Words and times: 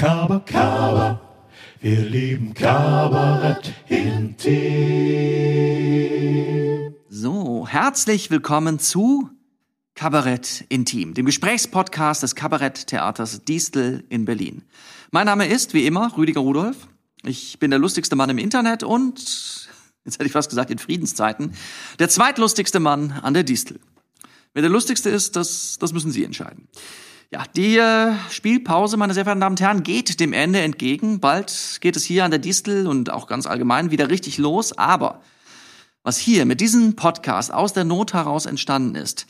Kaber, 0.00 0.40
Kaber, 0.46 1.20
wir 1.82 2.00
lieben 2.00 2.54
Kabarett 2.54 3.74
intim. 3.86 4.48
So, 7.10 7.66
herzlich 7.68 8.30
willkommen 8.30 8.78
zu 8.78 9.28
Kabarett 9.94 10.64
Intim, 10.70 11.12
dem 11.12 11.26
Gesprächspodcast 11.26 12.22
des 12.22 12.34
Kabaretttheaters 12.34 13.44
Distel 13.44 14.02
in 14.08 14.24
Berlin. 14.24 14.62
Mein 15.10 15.26
Name 15.26 15.46
ist, 15.46 15.74
wie 15.74 15.84
immer, 15.84 16.16
Rüdiger 16.16 16.40
Rudolf. 16.40 16.88
Ich 17.24 17.58
bin 17.58 17.68
der 17.70 17.78
lustigste 17.78 18.16
Mann 18.16 18.30
im 18.30 18.38
Internet 18.38 18.82
und, 18.82 19.68
jetzt 20.06 20.14
hätte 20.14 20.24
ich 20.24 20.32
fast 20.32 20.48
gesagt, 20.48 20.70
in 20.70 20.78
Friedenszeiten, 20.78 21.52
der 21.98 22.08
zweitlustigste 22.08 22.80
Mann 22.80 23.12
an 23.22 23.34
der 23.34 23.42
Distel. 23.42 23.78
Wer 24.54 24.62
der 24.62 24.70
lustigste 24.70 25.10
ist, 25.10 25.36
das, 25.36 25.76
das 25.78 25.92
müssen 25.92 26.10
Sie 26.10 26.24
entscheiden. 26.24 26.68
Ja, 27.32 27.44
die 27.54 27.76
äh, 27.76 28.12
Spielpause, 28.28 28.96
meine 28.96 29.14
sehr 29.14 29.22
verehrten 29.22 29.40
Damen 29.40 29.52
und 29.52 29.60
Herren, 29.60 29.84
geht 29.84 30.18
dem 30.18 30.32
Ende 30.32 30.62
entgegen. 30.62 31.20
Bald 31.20 31.78
geht 31.80 31.94
es 31.94 32.02
hier 32.02 32.24
an 32.24 32.32
der 32.32 32.40
Distel 32.40 32.88
und 32.88 33.10
auch 33.10 33.28
ganz 33.28 33.46
allgemein 33.46 33.92
wieder 33.92 34.08
richtig 34.10 34.36
los. 34.36 34.76
Aber 34.76 35.20
was 36.02 36.18
hier 36.18 36.44
mit 36.44 36.60
diesem 36.60 36.96
Podcast 36.96 37.54
aus 37.54 37.72
der 37.72 37.84
Not 37.84 38.14
heraus 38.14 38.46
entstanden 38.46 38.96
ist, 38.96 39.28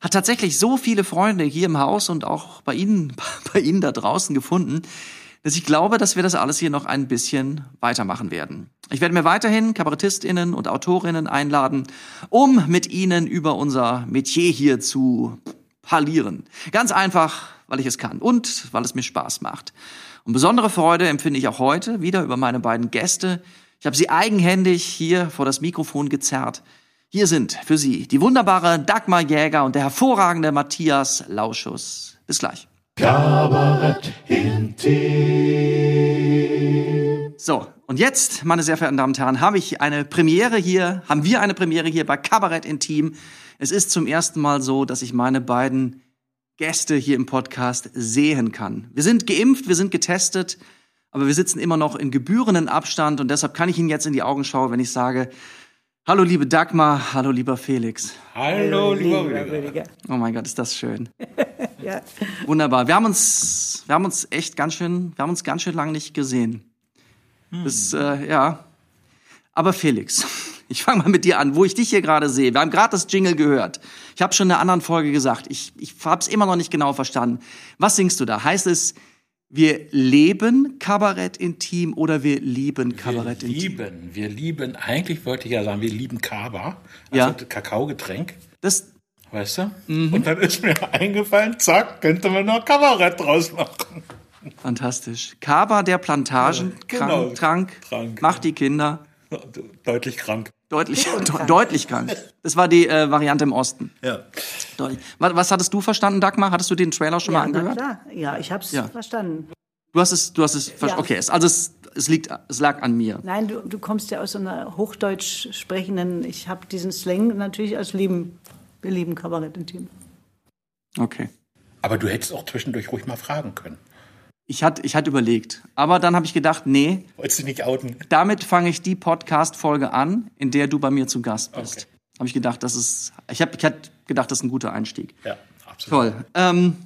hat 0.00 0.14
tatsächlich 0.14 0.58
so 0.58 0.78
viele 0.78 1.04
Freunde 1.04 1.44
hier 1.44 1.66
im 1.66 1.76
Haus 1.76 2.08
und 2.08 2.24
auch 2.24 2.62
bei 2.62 2.72
Ihnen, 2.72 3.12
bei 3.52 3.60
Ihnen 3.60 3.82
da 3.82 3.92
draußen 3.92 4.34
gefunden, 4.34 4.80
dass 5.42 5.54
ich 5.54 5.66
glaube, 5.66 5.98
dass 5.98 6.16
wir 6.16 6.22
das 6.22 6.34
alles 6.34 6.58
hier 6.58 6.70
noch 6.70 6.86
ein 6.86 7.08
bisschen 7.08 7.66
weitermachen 7.80 8.30
werden. 8.30 8.70
Ich 8.90 9.02
werde 9.02 9.12
mir 9.12 9.24
weiterhin 9.24 9.74
KabarettistInnen 9.74 10.54
und 10.54 10.66
Autorinnen 10.66 11.26
einladen, 11.26 11.86
um 12.30 12.64
mit 12.68 12.86
Ihnen 12.86 13.26
über 13.26 13.56
unser 13.56 14.06
Metier 14.08 14.50
hier 14.50 14.80
zu 14.80 15.38
parlieren. 15.84 16.44
Ganz 16.72 16.92
einfach, 16.92 17.48
weil 17.68 17.80
ich 17.80 17.86
es 17.86 17.98
kann 17.98 18.18
und 18.18 18.72
weil 18.72 18.84
es 18.84 18.94
mir 18.94 19.02
Spaß 19.02 19.40
macht. 19.40 19.72
Und 20.24 20.32
besondere 20.32 20.70
Freude 20.70 21.08
empfinde 21.08 21.38
ich 21.38 21.48
auch 21.48 21.58
heute 21.58 22.00
wieder 22.00 22.22
über 22.22 22.36
meine 22.36 22.60
beiden 22.60 22.90
Gäste. 22.90 23.42
Ich 23.80 23.86
habe 23.86 23.96
sie 23.96 24.08
eigenhändig 24.08 24.84
hier 24.84 25.28
vor 25.30 25.44
das 25.44 25.60
Mikrofon 25.60 26.08
gezerrt. 26.08 26.62
Hier 27.08 27.26
sind 27.26 27.58
für 27.64 27.78
Sie 27.78 28.08
die 28.08 28.20
wunderbare 28.20 28.78
Dagmar 28.78 29.20
Jäger 29.20 29.64
und 29.64 29.74
der 29.74 29.82
hervorragende 29.82 30.50
Matthias 30.50 31.24
Lauschus. 31.28 32.16
Bis 32.26 32.38
gleich. 32.38 32.66
Kabarett. 32.96 34.12
So, 37.36 37.66
und 37.86 37.98
jetzt, 37.98 38.44
meine 38.44 38.62
sehr 38.62 38.78
verehrten 38.78 38.96
Damen 38.96 39.10
und 39.10 39.18
Herren, 39.18 39.40
habe 39.40 39.58
ich 39.58 39.80
eine 39.80 40.04
Premiere 40.04 40.56
hier, 40.56 41.02
haben 41.08 41.24
wir 41.24 41.40
eine 41.40 41.54
Premiere 41.54 41.88
hier 41.88 42.06
bei 42.06 42.16
Kabarett 42.16 42.64
Intim. 42.64 43.14
Es 43.64 43.70
ist 43.70 43.90
zum 43.90 44.06
ersten 44.06 44.42
Mal 44.42 44.60
so, 44.60 44.84
dass 44.84 45.00
ich 45.00 45.14
meine 45.14 45.40
beiden 45.40 46.02
Gäste 46.58 46.96
hier 46.96 47.16
im 47.16 47.24
Podcast 47.24 47.88
sehen 47.94 48.52
kann. 48.52 48.90
Wir 48.92 49.02
sind 49.02 49.26
geimpft, 49.26 49.68
wir 49.68 49.74
sind 49.74 49.90
getestet, 49.90 50.58
aber 51.10 51.26
wir 51.26 51.32
sitzen 51.32 51.58
immer 51.60 51.78
noch 51.78 51.96
in 51.96 52.10
gebührenden 52.10 52.68
Abstand 52.68 53.22
und 53.22 53.30
deshalb 53.30 53.54
kann 53.54 53.70
ich 53.70 53.78
Ihnen 53.78 53.88
jetzt 53.88 54.04
in 54.04 54.12
die 54.12 54.22
Augen 54.22 54.44
schauen, 54.44 54.70
wenn 54.70 54.80
ich 54.80 54.92
sage, 54.92 55.30
hallo 56.06 56.24
liebe 56.24 56.46
Dagmar, 56.46 57.14
hallo 57.14 57.30
lieber 57.30 57.56
Felix. 57.56 58.12
Hallo, 58.34 58.92
lieber 58.92 59.24
Rüdiger. 59.24 59.84
Oh 60.10 60.18
mein 60.18 60.34
Gott, 60.34 60.44
ist 60.44 60.58
das 60.58 60.76
schön. 60.76 61.08
Ja. 61.82 62.00
Wunderbar. 62.46 62.86
Wir 62.86 62.94
haben 62.94 63.04
uns, 63.04 63.82
wir 63.86 63.94
haben 63.94 64.06
uns 64.06 64.26
echt 64.30 64.56
ganz 64.56 64.74
schön, 64.74 65.12
wir 65.16 65.22
haben 65.22 65.28
uns 65.28 65.44
ganz 65.44 65.62
schön 65.62 65.74
lange 65.74 65.92
nicht 65.92 66.14
gesehen. 66.14 66.70
Das, 67.50 67.92
äh, 67.92 68.26
ja. 68.26 68.64
Aber 69.52 69.74
Felix, 69.74 70.26
ich 70.74 70.82
fange 70.82 71.02
mal 71.04 71.08
mit 71.08 71.24
dir 71.24 71.38
an, 71.38 71.54
wo 71.54 71.64
ich 71.64 71.74
dich 71.74 71.90
hier 71.90 72.02
gerade 72.02 72.28
sehe. 72.28 72.52
Wir 72.52 72.60
haben 72.60 72.70
gerade 72.70 72.90
das 72.90 73.06
Jingle 73.08 73.34
gehört. 73.36 73.80
Ich 74.16 74.22
habe 74.22 74.34
schon 74.34 74.48
in 74.48 74.52
einer 74.52 74.60
anderen 74.60 74.80
Folge 74.80 75.12
gesagt, 75.12 75.46
ich, 75.48 75.72
ich 75.78 75.94
habe 76.04 76.20
es 76.20 76.28
immer 76.28 76.46
noch 76.46 76.56
nicht 76.56 76.70
genau 76.70 76.92
verstanden. 76.92 77.38
Was 77.78 77.96
singst 77.96 78.18
du 78.20 78.24
da? 78.24 78.42
Heißt 78.44 78.66
es, 78.66 78.94
wir 79.48 79.86
leben 79.92 80.78
Kabarett 80.80 81.36
intim 81.36 81.94
oder 81.94 82.22
wir 82.24 82.40
lieben 82.40 82.96
Kabarett 82.96 83.42
wir 83.42 83.48
intim? 83.50 83.70
lieben, 83.70 84.10
wir 84.12 84.28
lieben, 84.28 84.74
eigentlich 84.76 85.24
wollte 85.24 85.46
ich 85.46 85.52
ja 85.52 85.62
sagen, 85.62 85.80
wir 85.80 85.90
lieben 85.90 86.20
Kaba, 86.20 86.76
also 87.10 87.28
Ja. 87.28 87.32
Kakaogetränk, 87.32 88.34
Das, 88.62 88.88
weißt 89.30 89.58
du? 89.58 89.70
Mhm. 89.86 90.12
Und 90.12 90.26
dann 90.26 90.38
ist 90.38 90.62
mir 90.62 90.74
eingefallen, 90.92 91.60
zack, 91.60 92.00
könnte 92.00 92.30
man 92.30 92.46
noch 92.46 92.64
Kabarett 92.64 93.20
draus 93.20 93.52
machen. 93.52 94.02
fantastisch. 94.60 95.36
Kaba 95.40 95.84
der 95.84 95.98
Plantagen, 95.98 96.72
Ja, 96.90 96.98
krank, 96.98 97.10
genau. 97.12 97.28
Trank, 97.34 97.80
Trank, 97.88 98.22
macht 98.22 98.42
die 98.44 98.52
Kinder 98.52 99.04
Deutlich 99.84 100.16
krank. 100.16 100.50
Deutlich, 100.68 101.04
de 101.04 101.46
deutlich 101.46 101.88
krank. 101.88 102.14
Das 102.42 102.56
war 102.56 102.68
die 102.68 102.88
äh, 102.88 103.10
Variante 103.10 103.44
im 103.44 103.52
Osten. 103.52 103.92
Ja. 104.02 104.20
Deutlich. 104.76 104.98
Was, 105.18 105.34
was 105.34 105.50
hattest 105.50 105.72
du 105.74 105.80
verstanden, 105.80 106.20
Dagmar? 106.20 106.50
Hattest 106.50 106.70
du 106.70 106.74
den 106.74 106.90
Trailer 106.90 107.20
schon 107.20 107.34
mal 107.34 107.40
Ja, 107.46 107.48
na 107.48 107.58
angehört? 107.58 107.76
klar. 107.78 108.00
Ja, 108.12 108.38
ich 108.38 108.50
habe 108.52 108.62
es 108.64 108.72
Ja. 108.72 108.88
verstanden. 108.88 109.48
Du 109.92 110.00
hast 110.00 110.12
es, 110.12 110.32
du 110.32 110.42
hast 110.42 110.54
es, 110.54 110.72
Ja. 110.80 110.98
okay, 110.98 111.14
es, 111.14 111.30
also 111.30 111.46
es, 111.46 111.72
es 111.94 112.08
liegt, 112.08 112.28
es 112.48 112.58
lag 112.58 112.82
an 112.82 112.96
mir. 112.96 113.20
Nein, 113.22 113.46
du, 113.46 113.60
du 113.60 113.78
kommst 113.78 114.10
ja 114.10 114.20
aus 114.20 114.32
so 114.32 114.38
einer 114.38 114.76
hochdeutsch 114.76 115.52
sprechenden, 115.52 116.24
ich 116.24 116.48
habe 116.48 116.66
diesen 116.66 116.90
Slang 116.90 117.28
natürlich 117.36 117.76
als 117.76 117.92
lieben, 117.92 118.38
wir 118.82 118.90
lieben 118.90 119.14
Kabarett 119.14 119.56
intim. 119.56 119.88
Okay. 120.98 121.28
Aber 121.82 121.98
du 121.98 122.08
hättest 122.08 122.32
auch 122.32 122.44
zwischendurch 122.44 122.90
ruhig 122.90 123.06
mal 123.06 123.16
fragen 123.16 123.54
können. 123.54 123.78
Ich 124.46 124.62
hatte, 124.62 124.82
ich 124.82 124.94
hatte 124.94 125.08
überlegt, 125.08 125.62
aber 125.74 125.98
dann 125.98 126.14
habe 126.14 126.26
ich 126.26 126.34
gedacht, 126.34 126.66
nee, 126.66 127.04
Wolltest 127.16 127.38
du 127.40 127.44
nicht 127.44 127.64
outen? 127.64 127.96
damit 128.10 128.44
fange 128.44 128.68
ich 128.68 128.82
die 128.82 128.94
Podcast-Folge 128.94 129.92
an, 129.92 130.30
in 130.36 130.50
der 130.50 130.66
du 130.66 130.78
bei 130.78 130.90
mir 130.90 131.06
zu 131.06 131.22
Gast 131.22 131.52
bist. 131.52 131.76
Okay. 131.78 131.86
Habe 132.18 132.28
ich 132.28 132.34
gedacht, 132.34 132.62
das 132.62 132.76
ist, 132.76 133.12
ich 133.30 133.40
habe, 133.40 133.52
ich 133.56 133.64
hatte 133.64 133.90
gedacht, 134.06 134.30
das 134.30 134.40
ist 134.40 134.44
ein 134.44 134.50
guter 134.50 134.72
Einstieg. 134.72 135.14
Ja, 135.24 135.36
absolut. 135.66 136.12
Toll. 136.12 136.24
Ähm, 136.34 136.76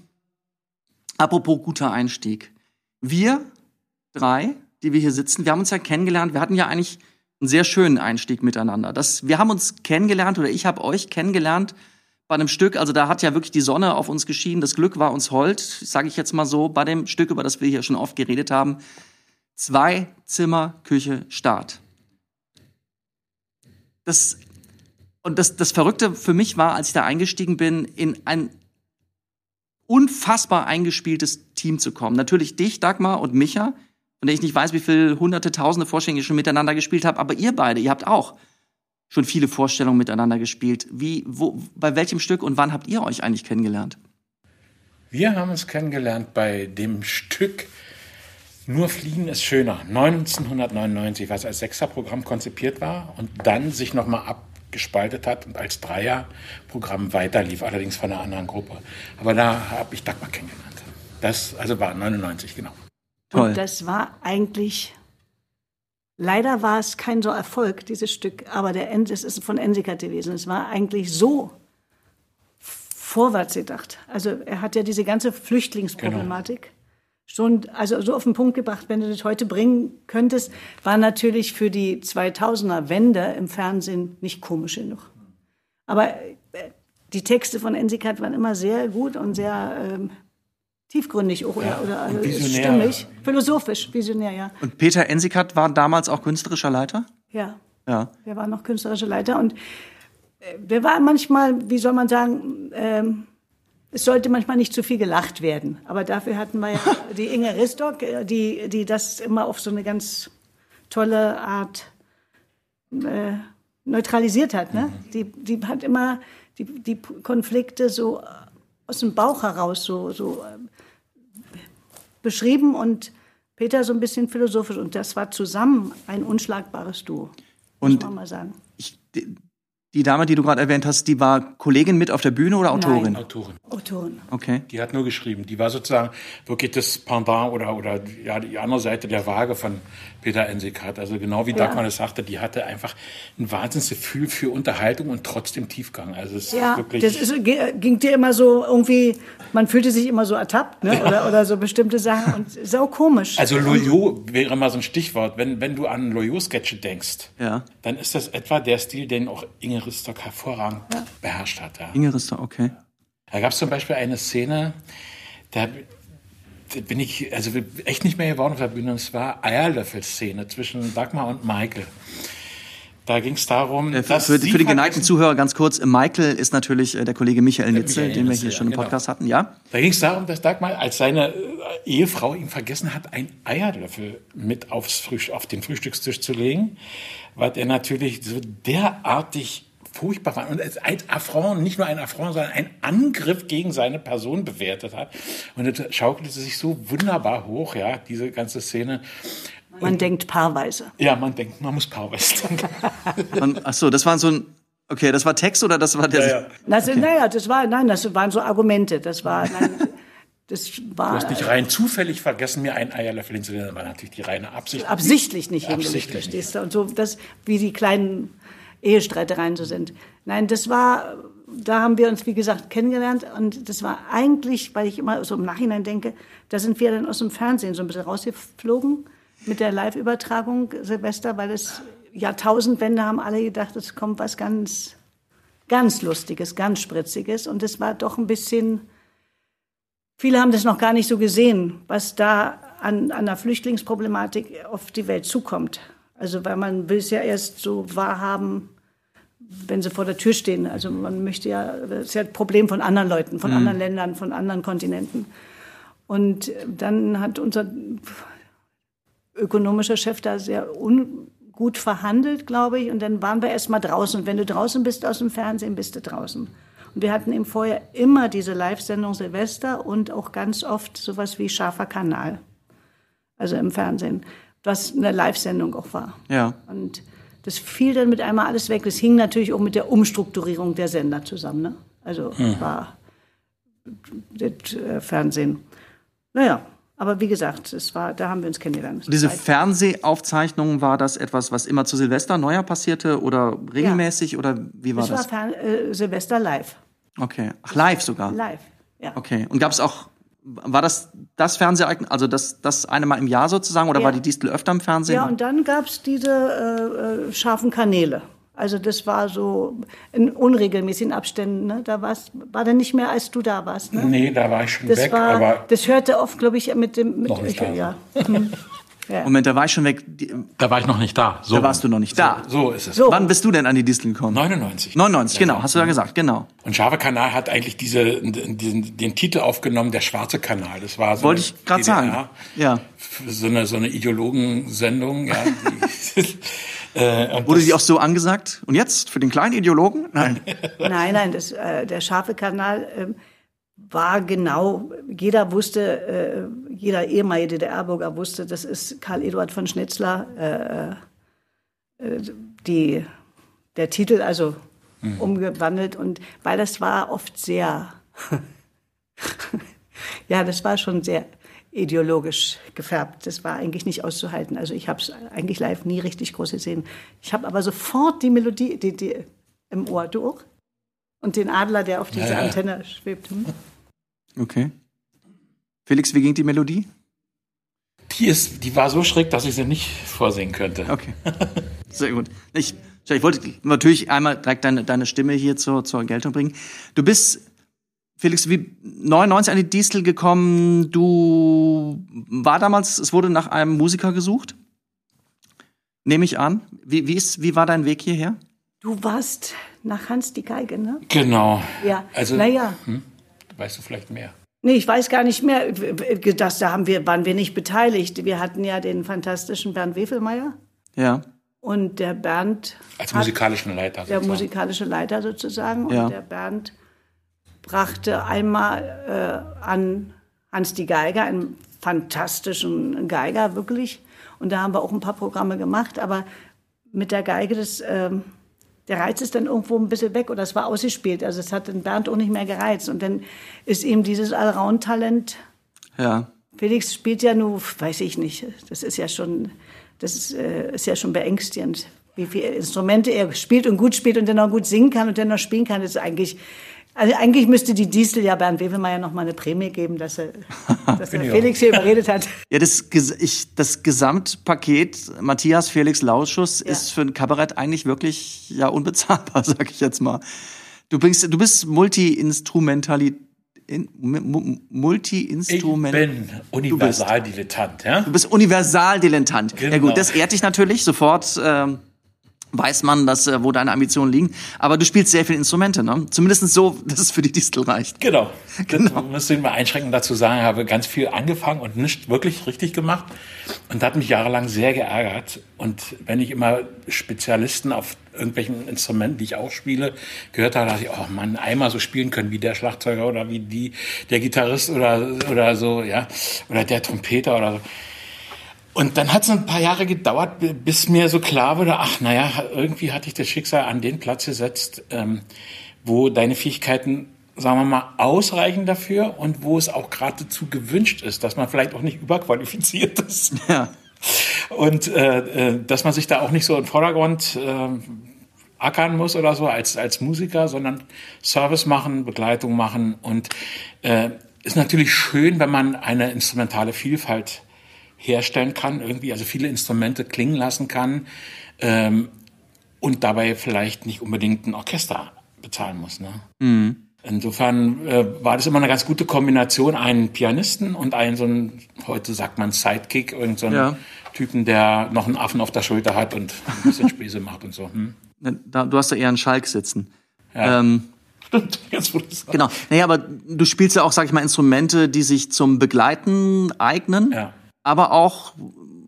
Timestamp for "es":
66.79-66.99, 69.11-69.25, 70.35-70.47, 103.91-104.05, 146.37-146.47, 163.53-163.59, 168.97-169.13, 173.35-173.47, 179.93-180.01, 231.51-231.83, 233.77-233.95, 237.63-237.81, 246.99-247.11, 287.73-287.95, 299.73-299.81, 322.89-322.97, 365.01-365.13, 392.99-393.13, 430.43-430.55, 431.41-431.53, 476.99-477.11, 499.25-499.31, 509.59-509.69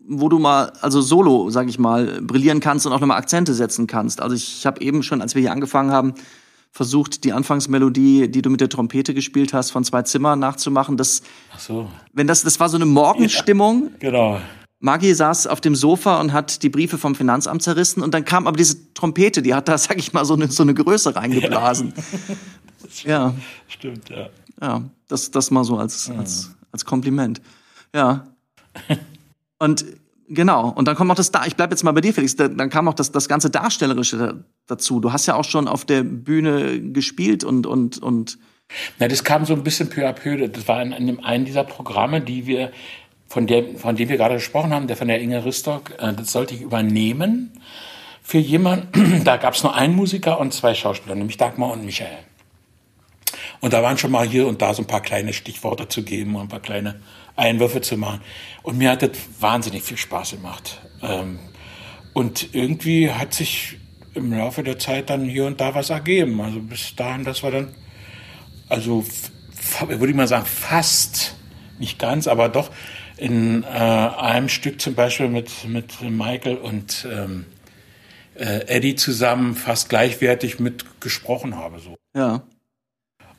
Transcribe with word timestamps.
wo 0.07 0.27
du 0.27 0.39
mal, 0.39 0.73
also 0.81 1.01
solo, 1.01 1.51
sag 1.51 1.69
ich 1.69 1.77
mal, 1.77 2.19
brillieren 2.21 2.59
kannst 2.59 2.85
und 2.87 2.93
auch 2.93 2.99
nochmal 2.99 3.17
Akzente 3.17 3.53
setzen 3.53 3.85
kannst. 3.85 4.21
Also 4.21 4.35
ich 4.35 4.65
habe 4.65 4.81
eben 4.81 5.03
schon, 5.03 5.21
als 5.21 5.35
wir 5.35 5.41
hier 5.41 5.51
angefangen 5.51 5.91
haben, 5.91 6.15
versucht, 6.71 7.23
die 7.23 7.31
Anfangsmelodie, 7.31 8.27
die 8.29 8.41
du 8.41 8.49
mit 8.49 8.59
der 8.59 8.69
Trompete 8.69 9.13
gespielt 9.13 9.53
hast, 9.53 9.69
von 9.71 9.83
zwei 9.83 10.01
Zimmer 10.01 10.35
nachzumachen. 10.35 10.97
Das, 10.97 11.21
Ach 11.53 11.59
so, 11.59 11.89
wenn 12.13 12.25
das, 12.25 12.41
das 12.41 12.59
war 12.59 12.69
so 12.69 12.77
eine 12.77 12.85
Morgenstimmung. 12.85 13.91
genau. 13.99 14.41
Maggie 14.83 15.13
saß 15.13 15.45
auf 15.45 15.61
dem 15.61 15.75
Sofa 15.75 16.19
und 16.19 16.33
hat 16.33 16.63
die 16.63 16.69
Briefe 16.69 16.97
vom 16.97 17.13
Finanzamt 17.13 17.61
zerrissen 17.61 18.01
und 18.01 18.15
dann 18.15 18.25
kam 18.25 18.47
aber 18.47 18.57
diese 18.57 18.95
Trompete, 18.95 19.43
die 19.43 19.53
hat 19.53 19.67
da, 19.67 19.77
sag 19.77 19.99
ich 19.99 20.11
mal, 20.11 20.25
so 20.25 20.33
eine, 20.33 20.49
so 20.49 20.63
eine 20.63 20.73
Größe 20.73 21.15
reingeblasen. 21.15 21.93
Ja, 23.03 23.35
Stimmt, 23.67 24.09
ja. 24.09 24.29
ja, 24.59 24.81
das, 25.07 25.29
das 25.29 25.51
mal 25.51 25.63
so 25.63 25.77
als, 25.77 26.09
als, 26.09 26.55
als 26.71 26.83
Kompliment. 26.83 27.43
Ja. 27.93 28.25
Und 29.59 29.85
genau, 30.27 30.69
und 30.69 30.87
dann 30.87 30.95
kommt 30.95 31.11
auch 31.11 31.15
das 31.15 31.31
da, 31.31 31.45
ich 31.45 31.55
bleib 31.55 31.71
jetzt 31.71 31.83
mal 31.83 31.91
bei 31.91 32.01
dir, 32.01 32.13
Felix, 32.13 32.35
da, 32.35 32.47
dann 32.47 32.69
kam 32.69 32.87
auch 32.87 32.93
das, 32.93 33.11
das 33.11 33.29
ganze 33.29 33.49
Darstellerische 33.49 34.17
da, 34.17 34.33
dazu. 34.67 34.99
Du 34.99 35.13
hast 35.13 35.25
ja 35.25 35.35
auch 35.35 35.43
schon 35.43 35.67
auf 35.67 35.85
der 35.85 36.03
Bühne 36.03 36.81
gespielt 36.81 37.43
und, 37.43 37.67
und, 37.67 38.01
und 38.01 38.39
Na, 38.99 39.07
das 39.07 39.23
kam 39.23 39.45
so 39.45 39.53
ein 39.53 39.63
bisschen 39.63 39.89
peu 39.89 40.07
à 40.07 40.13
peu. 40.13 40.47
Das 40.47 40.67
war 40.67 40.81
in, 40.81 40.93
in 40.93 41.07
dem 41.07 41.23
einen 41.23 41.45
dieser 41.45 41.63
Programme, 41.63 42.21
die 42.21 42.47
wir, 42.47 42.71
von, 43.27 43.47
der, 43.47 43.75
von 43.77 43.95
dem 43.95 44.09
wir 44.09 44.17
gerade 44.17 44.35
gesprochen 44.35 44.73
haben, 44.73 44.87
der 44.87 44.97
von 44.97 45.07
der 45.07 45.21
Inge 45.21 45.45
Ristock, 45.45 45.91
äh, 45.99 46.13
das 46.13 46.31
sollte 46.31 46.55
ich 46.55 46.61
übernehmen 46.61 47.51
für 48.23 48.39
jemanden. 48.39 49.21
Da 49.23 49.37
gab 49.37 49.53
es 49.53 49.63
nur 49.63 49.75
einen 49.75 49.95
Musiker 49.95 50.39
und 50.39 50.53
zwei 50.53 50.73
Schauspieler, 50.73 51.15
nämlich 51.15 51.37
Dagmar 51.37 51.71
und 51.71 51.85
Michael. 51.85 52.17
Und 53.61 53.73
da 53.73 53.83
waren 53.83 53.97
schon 53.97 54.11
mal 54.11 54.27
hier 54.27 54.47
und 54.47 54.61
da 54.61 54.73
so 54.73 54.81
ein 54.83 54.87
paar 54.87 55.01
kleine 55.01 55.33
Stichworte 55.33 55.87
zu 55.87 56.03
geben 56.03 56.35
und 56.35 56.43
ein 56.43 56.47
paar 56.49 56.59
kleine 56.59 56.99
Einwürfe 57.35 57.81
zu 57.81 57.95
machen. 57.95 58.21
Und 58.63 58.77
mir 58.77 58.91
hat 58.91 59.01
das 59.03 59.11
wahnsinnig 59.39 59.83
viel 59.83 59.97
Spaß 59.97 60.31
gemacht. 60.31 60.81
Ähm, 61.01 61.39
und 62.13 62.53
irgendwie 62.53 63.11
hat 63.11 63.33
sich 63.33 63.77
im 64.13 64.33
Laufe 64.33 64.63
der 64.63 64.77
Zeit 64.77 65.09
dann 65.09 65.25
hier 65.25 65.45
und 65.45 65.61
da 65.61 65.73
was 65.73 65.89
ergeben. 65.89 66.41
Also 66.41 66.59
bis 66.59 66.95
dahin, 66.95 67.23
dass 67.23 67.43
wir 67.43 67.51
dann 67.51 67.75
also 68.71 69.03
würde 69.85 70.09
ich 70.09 70.15
mal 70.15 70.27
sagen, 70.29 70.45
fast, 70.45 71.35
nicht 71.77 71.99
ganz, 71.99 72.27
aber 72.27 72.47
doch 72.47 72.71
in 73.17 73.63
äh, 73.63 73.67
einem 73.67 74.47
Stück 74.47 74.79
zum 74.79 74.95
Beispiel 74.95 75.27
mit, 75.27 75.67
mit 75.67 76.01
Michael 76.01 76.55
und 76.55 77.05
ähm, 77.11 77.45
äh, 78.35 78.65
Eddie 78.67 78.95
zusammen 78.95 79.55
fast 79.55 79.89
gleichwertig 79.89 80.59
mitgesprochen 80.59 81.57
habe. 81.57 81.79
So. 81.79 81.97
ja. 82.15 82.43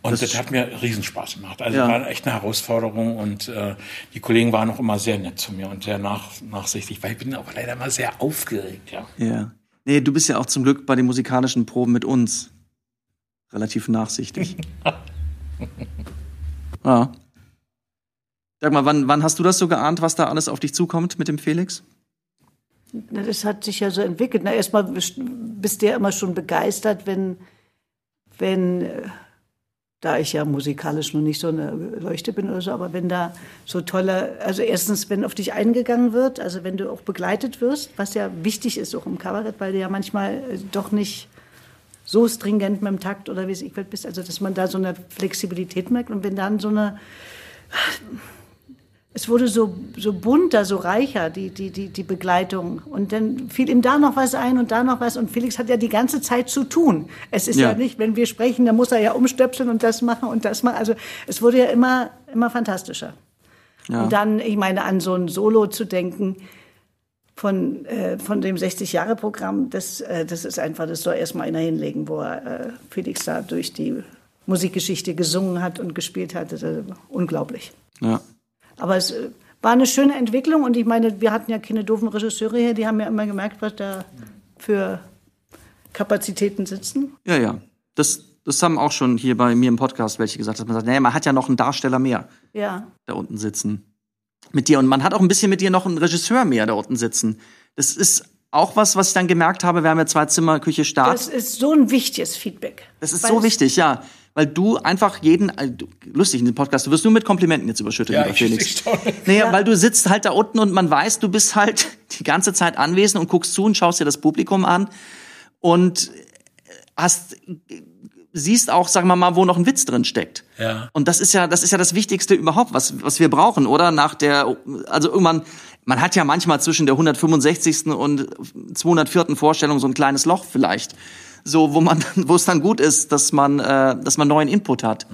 Und 0.03 0.11
Das 0.11 0.21
das, 0.21 0.37
hat 0.37 0.51
mir 0.51 0.83
Riesenspaß 0.83 1.35
gemacht. 1.35 1.63
Also 1.63 1.79
Ja. 1.79 1.87
war 1.89 2.09
echt 2.09 2.27
eine 2.27 2.35
Herausforderung 2.35 3.17
und 3.19 3.49
äh, 3.49 3.77
die 4.15 4.21
Kollegen 4.21 4.53
waren 4.53 4.69
auch 4.71 4.81
immer 4.81 4.99
sehr 4.99 5.19
nett 5.19 5.39
zu 5.39 5.53
mir 5.53 5.69
und 5.69 5.85
sehr 5.85 5.99
nach, 5.99 6.41
nachsichtig, 6.41 7.01
weil 7.03 7.13
ich 7.13 7.19
bin 7.19 7.35
auch 7.37 7.53
leider 7.55 7.77
mal 7.77 7.91
sehr 7.91 8.21
aufgeregt, 8.21 8.91
ja. 8.91 9.07
Ja. 9.19 9.53
Nee, 9.85 10.01
du 10.01 10.13
bist 10.13 10.29
ja 10.29 10.39
auch 10.39 10.47
zum 10.47 10.65
Glück 10.65 10.87
bei 10.87 10.97
den 10.97 11.07
musikalischen 11.07 11.67
Proben 11.67 11.93
mit 11.93 12.05
uns 12.05 12.51
relativ 13.53 13.89
nachsichtig. 13.89 14.57
ja. 16.85 17.13
Sag 18.61 18.73
mal, 18.73 18.85
wann, 18.85 19.09
wann 19.09 19.23
hast 19.23 19.39
du 19.39 19.43
das 19.43 19.59
so 19.59 19.69
geahnt, 19.69 20.03
was 20.03 20.15
da 20.15 20.27
alles 20.29 20.49
auf 20.49 20.61
dich 20.61 20.75
zukommt 20.75 21.19
mit 21.19 21.29
dem 21.29 21.39
Felix? 21.39 21.83
Na, 23.11 23.23
das 23.23 23.45
hat 23.45 23.65
sich 23.65 23.81
ja 23.81 23.91
so 23.91 24.03
entwickelt. 24.03 24.43
Na, 24.45 24.53
erstmal 24.53 24.85
bist 24.85 25.15
bist 25.17 25.83
du 25.83 25.87
ja 25.87 25.97
immer 25.97 26.13
schon 26.13 26.35
begeistert, 26.35 27.07
wenn, 27.07 27.39
wenn, 28.39 28.83
äh, 28.83 29.03
da 30.03 30.19
ich 30.19 30.33
ja 30.33 30.45
musikalisch 30.45 31.15
noch 31.15 31.21
nicht 31.21 31.41
so 31.41 31.49
eine 31.49 31.71
Leuchte 31.71 32.33
bin 32.33 32.51
oder 32.51 32.61
so, 32.61 32.73
aber 32.73 32.93
wenn 32.93 33.09
da 33.09 33.33
so 33.65 33.81
tolle, 33.81 34.37
also 34.45 34.61
erstens, 34.61 35.09
wenn 35.09 35.25
auf 35.25 35.35
dich 35.35 35.53
eingegangen 35.53 36.13
wird, 36.13 36.41
also 36.41 36.65
wenn 36.65 36.77
du 36.77 36.91
auch 36.91 37.03
begleitet 37.03 37.61
wirst, 37.61 37.91
was 37.97 38.15
ja 38.15 38.29
wichtig 38.43 38.79
ist 38.79 38.97
auch 38.97 39.07
im 39.07 39.17
Kabarett, 39.17 39.55
weil 39.59 39.73
du 39.73 39.79
ja 39.79 39.89
manchmal 39.89 40.35
äh, 40.35 40.59
doch 40.73 40.91
nicht 40.91 41.29
so 42.05 42.27
stringent 42.27 42.83
mit 42.83 42.91
dem 42.91 42.99
Takt 42.99 43.29
oder 43.29 43.47
wie 43.47 43.53
es 43.53 43.63
ich 43.63 43.73
bist, 43.73 44.05
also 44.05 44.23
dass 44.23 44.41
man 44.41 44.55
da 44.55 44.67
so 44.67 44.77
eine 44.77 44.97
Flexibilität 45.09 45.93
merkt. 45.93 46.11
Und 46.11 46.25
wenn 46.25 46.35
dann 46.35 46.59
so 46.59 46.69
eine 46.69 46.99
es 49.15 49.29
wurde 49.29 49.47
so, 49.49 49.75
so 49.99 50.13
bunter, 50.15 50.65
so 50.65 50.77
reicher, 50.77 51.29
die, 51.29 51.51
die, 51.51 51.71
die, 51.71 51.89
die 51.89 52.03
Begleitung. 52.03 52.81
Und 52.87 53.13
dann 53.13 53.51
fiel 53.51 53.69
ihm 53.69 53.83
da 53.83 53.99
noch 53.99 54.17
was 54.17 54.35
ein 54.35 54.59
und 54.59 54.71
da 54.71 54.83
noch 54.83 55.01
was. 55.01 55.19
Und 55.19 55.31
Felix 55.31 55.59
hat 55.59 55.69
ja 55.69 55.77
die 55.77 55.91
ganze 55.91 56.23
Zeit 56.23 56.49
zu 56.49 56.65
tun. 56.65 57.11
Es 57.31 57.47
ist 57.47 57.59
ja, 57.61 57.73
Ja. 57.73 57.77
nicht, 57.77 57.99
wenn 57.99 58.17
wir 58.17 58.25
sprechen, 58.27 58.65
dann 58.65 58.77
muss 58.77 58.91
er 58.91 59.01
ja 59.01 59.13
umstöpseln 59.13 59.69
und 59.69 59.83
das 59.83 60.01
machen 60.01 60.29
und 60.31 60.47
das 60.47 60.63
machen. 60.63 60.77
Also 60.79 60.95
es 61.27 61.43
wurde 61.43 61.59
ja 61.59 61.67
immer, 61.67 62.11
immer 62.33 62.49
fantastischer. 62.49 63.13
Ja. 63.89 64.05
Und 64.05 64.13
dann, 64.13 64.39
ich 64.41 64.57
meine, 64.57 64.85
an 64.85 65.01
so 65.01 65.15
ein 65.15 65.29
Solo 65.29 65.67
zu 65.67 65.85
denken 65.85 66.37
von, 67.37 67.85
äh, 67.87 68.19
von 68.19 68.41
dem 68.41 68.57
60-Jahre-Programm, 68.57 69.69
das, 69.69 70.01
äh, 70.01 70.25
das 70.25 70.45
ist 70.47 70.59
einfach, 70.59 70.87
das 70.87 71.03
soll 71.03 71.17
erstmal 71.17 71.49
einer 71.49 71.59
hinlegen, 71.59 72.09
wo 72.09 72.21
er, 72.21 72.47
äh, 72.47 72.69
Felix 72.89 73.25
da 73.27 73.43
durch 73.43 73.73
die 73.75 74.03
Musikgeschichte 74.47 75.15
gesungen 75.15 75.63
hat 75.63 75.79
und 75.81 75.95
gespielt 75.95 76.35
hat. 76.35 76.53
Das 76.53 76.63
ist 76.63 76.85
unglaublich. 77.09 77.73
Ja. 78.01 78.21
Aber 78.83 78.97
es, 78.97 79.13
äh, 79.13 79.31
war 79.63 79.71
eine 79.71 79.87
schöne 79.87 80.17
Entwicklung 80.17 80.65
und 80.65 80.77
ich 80.77 80.85
meine, 80.85 81.21
wir 81.21 81.31
hatten 81.31 81.49
ja 81.53 81.61
keine 81.61 81.85
doofen 81.85 82.09
Regisseure 82.09 82.59
hier, 82.59 82.75
die 82.75 82.85
haben 82.85 82.99
ja 82.99 83.07
immer 83.07 83.27
gemerkt, 83.27 83.63
was 83.63 83.77
da 83.77 84.05
für 84.59 84.99
Kapazitäten 85.93 86.67
sitzen. 86.67 87.13
Ja, 87.25 87.37
ja. 87.37 87.61
Das, 87.95 88.25
das 88.45 88.61
haben 88.61 88.79
auch 88.81 88.91
schon 88.91 89.17
hier 89.19 89.37
bei 89.37 89.55
mir 89.55 89.69
im 89.69 89.77
Podcast 89.77 90.19
welche 90.19 90.37
gesagt, 90.37 90.59
dass 90.59 90.67
man 90.67 90.75
sagt, 90.75 90.87
naja, 90.87 90.99
man 90.99 91.15
hat 91.15 91.27
ja 91.27 91.33
noch 91.33 91.47
einen 91.47 91.57
Darsteller 91.57 92.01
mehr 92.01 92.29
Ja. 92.53 92.89
da 93.07 93.15
unten 93.15 93.39
sitzen. 93.39 93.85
Mit 94.51 94.67
dir. 94.67 94.81
Und 94.81 94.87
man 94.87 95.05
hat 95.05 95.15
auch 95.15 95.21
ein 95.21 95.29
bisschen 95.29 95.49
mit 95.49 95.61
dir 95.61 95.71
noch 95.71 95.87
einen 95.87 95.99
Regisseur 95.99 96.45
mehr 96.45 96.67
da 96.67 96.73
unten 96.73 96.97
sitzen. 96.97 97.39
Das 97.77 97.95
ist 97.95 98.25
auch 98.51 98.75
was, 98.75 98.97
was 98.97 99.09
ich 99.09 99.15
dann 99.15 99.29
gemerkt 99.29 99.63
habe. 99.63 99.85
Wir 99.85 99.91
haben 99.91 99.99
ja 99.99 100.07
zwei 100.07 100.27
Zimmer, 100.27 100.59
Küche, 100.59 100.85
Start. 100.85 101.15
Das 101.15 101.29
ist 101.29 101.61
so 101.61 101.73
ein 101.73 101.89
wichtiges 101.91 102.37
Feedback. 102.37 102.89
Das 102.99 103.13
ist 103.13 103.23
Weil 103.23 103.31
so 103.31 103.43
wichtig, 103.45 103.77
ja. 103.77 104.03
Weil 104.35 104.47
du 104.47 104.79
einfach 104.79 105.23
jeden, 105.23 105.51
äh, 105.51 105.73
lustig 106.13 106.41
in 106.41 106.47
dem 106.47 106.55
Podcast, 106.55 106.87
du 106.87 106.91
wirst 106.91 107.05
nur 107.05 107.13
mit 107.13 107.25
Komplimenten 107.27 107.69
jetzt 107.69 107.81
überschüttet, 107.81 108.15
Ja, 108.15 108.23
lieber 108.23 108.33
ich- 108.33 108.39
Felix. 108.39 108.65
ich 108.65 108.79
staune. 108.79 108.99
Naja, 109.27 109.53
weil 109.53 109.65
du 109.65 109.77
sitzt 109.77 110.09
halt 110.09 110.25
da 110.25 110.31
unten 110.31 110.59
und 110.59 110.73
man 110.73 110.89
weiß, 110.91 111.19
du 111.19 111.29
bist 111.29 111.55
halt 111.55 111.87
die 112.19 112.25
ganze 112.25 112.53
Zeit 112.55 112.79
anwesend 112.79 113.21
und 113.21 113.29
guckst 113.29 113.53
zu 113.53 113.65
und 113.65 113.77
schaust 113.77 114.01
dir 114.01 114.05
das 114.07 114.17
Publikum 114.19 114.65
an 114.65 114.89
und 115.61 116.11
hast, 116.97 117.37
siehst 118.33 118.71
auch, 118.71 118.89
sagen 118.89 119.07
wir 119.09 119.17
mal, 119.17 119.37
wo 119.37 119.45
noch 119.45 119.59
ein 119.59 119.67
Witz 119.67 119.85
drin 119.85 120.05
steckt. 120.05 120.45
Ja. 120.59 120.89
Und 120.95 121.09
das 121.09 121.21
ist 121.21 121.35
ja, 121.35 121.47
das 121.47 121.63
ist 121.63 121.71
ja 121.71 121.77
das 121.79 121.95
Wichtigste 121.95 122.35
überhaupt, 122.35 122.73
was, 122.73 123.03
was 123.03 123.21
wir 123.21 123.29
brauchen, 123.29 123.67
oder? 123.67 123.91
Nach 123.91 124.15
der, 124.15 124.57
also 124.87 125.11
irgendwann, 125.11 125.43
man 125.85 126.01
hat 126.01 126.17
ja 126.17 126.25
manchmal 126.25 126.61
zwischen 126.61 126.87
der 126.87 126.95
165. 126.95 127.87
und 127.89 128.29
204. 128.75 129.37
Vorstellung 129.37 129.79
so 129.79 129.87
ein 129.87 129.95
kleines 129.95 130.25
Loch 130.25 130.45
vielleicht. 130.51 130.95
So, 131.45 131.75
wo 131.75 131.81
man, 131.81 132.05
wo 132.15 132.37
es 132.37 132.45
dann 132.45 132.61
gut 132.61 132.81
ist, 132.81 133.13
dass 133.13 133.33
man, 133.33 133.59
äh, 133.59 133.97
dass 134.03 134.19
man 134.19 134.29
neuen 134.29 134.49
Input 134.49 134.83
hat. 134.83 135.07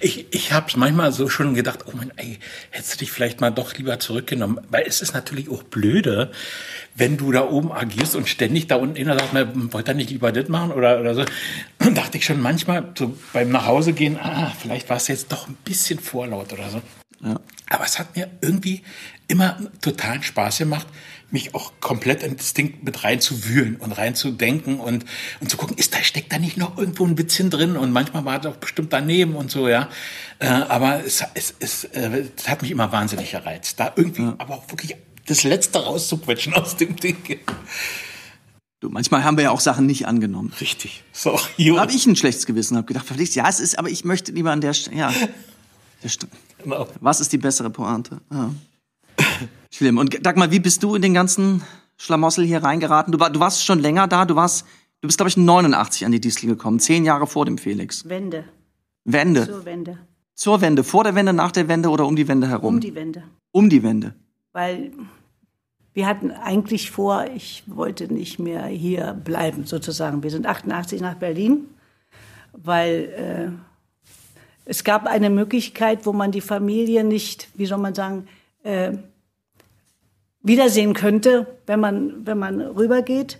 Ich, 0.00 0.26
ich 0.34 0.52
habe 0.52 0.70
manchmal 0.76 1.12
so 1.12 1.28
schon 1.28 1.54
gedacht, 1.54 1.86
oh 1.86 1.96
Mann, 1.96 2.12
ey, 2.16 2.38
hättest 2.70 2.94
du 2.94 2.98
dich 2.98 3.12
vielleicht 3.12 3.40
mal 3.40 3.50
doch 3.50 3.74
lieber 3.74 3.98
zurückgenommen. 3.98 4.60
Weil 4.70 4.84
es 4.86 5.00
ist 5.00 5.14
natürlich 5.14 5.48
auch 5.48 5.62
blöde, 5.62 6.30
wenn 6.94 7.16
du 7.16 7.32
da 7.32 7.48
oben 7.48 7.72
agierst 7.72 8.14
und 8.16 8.28
ständig 8.28 8.66
da 8.66 8.76
unten 8.76 8.96
inner 8.96 9.18
sagst, 9.18 9.32
na, 9.32 9.50
wollt 9.54 9.88
ihr 9.88 9.94
nicht 9.94 10.10
lieber 10.10 10.32
das 10.32 10.48
machen 10.48 10.72
oder, 10.72 11.00
oder 11.00 11.14
so. 11.14 11.24
Und 11.78 11.96
dachte 11.96 12.18
ich 12.18 12.24
schon 12.24 12.40
manchmal 12.40 12.92
so 12.96 13.16
beim 13.32 13.50
Nachhausegehen, 13.50 14.18
ah, 14.18 14.52
vielleicht 14.60 14.90
war 14.90 14.98
es 14.98 15.08
jetzt 15.08 15.32
doch 15.32 15.48
ein 15.48 15.56
bisschen 15.64 15.98
vorlaut 15.98 16.52
oder 16.52 16.68
so. 16.68 16.82
Ja. 17.24 17.40
Aber 17.70 17.84
es 17.84 17.98
hat 17.98 18.14
mir 18.16 18.28
irgendwie 18.42 18.82
immer 19.28 19.56
totalen 19.80 20.22
Spaß 20.22 20.58
gemacht, 20.58 20.86
mich 21.32 21.54
auch 21.54 21.72
komplett 21.80 22.22
in 22.22 22.36
das 22.36 22.54
Ding 22.54 22.78
mit 22.82 23.02
reinzuwühlen 23.04 23.76
und 23.76 23.92
reinzudenken 23.92 24.78
und, 24.78 25.04
und 25.40 25.50
zu 25.50 25.56
gucken, 25.56 25.76
ist 25.78 25.94
da, 25.94 26.02
steckt 26.02 26.32
da 26.32 26.38
nicht 26.38 26.56
noch 26.56 26.78
irgendwo 26.78 27.04
ein 27.06 27.18
Witzchen 27.18 27.50
drin? 27.50 27.76
Und 27.76 27.90
manchmal 27.92 28.24
war 28.24 28.38
das 28.38 28.52
auch 28.52 28.56
bestimmt 28.58 28.92
daneben 28.92 29.34
und 29.34 29.50
so, 29.50 29.68
ja. 29.68 29.88
Äh, 30.38 30.46
aber 30.48 31.04
es, 31.04 31.24
es, 31.34 31.54
es, 31.58 31.84
äh, 31.84 32.24
es 32.36 32.48
hat 32.48 32.62
mich 32.62 32.70
immer 32.70 32.92
wahnsinnig 32.92 33.30
gereizt. 33.32 33.80
Da 33.80 33.92
irgendwie, 33.96 34.22
aber 34.38 34.54
auch 34.54 34.68
wirklich 34.70 34.94
das 35.26 35.42
Letzte 35.42 35.78
rauszuquetschen 35.84 36.52
aus 36.54 36.76
dem 36.76 36.96
Ding. 36.96 37.16
Du, 38.80 38.88
manchmal 38.90 39.22
haben 39.24 39.36
wir 39.36 39.44
ja 39.44 39.50
auch 39.52 39.60
Sachen 39.60 39.86
nicht 39.86 40.06
angenommen. 40.06 40.52
Richtig. 40.60 41.04
So, 41.12 41.38
habe 41.78 41.92
ich 41.92 42.06
ein 42.06 42.16
schlechtes 42.16 42.46
Gewissen, 42.46 42.76
habe 42.76 42.86
gedacht, 42.86 43.06
Felix, 43.06 43.34
ja, 43.34 43.48
es 43.48 43.60
ist, 43.60 43.78
aber 43.78 43.88
ich 43.88 44.04
möchte 44.04 44.32
lieber 44.32 44.50
an 44.50 44.60
der 44.60 44.74
Stelle, 44.74 44.96
ja. 44.96 45.12
Der 46.02 46.10
St- 46.10 46.26
Genau. 46.64 46.88
Was 47.00 47.20
ist 47.20 47.32
die 47.32 47.38
bessere 47.38 47.70
Pointe? 47.70 48.20
Ja. 48.32 48.50
Schlimm. 49.72 49.98
Und 49.98 50.24
Dagmar, 50.24 50.50
wie 50.50 50.60
bist 50.60 50.82
du 50.82 50.94
in 50.94 51.02
den 51.02 51.14
ganzen 51.14 51.62
Schlamassel 51.96 52.44
hier 52.44 52.62
reingeraten? 52.62 53.10
Du, 53.10 53.18
war, 53.18 53.30
du 53.30 53.40
warst 53.40 53.64
schon 53.64 53.78
länger 53.78 54.06
da, 54.06 54.26
du 54.26 54.36
warst, 54.36 54.66
du 55.00 55.08
bist, 55.08 55.18
glaube 55.18 55.30
ich, 55.30 55.36
89 55.36 56.04
an 56.04 56.12
die 56.12 56.20
Distel 56.20 56.46
gekommen, 56.46 56.78
zehn 56.78 57.04
Jahre 57.04 57.26
vor 57.26 57.46
dem 57.46 57.58
Felix. 57.58 58.08
Wende. 58.08 58.44
Wende. 59.04 59.46
Zur 59.46 59.64
Wende. 59.64 59.98
Zur 60.34 60.60
Wende, 60.60 60.84
vor 60.84 61.04
der 61.04 61.14
Wende, 61.14 61.32
nach 61.32 61.52
der 61.52 61.68
Wende 61.68 61.88
oder 61.88 62.06
um 62.06 62.16
die 62.16 62.28
Wende 62.28 62.48
herum? 62.48 62.74
Um 62.74 62.80
die 62.80 62.94
Wende. 62.94 63.22
um 63.50 63.70
die 63.70 63.82
Wende. 63.82 64.14
Weil 64.52 64.92
wir 65.94 66.06
hatten 66.06 66.30
eigentlich 66.30 66.90
vor, 66.90 67.26
ich 67.34 67.64
wollte 67.66 68.12
nicht 68.12 68.38
mehr 68.38 68.66
hier 68.66 69.12
bleiben, 69.12 69.66
sozusagen. 69.66 70.22
Wir 70.22 70.30
sind 70.30 70.46
88 70.46 71.00
nach 71.00 71.14
Berlin, 71.14 71.66
weil 72.52 73.54
äh, 73.56 74.20
es 74.64 74.84
gab 74.84 75.06
eine 75.06 75.30
Möglichkeit, 75.30 76.06
wo 76.06 76.12
man 76.12 76.30
die 76.30 76.40
Familie 76.40 77.04
nicht, 77.04 77.48
wie 77.54 77.66
soll 77.66 77.78
man 77.78 77.94
sagen, 77.94 78.26
äh, 78.62 78.92
wiedersehen 80.42 80.94
könnte, 80.94 81.46
wenn 81.66 81.80
man, 81.80 82.26
wenn 82.26 82.38
man 82.38 82.60
rübergeht. 82.60 83.38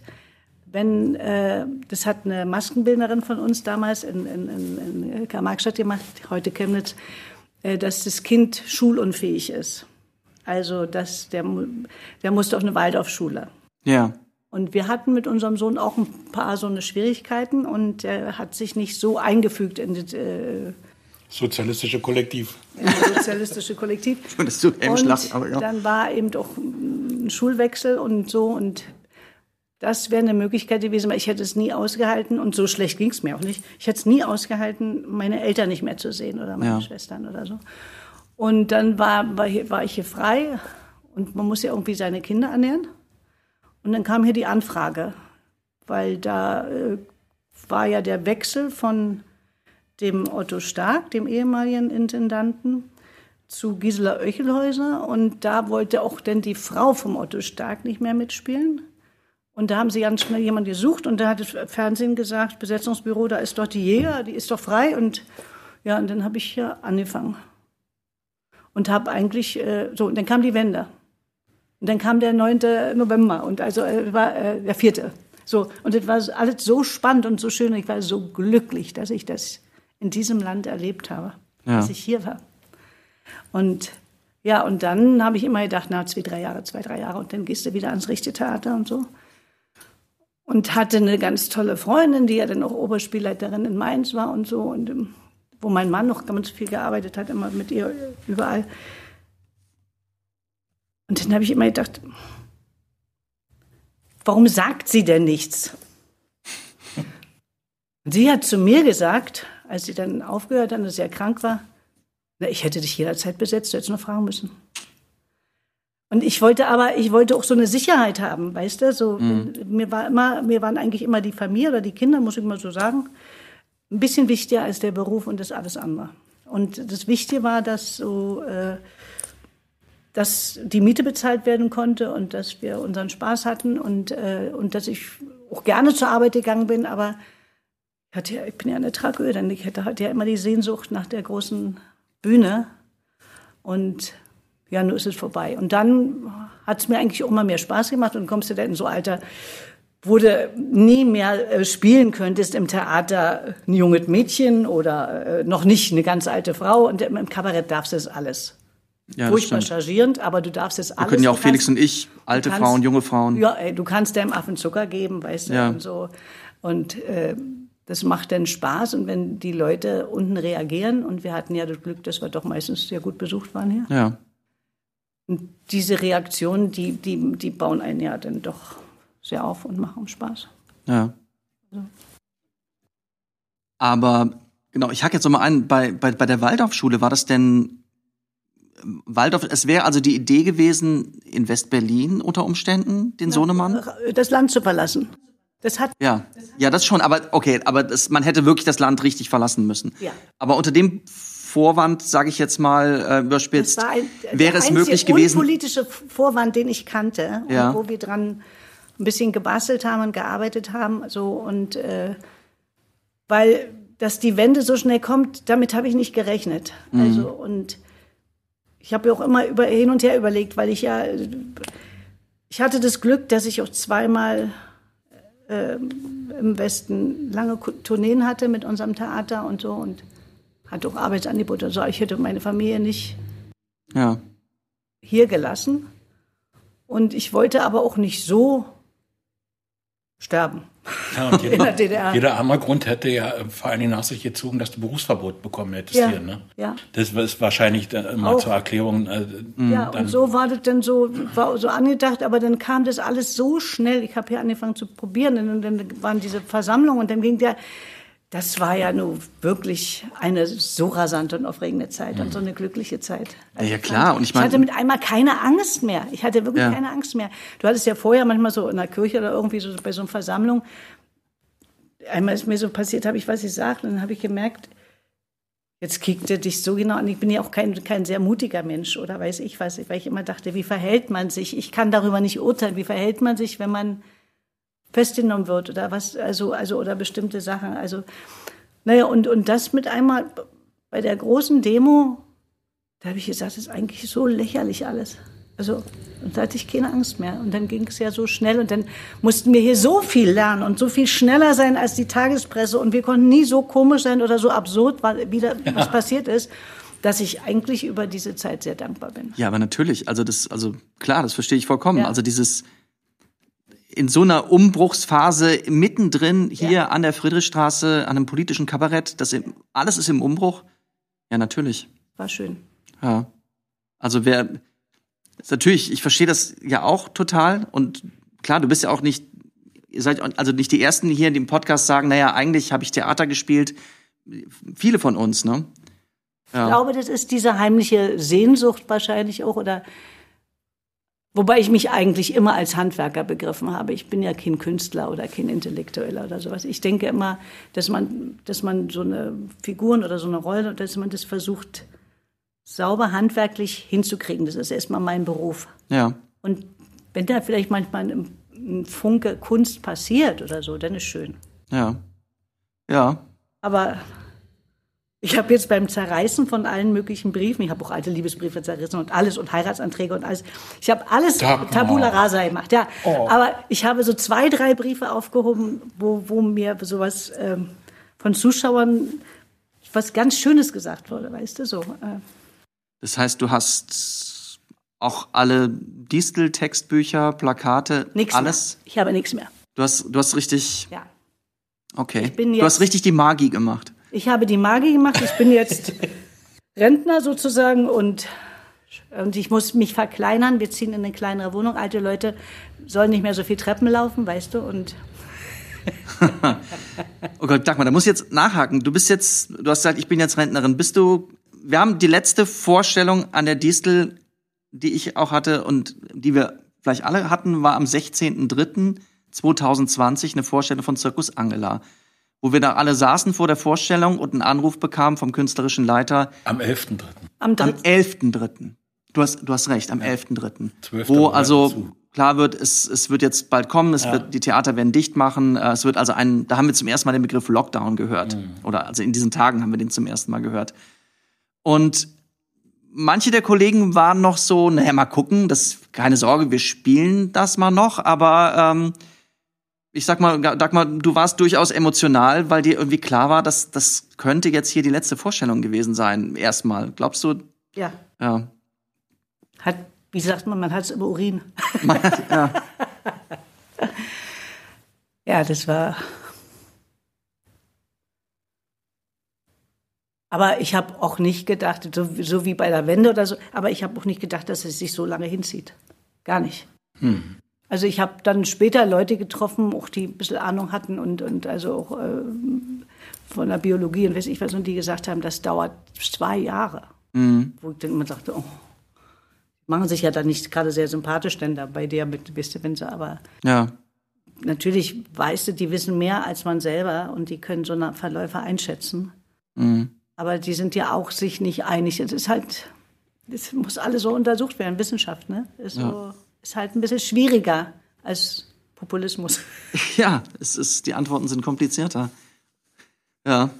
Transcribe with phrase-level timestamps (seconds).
[0.66, 6.00] Wenn, äh, das hat eine Maskenbildnerin von uns damals in, in, in, in Karl-Marx-Stadt gemacht,
[6.30, 6.94] heute Chemnitz,
[7.62, 9.86] äh, dass das Kind schulunfähig ist.
[10.44, 11.44] Also, dass der,
[12.22, 13.48] der musste auf eine Waldorfschule.
[13.84, 14.14] Ja.
[14.50, 18.54] Und wir hatten mit unserem Sohn auch ein paar so eine Schwierigkeiten und er hat
[18.54, 20.72] sich nicht so eingefügt in das, äh,
[21.32, 22.58] Sozialistische Kollektiv.
[23.14, 24.18] sozialistische Kollektiv.
[24.38, 25.60] Und das tut Helm Und ja.
[25.60, 28.84] dann war eben doch ein Schulwechsel und so und
[29.78, 33.10] das wäre eine Möglichkeit gewesen, weil ich hätte es nie ausgehalten und so schlecht ging
[33.10, 33.64] es mir auch nicht.
[33.78, 36.80] Ich hätte es nie ausgehalten, meine Eltern nicht mehr zu sehen oder meine Ja.
[36.82, 37.58] Schwestern oder so.
[38.36, 40.58] Und dann war, war, hier, war ich hier frei
[41.14, 42.88] und man muss ja irgendwie seine Kinder ernähren.
[43.82, 45.14] Und dann kam hier die Anfrage,
[45.86, 46.98] weil da äh,
[47.68, 49.22] war ja der Wechsel von
[50.00, 52.84] dem Otto Stark, dem ehemaligen Intendanten,
[53.48, 55.06] zu Gisela Oechelhäuser.
[55.06, 58.80] Und da wollte auch denn die Frau vom Otto Stark nicht mehr mitspielen.
[59.54, 63.28] Und da haben sie ganz schnell jemanden gesucht und da hat das Fernsehen gesagt, Besetzungsbüro,
[63.28, 64.96] da ist doch die Jäger, die ist doch frei.
[64.96, 65.24] Und
[65.84, 67.36] ja, und dann habe ich ja angefangen.
[68.72, 70.86] Und habe eigentlich, äh, so, und dann kam die Wende.
[71.80, 72.60] Und dann kam der 9.
[72.94, 75.10] November und also äh, war äh, der 4.
[75.44, 77.74] So, und das war alles so spannend und so schön.
[77.74, 79.61] Ich war so glücklich, dass ich das
[80.02, 81.32] in diesem Land erlebt habe,
[81.64, 81.76] Ja.
[81.76, 82.40] dass ich hier war.
[83.52, 83.92] Und
[84.42, 87.32] ja, und dann habe ich immer gedacht, na, zwei, drei Jahre, zwei, drei Jahre und
[87.32, 89.06] dann gehst du wieder ans Richtetheater und so.
[90.44, 94.46] Und hatte eine ganz tolle Freundin, die ja dann auch Oberspielleiterin in Mainz war und
[94.48, 94.62] so.
[94.62, 95.14] Und ähm,
[95.60, 97.94] wo mein Mann noch ganz viel gearbeitet hat, immer mit ihr
[98.26, 98.66] überall.
[101.08, 102.00] Und dann habe ich immer gedacht,
[104.24, 105.76] warum sagt sie denn nichts?
[108.04, 111.64] Und sie hat zu mir gesagt, als sie dann aufgehört hat, dass sie krank war,
[112.38, 114.50] na, ich hätte dich jederzeit besetzt, du hättest nur fragen müssen.
[116.10, 118.92] Und ich wollte aber, ich wollte auch so eine Sicherheit haben, weißt du?
[118.92, 122.44] So, mir war immer, mir waren eigentlich immer die Familie oder die Kinder, muss ich
[122.44, 123.08] mal so sagen,
[123.90, 126.10] ein bisschen wichtiger als der Beruf und das alles andere.
[126.44, 128.76] Und das Wichtige war, dass so, äh,
[130.12, 134.74] dass die Miete bezahlt werden konnte und dass wir unseren Spaß hatten und, äh, und
[134.74, 135.06] dass ich
[135.50, 137.14] auch gerne zur Arbeit gegangen bin, aber
[138.12, 139.48] ich, hatte ja, ich bin ja eine Tragödin.
[139.50, 141.78] Ich hatte, hatte ja immer die Sehnsucht nach der großen
[142.20, 142.66] Bühne.
[143.62, 144.12] Und
[144.70, 145.56] ja, nun ist es vorbei.
[145.58, 146.30] Und dann
[146.66, 148.86] hat es mir eigentlich auch immer mehr Spaß gemacht und kommst du dann in so
[148.86, 149.18] Alter,
[150.02, 155.64] wo du nie mehr äh, spielen könntest im Theater ein junges Mädchen oder äh, noch
[155.64, 156.86] nicht eine ganz alte Frau.
[156.88, 158.58] Und im Kabarett darfst du das alles.
[159.16, 161.06] Ja, furchtbar chargierend, aber du darfst jetzt alles.
[161.10, 163.36] Wir können ja auch du Felix kannst- und ich, alte kannst- Frauen, junge Frauen.
[163.36, 165.68] Ja, ey, du kannst deinem Affen Zucker geben, weißt du, Ja.
[165.68, 166.08] und so.
[166.62, 167.34] Und äh,
[167.86, 168.94] das macht dann Spaß.
[168.94, 172.44] Und wenn die Leute unten reagieren, und wir hatten ja das Glück, dass wir doch
[172.44, 173.86] meistens sehr gut besucht waren hier.
[173.88, 174.18] Ja.
[175.26, 178.76] Und diese Reaktionen, die, die, die bauen einen ja dann doch
[179.22, 180.48] sehr auf und machen Spaß.
[180.86, 181.12] Ja.
[183.78, 184.30] Aber
[184.70, 187.82] genau, ich hake jetzt noch mal ein, bei, bei, bei der Waldorfschule war das denn
[188.84, 193.84] Waldorf, es wäre also die Idee gewesen, in Westberlin unter Umständen den Sohnemann?
[194.14, 195.08] Das Land zu verlassen.
[195.62, 196.26] Das hat Ja,
[196.58, 199.94] ja, das schon, aber okay, aber das, man hätte wirklich das Land richtig verlassen müssen.
[200.00, 200.10] Ja.
[200.38, 204.70] Aber unter dem Vorwand, sage ich jetzt mal äh, Das überspitzt, ein, wäre der es
[204.70, 205.38] möglich gewesen.
[205.38, 207.74] unpolitische Vorwand, den ich kannte, Ja.
[207.74, 208.42] wo wir dran
[208.98, 212.14] ein bisschen gebastelt haben und gearbeitet haben, so und äh,
[213.28, 216.72] weil dass die Wende so schnell kommt, damit habe ich nicht gerechnet.
[216.90, 217.00] Mhm.
[217.02, 217.78] Also und
[218.80, 221.04] ich habe ja auch immer über, hin und her überlegt, weil ich ja
[222.48, 224.50] ich hatte das Glück, dass ich auch zweimal
[225.52, 225.74] äh,
[226.38, 230.02] im Westen lange Tourneen hatte mit unserem Theater und so und
[230.66, 231.66] hatte auch Arbeitsangebote.
[231.66, 233.16] Also ich hätte meine Familie nicht
[233.94, 234.18] Ja,
[235.02, 235.86] hier gelassen.
[236.86, 238.64] Und ich wollte aber auch nicht so
[240.18, 240.62] sterben.
[241.16, 242.12] Ja, und In der DDR.
[242.14, 245.40] jeder arme Grund hätte ja äh, vor allen Dingen nach sich gezogen, dass du Berufsverbot
[245.42, 246.20] bekommen hättest Ja, hier.
[246.20, 246.40] Ne?
[246.56, 246.74] ja.
[246.92, 249.06] Das ist wahrscheinlich mal zur Erklärung.
[249.06, 249.26] Äh,
[249.70, 253.34] Ja, und so war das dann so, war so angedacht, aber dann kam das alles
[253.34, 254.02] so schnell.
[254.02, 257.56] Ich habe hier angefangen zu probieren und dann waren diese Versammlungen und dann ging der,
[258.32, 262.98] das war ja nur wirklich eine so rasante und aufregende Zeit und so eine glückliche
[262.98, 263.36] Zeit.
[263.54, 266.06] Also Ja, klar, und ich mein- ich hatte mit einmal keine Angst mehr.
[266.12, 266.72] Ich hatte wirklich Ja.
[266.72, 267.28] keine Angst mehr.
[267.58, 270.08] Du hattest ja vorher manchmal so in der Kirche oder irgendwie so bei so einer
[270.08, 270.62] Versammlung,
[272.10, 274.68] einmal ist mir so passiert, habe ich was gesagt und dann habe ich gemerkt,
[275.80, 277.08] Jetzt kickt er dich so genau an.
[277.08, 280.06] Ich bin ja auch kein, kein sehr mutiger Mensch oder weiß ich was, weil ich
[280.06, 281.58] immer dachte, wie verhält man sich?
[281.58, 282.76] Ich kann darüber nicht urteilen.
[282.76, 284.00] Wie verhält man sich, wenn man
[284.92, 287.76] festgenommen wird oder was, also, also, oder bestimmte Sachen.
[287.76, 288.02] Also,
[288.84, 290.26] naja, und, und das mit einmal
[290.90, 292.18] bei der großen Demo,
[293.00, 295.16] da habe ich gesagt, das ist eigentlich so lächerlich alles.
[295.56, 295.82] Also,
[296.24, 297.38] und da hatte ich keine Angst mehr.
[297.40, 298.84] Und dann ging es ja so schnell und dann
[299.20, 302.92] mussten wir hier so viel lernen und so viel schneller sein als die Tagespresse und
[302.92, 306.50] wir konnten nie so komisch sein oder so absurd, weil wieder was passiert ist,
[307.02, 309.34] dass ich eigentlich über diese Zeit sehr dankbar bin.
[309.36, 311.98] Ja, aber natürlich, also das, also klar, das verstehe ich vollkommen.
[311.98, 312.06] Ja.
[312.06, 312.64] Also dieses
[313.94, 316.88] in so einer Umbruchsphase mittendrin hier Ja.
[316.88, 320.64] an der Friedrichstraße, an einem politischen Kabarett, das im, alles ist im Umbruch.
[321.30, 321.88] Ja, natürlich.
[322.16, 322.56] War schön.
[323.02, 323.26] Ja.
[323.98, 324.48] Also wer
[325.50, 328.02] natürlich, ich verstehe das ja auch total und
[328.42, 329.26] klar, du bist ja auch nicht
[329.92, 332.82] ihr seid also nicht die ersten die hier in dem Podcast sagen, naja, eigentlich habe
[332.82, 333.74] ich Theater gespielt.
[334.74, 335.64] Viele von uns, ne?
[336.46, 339.82] Ich glaube, das ist diese heimliche Sehnsucht wahrscheinlich auch oder
[341.34, 343.92] wobei ich mich eigentlich immer als Handwerker begriffen habe.
[343.92, 346.64] Ich bin ja kein Künstler oder kein Intellektueller oder sowas.
[346.64, 347.38] Ich denke immer,
[347.72, 351.84] dass man, dass man so eine Figuren oder so eine Rolle, dass man das versucht
[352.64, 354.46] sauber handwerklich hinzukriegen.
[354.46, 355.68] Das ist erstmal mein Beruf.
[355.88, 356.14] Ja.
[356.42, 356.66] Und
[357.14, 361.34] wenn da vielleicht manchmal ein, ein Funke Kunst passiert oder so, dann ist schön.
[361.70, 361.96] Ja.
[362.90, 363.18] Ja.
[363.60, 363.98] Aber
[365.24, 368.98] ich habe jetzt beim Zerreißen von allen möglichen Briefen, ich habe auch alte Liebesbriefe zerrissen
[368.98, 370.42] und alles und Heiratsanträge und alles.
[370.80, 372.88] Ich habe alles Tabula rasa gemacht, ja.
[373.04, 373.28] Oh.
[373.30, 377.70] Aber ich habe so zwei, drei Briefe aufgehoben, wo, wo mir sowas ähm,
[378.18, 379.08] von Zuschauern
[379.92, 381.82] was ganz Schönes gesagt wurde, weißt du, so.
[381.82, 382.18] Äh,
[383.00, 384.58] Das heißt, du hast
[384.98, 388.76] auch alle Distel-Textbücher, Plakate, nix alles.
[388.78, 388.82] mehr.
[388.86, 391.06] Ich habe nichts mehr, Du hast, du hast richtig, ja.
[391.96, 392.22] okay.
[392.24, 393.91] Ich bin du hast richtig die Magie gemacht.
[394.12, 395.22] Ich habe die Magie gemacht.
[395.24, 395.94] Ich bin jetzt
[396.76, 398.28] Rentner sozusagen und,
[399.10, 400.60] und ich muss mich verkleinern.
[400.60, 401.76] Wir ziehen in eine kleinere Wohnung.
[401.76, 402.36] Alte Leute
[402.86, 404.60] sollen nicht mehr so viel Treppen laufen, weißt du.
[404.60, 404.94] Und
[407.40, 408.80] Oh Gott, Dagmar, da muss ich jetzt nachhaken.
[408.80, 410.76] Du bist jetzt, du hast gesagt, ich bin jetzt Rentnerin.
[410.76, 411.30] Bist du,
[411.64, 414.18] wir haben die letzte Vorstellung an der Distel,
[414.72, 420.84] die ich auch hatte und die wir vielleicht alle hatten, war am 16.03.2020 eine Vorstellung
[420.84, 421.80] von Circus Angela.
[422.42, 426.30] Wo wir da alle saßen vor der Vorstellung und einen Anruf bekamen vom künstlerischen Leiter,
[426.44, 426.98] Am 11.3.
[427.38, 427.80] am Am dritten.
[428.32, 428.70] 11.3.
[429.12, 430.70] Du hast, du hast recht, am 11.3.
[430.82, 431.08] 12.
[431.08, 431.96] Wo also dazu.
[432.12, 435.56] klar wird, es, es wird jetzt bald kommen, es wird, die Theater werden dicht machen.
[435.56, 438.36] äh, Es wird also ein, da haben wir zum ersten Mal den Begriff Lockdown gehört.
[438.64, 440.74] Oder also in diesen Tagen haben wir den zum ersten Mal gehört.
[441.62, 442.08] Und
[442.90, 447.56] manche der Kollegen waren noch so, naja, mal gucken, das, keine Sorge, wir spielen das
[447.56, 448.92] mal noch, aber ähm,
[449.92, 454.08] ich sag mal, Dagmar, du warst durchaus emotional, weil dir irgendwie klar war, dass das
[454.16, 456.90] könnte jetzt hier die letzte Vorstellung gewesen sein, erstmal.
[456.92, 457.42] Glaubst du,
[457.74, 457.92] Ja.
[458.20, 458.48] ja.
[459.60, 459.76] Hat,
[460.10, 461.42] wie sagt man, man hat es im Urin.
[462.30, 462.50] ja.
[465.24, 465.96] Ja, das war.
[470.30, 473.70] Aber ich habe auch nicht gedacht, so, so, wie bei der Wende oder so, aber
[473.70, 475.74] ich habe auch nicht gedacht, dass es sich so lange hinzieht.
[476.24, 476.66] Gar nicht.
[476.98, 477.36] Hm.
[477.72, 481.46] Also ich habe dann später Leute getroffen, auch die ein bisschen Ahnung hatten und, und
[481.46, 482.20] also auch äh,
[483.26, 486.82] von der Biologie und weiß ich was, und die gesagt haben, das dauert zwei Jahre.
[487.14, 487.54] Mhm.
[487.62, 488.44] Wo ich dann immer sagte, oh,
[489.66, 492.86] machen sich ja dann nicht gerade sehr sympathisch denn da bei der mit, wenn sie
[492.86, 493.20] aber.
[493.42, 493.68] Ja.
[494.44, 498.38] Natürlich weißt du, die wissen mehr als man selber und die können so eine Verläufe
[498.38, 499.12] einschätzen.
[499.54, 499.92] Mhm.
[500.16, 502.00] Aber die sind ja auch sich nicht einig.
[502.00, 502.66] Es ist halt,
[503.28, 504.78] es muss alles so untersucht werden.
[504.78, 505.46] Wissenschaft, ne?
[505.56, 505.88] Ist, ja.
[505.88, 509.40] so, ist halt ein bisschen schwieriger als Populismus.
[509.96, 512.10] Ja, es ist, die Antworten sind komplizierter.
[513.26, 513.50] Ja.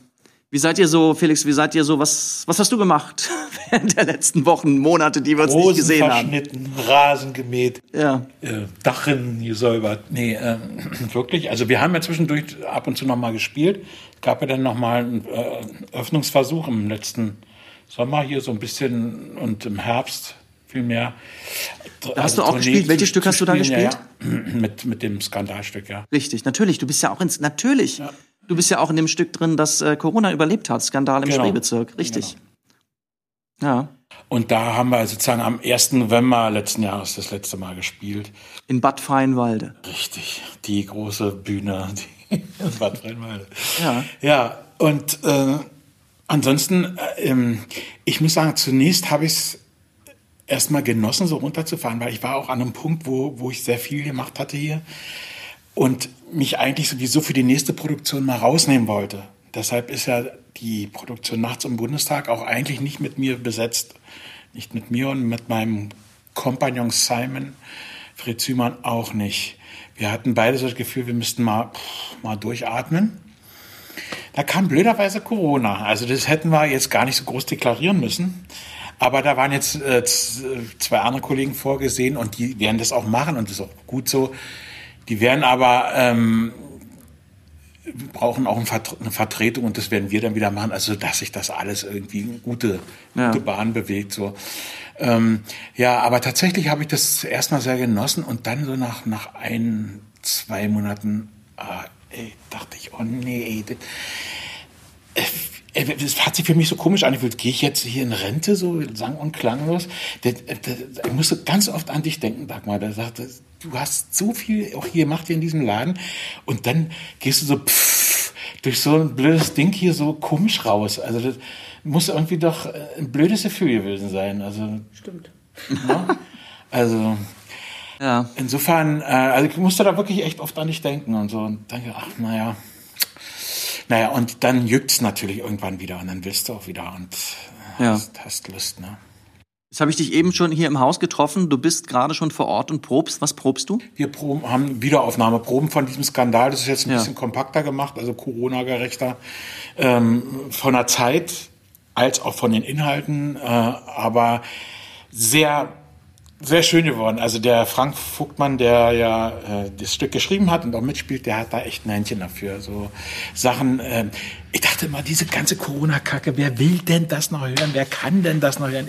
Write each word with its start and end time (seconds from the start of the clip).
Wie 0.51 0.59
seid 0.59 0.79
ihr 0.79 0.89
so, 0.89 1.15
Felix, 1.15 1.47
wie 1.47 1.53
seid 1.53 1.75
ihr 1.75 1.85
so, 1.85 1.99
was, 1.99 2.43
was 2.47 2.59
hast 2.59 2.71
du 2.73 2.77
gemacht 2.77 3.31
während 3.71 3.97
der 3.97 4.05
letzten 4.05 4.45
Wochen, 4.45 4.79
Monate, 4.79 5.23
die 5.23 5.37
wir 5.37 5.45
uns 5.45 5.53
Rosen 5.53 5.69
nicht 5.69 5.77
gesehen 5.79 6.07
verschnitten, 6.07 6.73
haben? 6.77 6.89
Rasen 6.89 7.33
gemäht, 7.33 7.81
ja. 7.95 8.27
äh, 8.41 8.63
Dachen 8.83 9.43
gesäubert. 9.43 10.11
Nee, 10.11 10.35
äh, 10.35 10.59
wirklich. 11.13 11.51
Also 11.51 11.69
wir 11.69 11.81
haben 11.81 11.95
ja 11.95 12.01
zwischendurch 12.01 12.67
ab 12.67 12.87
und 12.87 12.99
zu 12.99 13.07
noch 13.07 13.17
mal 13.17 13.33
gespielt. 13.33 13.85
Es 14.17 14.21
gab 14.21 14.43
ja 14.43 14.47
dann 14.49 14.63
noch 14.63 14.75
mal 14.75 15.05
einen 15.05 15.25
äh, 15.25 15.65
Öffnungsversuch 15.93 16.69
im 16.69 16.89
letzten 16.89 17.39
Sommer 17.89 18.23
hier 18.23 18.41
so 18.41 18.51
ein 18.51 18.59
bisschen 18.59 19.39
und 19.39 19.65
im 19.65 19.79
Herbst 19.79 20.35
viel 20.73 20.83
mehr. 20.83 21.15
Da 22.01 22.09
hast 22.11 22.17
also 22.19 22.37
du 22.37 22.49
auch 22.49 22.57
gespielt. 22.57 22.89
Welches 22.89 23.09
Stück 23.09 23.27
hast 23.27 23.41
du 23.41 23.45
da 23.45 23.55
gespielt? 23.55 23.95
Ja, 23.95 24.29
ja. 24.29 24.39
Mit, 24.55 24.85
mit 24.85 25.03
dem 25.03 25.21
Skandalstück, 25.21 25.89
ja. 25.89 26.05
Richtig, 26.13 26.45
natürlich. 26.45 26.79
Du 26.79 26.87
bist 26.87 27.03
ja 27.03 27.13
auch 27.13 27.21
ins, 27.21 27.41
natürlich. 27.41 27.99
Ja. 27.99 28.11
Du 28.49 28.57
bist 28.57 28.71
ja 28.71 28.79
auch 28.79 28.91
in 28.91 28.97
dem 28.97 29.09
Stück 29.09 29.33
drin, 29.33 29.57
das 29.57 29.81
äh, 29.81 29.97
Corona 29.97 30.33
überlebt 30.33 30.69
hat, 30.71 30.83
Skandal 30.83 31.23
im 31.23 31.29
genau. 31.29 31.43
Spreebezirk, 31.43 31.97
richtig. 31.99 32.37
Genau. 33.61 33.73
Ja. 33.75 33.89
Und 34.29 34.51
da 34.51 34.77
haben 34.77 34.91
wir 34.91 35.07
sozusagen 35.07 35.41
am 35.41 35.61
1. 35.63 35.93
November 35.93 36.51
letzten 36.51 36.83
Jahres 36.83 37.15
das 37.17 37.31
letzte 37.31 37.57
Mal 37.57 37.75
gespielt. 37.75 38.33
In 38.67 38.81
Bad 38.81 39.01
Freienwalde. 39.01 39.75
Richtig, 39.87 40.43
die 40.65 40.85
große 40.85 41.31
Bühne 41.33 41.89
die 42.31 42.35
in 42.59 42.79
Bad 42.79 42.99
Freienwalde. 42.99 43.47
Ja. 43.81 44.05
Ja, 44.21 44.59
und 44.79 45.23
äh, 45.23 45.59
ansonsten, 46.27 46.99
äh, 47.17 47.29
ähm, 47.29 47.61
ich 48.05 48.21
muss 48.21 48.35
sagen, 48.35 48.57
zunächst 48.57 49.11
habe 49.11 49.27
ich 49.27 49.33
es 49.33 49.59
erstmal 50.53 50.83
genossen, 50.83 51.27
so 51.27 51.37
runterzufahren, 51.37 51.99
weil 51.99 52.13
ich 52.13 52.23
war 52.23 52.37
auch 52.37 52.49
an 52.49 52.61
einem 52.61 52.73
Punkt, 52.73 53.07
wo, 53.07 53.39
wo 53.39 53.51
ich 53.51 53.65
sehr 53.65 53.79
viel 53.79 54.05
gemacht 54.05 54.39
hatte 54.39 54.57
hier 54.57 54.83
und 55.75 56.11
mich 56.33 56.59
eigentlich 56.59 56.89
sowieso 56.89 57.23
für 57.23 57.33
die 57.33 57.43
nächste 57.43 57.73
Produktion 57.73 58.25
mal 58.25 58.37
rausnehmen 58.37 58.87
wollte. 58.87 59.25
Deshalb 59.55 59.91
ist 59.91 60.07
ja 60.07 60.25
die 60.59 60.87
Produktion 60.87 61.41
Nachts 61.41 61.65
im 61.65 61.77
Bundestag 61.77 62.29
auch 62.29 62.43
eigentlich 62.43 62.81
nicht 62.81 63.01
mit 63.01 63.19
mir 63.19 63.37
besetzt. 63.37 63.95
Nicht 64.53 64.75
mit 64.75 64.91
mir 64.91 65.09
und 65.09 65.23
mit 65.23 65.49
meinem 65.49 65.89
Kompagnon 66.35 66.91
Simon, 66.91 67.55
Fritz 68.15 68.45
Zümann 68.45 68.85
auch 68.85 69.15
nicht. 69.15 69.57
Wir 69.97 70.13
hatten 70.13 70.35
beide 70.35 70.59
so 70.59 70.67
das 70.67 70.75
Gefühl, 70.75 71.07
wir 71.07 71.15
müssten 71.15 71.43
mal, 71.43 71.71
pff, 71.73 72.23
mal 72.23 72.37
durchatmen. 72.37 73.19
Da 74.35 74.43
kam 74.43 74.69
blöderweise 74.69 75.21
Corona. 75.21 75.85
Also 75.85 76.07
das 76.07 76.29
hätten 76.29 76.51
wir 76.51 76.67
jetzt 76.67 76.91
gar 76.91 77.07
nicht 77.07 77.17
so 77.17 77.25
groß 77.25 77.47
deklarieren 77.47 78.01
müssen. 78.01 78.47
Aber 79.03 79.21
da 79.21 79.37
waren 79.37 79.51
jetzt 79.51 79.83
äh, 79.83 80.05
zwei 80.05 81.01
andere 81.01 81.23
Kollegen 81.23 81.57
vorgesehen 81.57 82.17
und 82.17 82.39
die 82.39 82.61
werden 82.61 82.79
das 82.79 82.93
auch 82.93 83.05
machen 83.05 83.37
und 83.37 83.49
das 83.49 83.57
ist 83.57 83.61
auch 83.63 83.87
gut 83.89 84.09
so. 84.09 84.33
Die 85.09 85.21
werden 85.21 85.43
aber 85.43 85.91
ähm, 85.97 86.53
brauchen 88.13 88.47
auch 88.47 88.59
eine 88.59 89.11
Vertretung 89.11 89.65
und 89.65 89.77
das 89.77 89.91
werden 89.91 90.13
wir 90.13 90.21
dann 90.21 90.37
wieder 90.37 90.53
machen, 90.53 90.71
also 90.71 90.95
dass 90.95 91.19
sich 91.19 91.33
das 91.33 91.51
alles 91.51 91.83
irgendwie 91.83 92.21
in 92.21 92.43
gute, 92.45 92.79
ja. 93.17 93.33
gute 93.33 93.41
Bahn 93.41 93.73
bewegt. 93.73 94.13
So. 94.13 94.35
Ähm, 94.99 95.41
ja, 95.75 95.99
aber 95.99 96.21
tatsächlich 96.21 96.69
habe 96.69 96.83
ich 96.83 96.89
das 96.89 97.25
erstmal 97.25 97.61
sehr 97.61 97.79
genossen 97.79 98.23
und 98.23 98.47
dann 98.47 98.65
so 98.65 98.77
nach, 98.77 99.05
nach 99.05 99.35
ein, 99.35 99.99
zwei 100.23 100.69
Monaten 100.69 101.29
ah, 101.57 101.87
ey, 102.11 102.35
dachte 102.51 102.77
ich, 102.77 102.93
oh 102.95 103.03
nee, 103.03 103.43
ey, 103.43 103.65
das 103.67 105.52
hat 105.75 106.37
sich 106.37 106.45
für 106.45 106.55
mich 106.55 106.69
so 106.69 106.77
komisch 106.77 107.05
angefühlt. 107.05 107.39
Gehe 107.39 107.51
ich 107.51 107.63
jetzt 107.63 107.85
hier 107.85 108.03
in 108.03 108.13
Rente, 108.13 108.57
so 108.57 108.83
sang- 108.95 109.17
und 109.17 109.33
klanglos? 109.33 109.89
Das, 110.23 110.35
das, 110.45 110.77
ich 111.07 111.13
musste 111.13 111.39
ganz 111.45 111.69
oft 111.69 111.91
an 111.91 112.03
dich 112.03 112.21
denken, 112.21 112.47
Dagmar. 112.47 112.79
Da 112.79 112.93
sagte, 112.93 113.29
du 113.61 113.73
hast 113.73 114.15
so 114.15 114.35
viel 114.35 114.75
auch 114.77 114.87
hier 114.87 115.05
gemacht 115.05 115.27
hier 115.27 115.35
in 115.35 115.41
diesem 115.41 115.63
Laden 115.63 115.99
und 116.45 116.67
dann 116.67 116.91
gehst 117.21 117.43
du 117.43 117.47
so 117.47 117.57
pff, 117.59 118.35
durch 118.63 118.81
so 118.81 118.97
ein 118.97 119.17
blödes 119.17 119.55
Ding 119.55 119.73
hier 119.73 119.95
so 119.95 120.13
komisch 120.13 120.65
raus. 120.65 120.99
Also 120.99 121.21
das 121.21 121.37
muss 121.85 122.09
irgendwie 122.09 122.39
doch 122.39 122.73
ein 122.99 123.11
blödes 123.11 123.43
Gefühl 123.43 123.81
gewesen 123.81 124.11
sein. 124.11 124.43
Also 124.43 124.81
stimmt. 124.93 125.31
Ja? 125.89 126.17
Also 126.71 127.19
ja. 128.01 128.31
insofern, 128.37 129.03
äh, 129.03 129.05
also 129.05 129.47
ich 129.47 129.57
musste 129.59 129.85
da 129.85 129.97
wirklich 129.97 130.25
echt 130.25 130.41
oft 130.41 130.59
an 130.59 130.69
dich 130.69 130.81
denken 130.81 131.15
und 131.15 131.31
so 131.31 131.41
und 131.41 131.71
denke, 131.71 131.95
ach 131.97 132.07
naja. 132.19 132.57
Naja, 133.93 134.09
und 134.09 134.43
dann 134.43 134.67
juckt's 134.67 135.03
natürlich 135.03 135.41
irgendwann 135.41 135.79
wieder 135.79 136.01
und 136.01 136.07
dann 136.07 136.25
willst 136.25 136.49
du 136.49 136.55
auch 136.55 136.67
wieder 136.67 136.95
und 136.97 137.15
ja. 137.79 137.91
hast, 137.91 138.25
hast 138.25 138.49
Lust, 138.49 138.81
ne? 138.81 138.97
Jetzt 139.71 139.83
habe 139.83 139.91
ich 139.91 139.99
dich 139.99 140.15
eben 140.15 140.33
schon 140.33 140.51
hier 140.51 140.67
im 140.67 140.81
Haus 140.81 140.99
getroffen. 140.99 141.51
Du 141.51 141.59
bist 141.59 141.89
gerade 141.89 142.15
schon 142.15 142.31
vor 142.31 142.47
Ort 142.47 142.71
und 142.71 142.81
probst. 142.81 143.21
Was 143.21 143.35
probst 143.35 143.69
du? 143.69 143.81
Wir 143.95 144.11
proben, 144.11 144.51
haben 144.51 144.81
Wiederaufnahmeproben 144.81 145.69
von 145.69 145.85
diesem 145.85 146.05
Skandal. 146.05 146.53
Das 146.53 146.61
ist 146.61 146.69
jetzt 146.69 146.87
ein 146.87 146.93
ja. 146.93 146.97
bisschen 146.97 147.15
kompakter 147.15 147.63
gemacht, 147.63 147.99
also 147.99 148.15
Corona-gerechter. 148.15 149.19
Ähm, 149.77 150.23
von 150.49 150.73
der 150.73 150.87
Zeit 150.87 151.51
als 151.93 152.23
auch 152.23 152.35
von 152.35 152.51
den 152.51 152.63
Inhalten, 152.63 153.37
äh, 153.37 153.41
aber 153.41 154.41
sehr 155.11 155.69
sehr 156.45 156.63
schön 156.63 156.85
geworden. 156.85 157.19
Also 157.19 157.39
der 157.39 157.67
Frank 157.67 157.97
Vogtmann, 157.97 158.59
der 158.59 158.93
ja 158.93 159.29
äh, 159.29 159.71
das 159.77 159.95
Stück 159.95 160.13
geschrieben 160.13 160.51
hat 160.51 160.65
und 160.65 160.75
auch 160.75 160.81
mitspielt, 160.81 161.27
der 161.27 161.39
hat 161.39 161.53
da 161.53 161.63
echt 161.63 161.87
ein 161.87 161.91
Händchen 161.91 162.21
dafür. 162.21 162.61
So 162.61 162.91
Sachen. 163.35 163.81
Äh, 163.81 164.07
ich 164.51 164.61
dachte 164.61 164.87
immer, 164.87 165.03
diese 165.03 165.25
ganze 165.25 165.57
Corona-Kacke, 165.57 166.37
wer 166.37 166.59
will 166.59 166.79
denn 166.81 167.09
das 167.09 167.31
noch 167.31 167.41
hören? 167.41 167.71
Wer 167.73 167.87
kann 167.87 168.23
denn 168.23 168.41
das 168.41 168.59
noch 168.59 168.69
hören? 168.69 168.87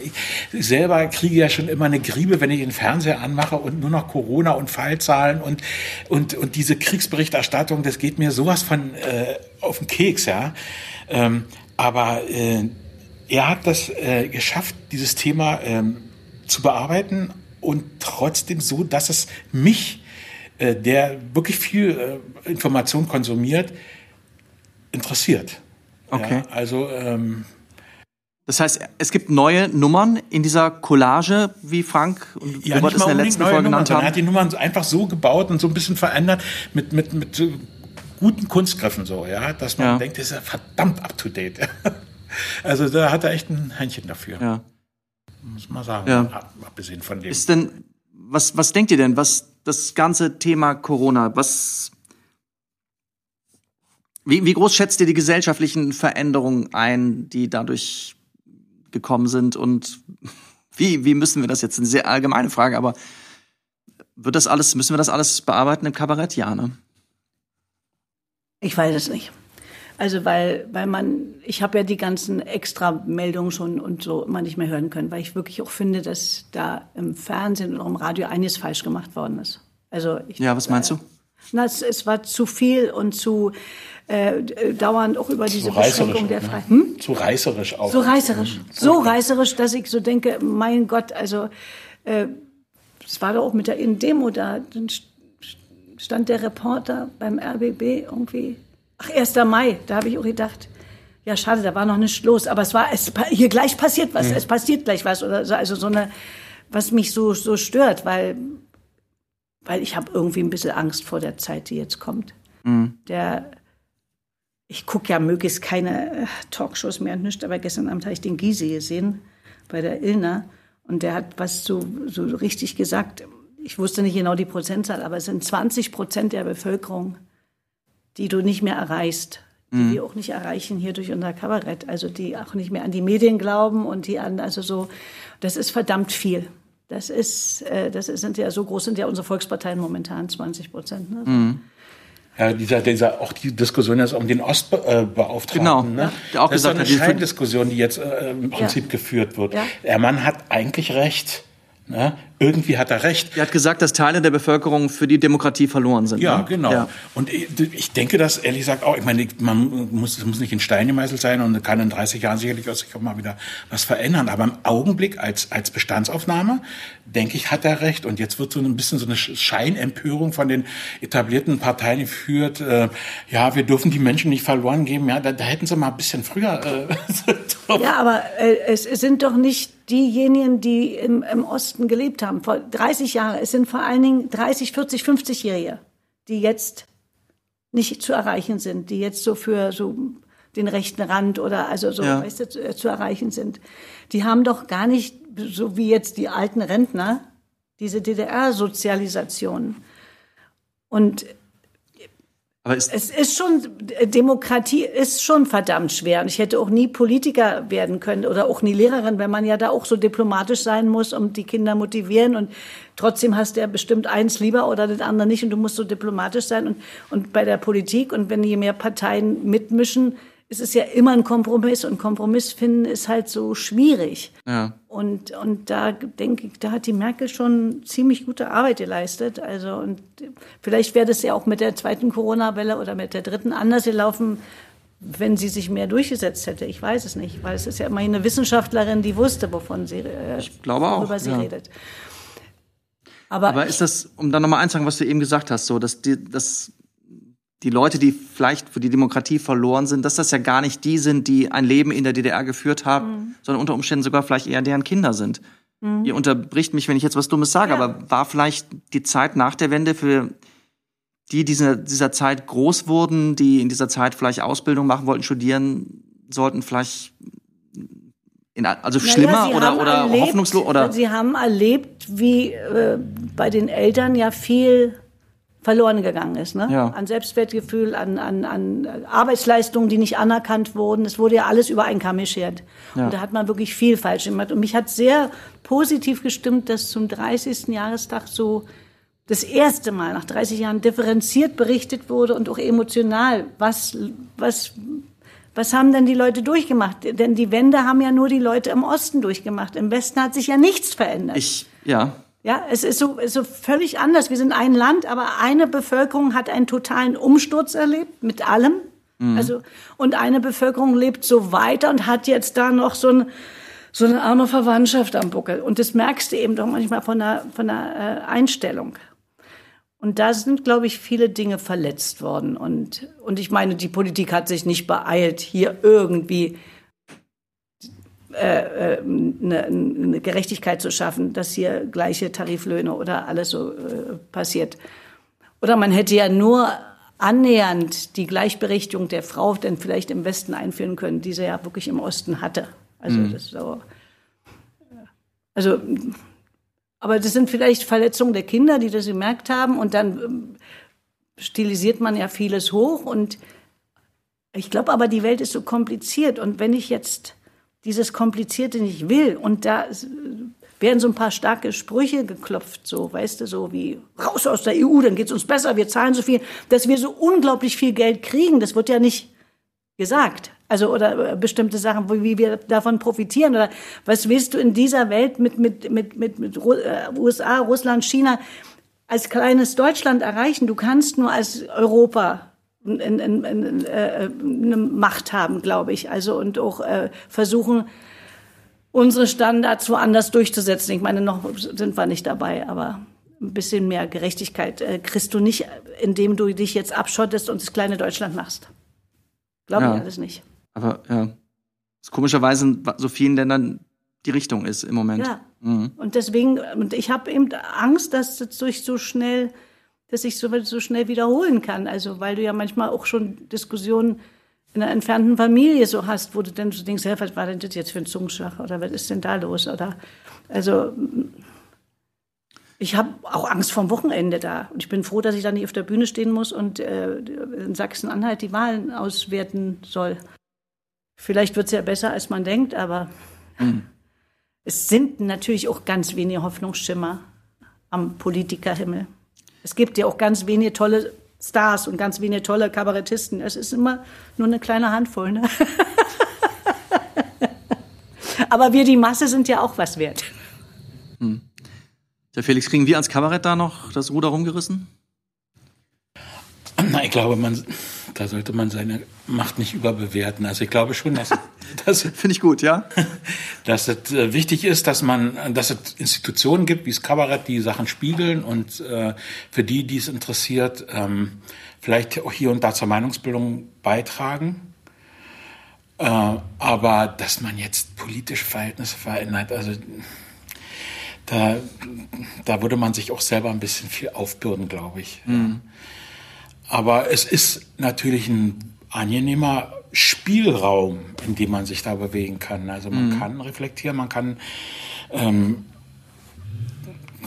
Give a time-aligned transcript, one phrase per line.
[0.51, 3.89] Ich selber kriege ja schon immer eine Griebe, wenn ich den Fernseher anmache und nur
[3.89, 5.61] noch Corona und Fallzahlen und
[6.09, 10.53] und und diese Kriegsberichterstattung, das geht mir sowas von äh, auf den Keks, ja.
[11.07, 11.45] Ähm,
[11.77, 12.65] aber äh,
[13.29, 15.97] er hat das äh, geschafft, dieses Thema ähm,
[16.45, 20.03] zu bearbeiten und trotzdem so, dass es mich,
[20.57, 23.73] äh, der wirklich viel äh, Information konsumiert,
[24.91, 25.61] interessiert.
[26.09, 26.43] Okay.
[26.45, 27.45] Ja, also ähm,
[28.45, 33.01] das heißt, es gibt neue Nummern in dieser Collage, wie Frank und ja, Robert es
[33.01, 34.01] in der letzten Folge genannt haben.
[34.01, 37.35] Er hat die Nummern einfach so gebaut und so ein bisschen verändert mit, mit, mit
[37.35, 37.49] so
[38.19, 39.97] guten Kunstgriffen so, ja, dass man ja.
[39.97, 41.59] denkt, das ist ja verdammt up to date.
[42.63, 44.37] also da hat er echt ein Händchen dafür.
[44.41, 44.63] Ja
[45.43, 46.09] muss man sagen.
[46.09, 46.49] Ja.
[46.65, 47.31] Abgesehen von dem.
[47.31, 51.91] Ist denn, was, was denkt ihr denn, was das ganze Thema Corona, was,
[54.25, 58.15] wie, wie groß schätzt ihr die gesellschaftlichen Veränderungen ein, die dadurch
[58.91, 59.99] gekommen sind und
[60.75, 62.93] wie, wie müssen wir das jetzt, eine sehr allgemeine Frage, aber
[64.15, 66.35] wird das alles, müssen wir das alles bearbeiten im Kabarett?
[66.35, 66.71] Ja, ne?
[68.59, 69.31] Ich weiß es nicht.
[69.97, 74.57] Also weil, weil man, ich habe ja die ganzen Extra-Meldungen schon und so immer nicht
[74.57, 78.27] mehr hören können, weil ich wirklich auch finde, dass da im Fernsehen oder im Radio
[78.27, 79.61] einiges falsch gemacht worden ist.
[79.91, 80.99] Also ich, Ja, was meinst du?
[81.51, 83.51] Na, es, es war zu viel und zu
[84.07, 84.41] äh,
[84.73, 85.97] dauernd auch über diese Zu reißerisch.
[86.13, 86.47] Beschränkung der ne?
[86.47, 86.69] Freiheit.
[86.69, 86.99] Hm?
[86.99, 87.91] Zu reißerisch auch.
[87.91, 88.59] So reißerisch.
[88.71, 91.49] So reißerisch, dass ich so denke, mein Gott, also
[92.05, 92.27] äh,
[93.05, 95.03] es war doch auch mit der In-Demo da, dann st-
[95.97, 98.55] stand der Reporter beim RBB irgendwie,
[99.03, 99.35] ach, 1.
[99.45, 100.69] Mai, da habe ich auch gedacht,
[101.25, 104.29] ja, schade, da war noch nichts los, aber es war, es, hier gleich passiert was,
[104.31, 106.11] es passiert gleich was, oder so, also so eine,
[106.69, 108.35] was mich so, so stört, weil,
[109.61, 112.33] weil ich habe irgendwie ein bisschen Angst vor der Zeit, die jetzt kommt.
[113.07, 113.51] Der,
[114.67, 118.21] ich gucke ja möglichst keine äh, Talkshows mehr und nichts, aber gestern Abend habe ich
[118.21, 119.21] den Gysi gesehen
[119.69, 120.45] bei der Ilna
[120.83, 123.23] und der hat was so, so richtig gesagt.
[123.63, 127.17] Ich wusste nicht genau die Prozentzahl, aber es sind 20 Prozent der Bevölkerung,
[128.17, 129.39] die du nicht mehr erreichst,
[129.71, 132.91] die wir auch nicht erreichen hier durch unser Kabarett, also die auch nicht mehr an
[132.91, 134.87] die Medien glauben und die an, also so,
[135.39, 136.45] das ist verdammt viel.
[136.89, 140.71] Das ist, äh, das ist, sind ja so groß sind ja unsere Volksparteien momentan 20
[140.71, 141.09] Prozent.
[141.09, 141.57] Ne?
[142.37, 145.59] Ja, dieser, dieser, auch die Diskussion jetzt um den Ostbeauftragten.
[145.59, 146.11] Genau, ne?
[146.33, 149.37] ja, auch das ist gesagt eine hat, die- Scheindiskussion, die jetzt äh, im Prinzip geführt
[149.37, 149.55] wird.
[149.55, 149.63] Ja.
[149.83, 151.43] Der Mann hat eigentlich recht.
[151.87, 152.13] Ne?
[152.39, 153.37] Irgendwie hat er recht.
[153.37, 156.21] Er hat gesagt, dass Teile der Bevölkerung für die Demokratie verloren sind.
[156.21, 156.45] Ja, ne?
[156.47, 156.71] genau.
[156.71, 156.89] Ja.
[157.13, 158.97] Und ich, denke das ehrlich gesagt auch.
[158.97, 162.21] Ich meine, man muss, es muss nicht in Stein gemeißelt sein und kann in 30
[162.21, 163.37] Jahren sicherlich auch sich auch mal wieder
[163.69, 164.29] was verändern.
[164.29, 166.61] Aber im Augenblick als, als Bestandsaufnahme,
[167.05, 168.05] denke ich, hat er recht.
[168.05, 170.65] Und jetzt wird so ein bisschen so eine Scheinempörung von den
[171.01, 172.59] etablierten Parteien geführt.
[172.59, 172.89] Äh,
[173.29, 175.07] ja, wir dürfen die Menschen nicht verloren geben.
[175.07, 176.93] Ja, da, da hätten sie mal ein bisschen früher äh,
[177.81, 182.43] Ja, aber äh, es, es sind doch nicht diejenigen, die im, im Osten gelebt haben,
[182.43, 183.39] vor 30 Jahren.
[183.41, 185.79] Es sind vor allen Dingen 30, 40, 50-Jährige,
[186.27, 186.85] die jetzt
[187.71, 189.95] nicht zu erreichen sind, die jetzt so für so
[190.55, 192.21] den rechten Rand oder also so Ja.
[192.21, 193.59] weißt du, zu, zu erreichen sind.
[194.11, 197.21] Die haben doch gar nicht, so wie jetzt die alten Rentner,
[197.79, 199.77] diese DDR-Sozialisation.
[200.89, 201.25] Und
[202.65, 203.61] Aber ist, es ist schon,
[204.05, 206.21] Demokratie ist schon verdammt schwer.
[206.21, 209.57] Und ich hätte auch nie Politiker werden können oder auch nie Lehrerin, wenn man ja
[209.57, 212.37] da auch so diplomatisch sein muss und die Kinder motivieren.
[212.37, 212.51] Und
[212.95, 215.43] trotzdem hast du ja bestimmt eins lieber oder das andere nicht.
[215.43, 216.67] Und du musst so diplomatisch sein.
[216.67, 216.77] Und,
[217.09, 220.15] und bei der Politik und wenn je mehr Parteien mitmischen,
[220.53, 221.83] ist es ja immer ein Kompromiss.
[221.83, 224.31] Und Kompromiss finden ist halt so schwierig.
[224.47, 224.73] ja.
[224.87, 229.39] Und, und da denke ich, da hat die Merkel schon ziemlich gute Arbeit geleistet.
[229.39, 230.03] Also, und
[230.61, 234.37] vielleicht wäre das ja auch mit der zweiten Corona-Welle oder mit der dritten anders gelaufen,
[234.99, 236.65] wenn sie sich mehr durchgesetzt hätte.
[236.65, 240.01] Ich weiß es nicht, weil es ist ja immerhin eine Wissenschaftlerin, die wusste, wovon sie,
[240.01, 241.37] äh, Ich glaube auch, worüber sie ja.
[241.37, 241.71] redet.
[243.29, 246.03] Aber, Aber ist das, um dann nochmal einzusagen, was du eben gesagt hast, so, dass
[246.03, 246.71] die, dass
[247.63, 250.97] die Leute, die vielleicht für die Demokratie verloren sind, dass das ja gar nicht die
[250.97, 253.35] sind, die ein Leben in der DDR geführt haben, Mhm.
[253.41, 255.41] sondern unter Umständen sogar vielleicht eher deren Kinder sind.
[256.05, 257.77] Ihr unterbricht mich, wenn ich jetzt was Dummes sage, Ja.
[257.77, 260.29] aber war vielleicht die Zeit nach der Wende für
[261.31, 266.03] die dieser, dieser Zeit groß wurden, die in dieser Zeit vielleicht Ausbildung machen wollten, studieren
[266.29, 267.11] sollten, vielleicht
[268.53, 272.97] in, also Naja, schlimmer oder, oder erlebt- hoffnungslos oder Sie haben erlebt, wie äh,
[273.35, 274.95] bei den Eltern ja viel
[275.63, 276.55] verloren gegangen ist.
[276.55, 276.67] Ne?
[276.69, 276.87] Ja.
[276.87, 281.05] An Selbstwertgefühl, an, an, an Arbeitsleistungen, die nicht anerkannt wurden.
[281.05, 282.63] Es wurde ja alles über einen Kamm geschert.
[282.95, 283.05] Ja.
[283.05, 284.51] Und da hat man wirklich viel falsch gemacht.
[284.51, 285.31] Und mich hat sehr
[285.63, 287.69] positiv gestimmt, dass zum 30.
[287.69, 288.65] Jahrestag so
[289.27, 293.45] das erste Mal nach 30 Jahren differenziert berichtet wurde und auch emotional.
[293.57, 293.97] Was,
[294.37, 294.73] was,
[295.55, 296.97] was haben denn die Leute durchgemacht?
[297.03, 299.77] Denn die Wende haben ja nur die Leute im Osten durchgemacht.
[299.77, 301.37] Im Westen hat sich ja nichts verändert.
[301.37, 304.29] ich, ja, Ja, es ist so, ist so völlig anders.
[304.29, 308.73] Wir sind ein Land, aber eine Bevölkerung hat einen totalen Umsturz erlebt mit allem.
[309.37, 309.61] Also,
[309.95, 313.25] und eine Bevölkerung lebt so weiter und hat jetzt da noch so, ein,
[313.93, 315.61] so eine arme Verwandtschaft am Buckel.
[315.61, 318.95] Und das merkst du eben doch manchmal von der, von der äh, Einstellung.
[319.99, 322.57] Und da sind, glaube ich, viele Dinge verletzt worden.
[322.57, 326.57] Und, und ich meine, die Politik hat sich nicht beeilt, hier irgendwie
[328.33, 334.17] äh, äh, eine, eine Gerechtigkeit zu schaffen, dass hier gleiche Tariflöhne oder alles so äh,
[334.31, 334.77] passiert.
[335.61, 336.69] Oder man hätte ja nur
[337.17, 341.87] annähernd die Gleichberechtigung der Frau denn vielleicht im Westen einführen können, die sie ja wirklich
[341.87, 342.67] im Osten hatte.
[342.99, 343.81] Also das ist so.
[345.53, 345.79] Also,
[346.99, 350.55] aber das sind vielleicht Verletzungen der Kinder, die das gemerkt haben und dann ähm,
[351.37, 353.37] stilisiert man ja vieles hoch und
[354.53, 357.35] ich glaube aber, die Welt ist so kompliziert und wenn ich jetzt
[357.85, 359.85] dieses Komplizierte nicht will und da
[360.79, 364.73] werden so ein paar starke Sprüche geklopft, so, weißt du, so wie raus aus der
[364.75, 368.21] EU, dann geht's uns besser, wir zahlen so viel, dass wir so unglaublich viel Geld
[368.21, 369.33] kriegen, das wird ja nicht
[369.97, 370.51] gesagt.
[370.67, 373.69] Also oder bestimmte Sachen, wie wir davon profitieren oder
[374.05, 378.39] was willst du in dieser Welt mit mit mit mit, mit USA, Russland, China
[379.07, 380.65] als kleines Deutschland erreichen?
[380.65, 382.52] Du kannst nur als Europa
[382.85, 386.09] in, in, in, äh, eine Macht haben, glaube ich.
[386.11, 387.87] Also und auch äh, versuchen
[388.91, 390.95] unsere Standards woanders durchzusetzen.
[390.95, 392.99] Ich meine, noch sind wir nicht dabei, aber
[393.41, 395.65] ein bisschen mehr Gerechtigkeit äh, kriegst du nicht,
[396.01, 398.69] indem du dich jetzt abschottest und das kleine Deutschland machst.
[399.65, 399.95] Glaube Ja.
[399.95, 400.43] ich alles nicht.
[400.73, 401.29] Aber ja.
[402.01, 403.79] Das komischerweise in so vielen Ländern
[404.25, 405.25] die Richtung ist im Moment.
[405.25, 405.41] Ja.
[405.61, 405.91] Mhm.
[405.97, 409.51] Und deswegen, und ich habe eben Angst, dass das durch so schnell,
[410.13, 411.87] dass ich so, so schnell wiederholen kann.
[411.87, 414.19] Also, weil du ja manchmal auch schon Diskussionen
[414.75, 417.59] in einer entfernten Familie so hast, wo du dann so denkst, ja, was war denn
[417.59, 419.67] das jetzt für ein Zungenschlag oder was ist denn da los?
[419.67, 419.97] Oder
[420.49, 420.93] also
[422.77, 424.69] ich habe auch Angst vom Wochenende da.
[424.71, 427.15] Und ich bin froh, dass ich da nicht auf der Bühne stehen muss und äh,
[427.17, 430.17] in Sachsen-Anhalt die Wahlen auswerten soll.
[431.15, 433.09] Vielleicht wird es ja besser, als man denkt, aber
[434.63, 437.19] es sind natürlich auch ganz wenige Hoffnungsschimmer
[437.89, 439.07] am Politikerhimmel.
[439.63, 443.41] Es gibt ja auch ganz wenige tolle Stars und ganz wenige tolle Kabarettisten.
[443.41, 444.03] Es ist immer
[444.37, 445.31] nur eine kleine Handvoll.
[445.31, 445.41] Ne?
[448.49, 450.23] Aber wir, die Masse, sind ja auch was wert.
[452.35, 454.87] Der Felix, kriegen wir als Kabarett da noch das Ruder rumgerissen?
[456.89, 457.65] Na, ich glaube, man,
[458.13, 460.45] da sollte man seine Macht nicht überbewerten.
[460.45, 461.29] Also ich glaube schon, dass,
[461.85, 462.85] dass, Finde ich gut, ja?
[463.65, 467.59] dass es äh, wichtig ist, dass man, dass es Institutionen gibt, wie das Kabarett, die
[467.59, 469.13] Sachen spiegeln und äh,
[469.51, 471.33] für die, die es interessiert, ähm,
[471.81, 474.73] vielleicht auch hier und da zur Meinungsbildung beitragen.
[475.97, 476.05] Äh,
[476.59, 479.71] aber dass man jetzt politische Verhältnisse verändert, also
[481.25, 481.57] da,
[482.45, 485.21] da würde man sich auch selber ein bisschen viel aufbürden, glaube ich.
[485.25, 485.55] Ja.
[486.67, 488.57] Aber es ist natürlich ein
[488.89, 492.69] angenehmer Spielraum, in dem man sich da bewegen kann.
[492.69, 494.37] Also man kann reflektieren, man kann,
[495.11, 495.65] ähm,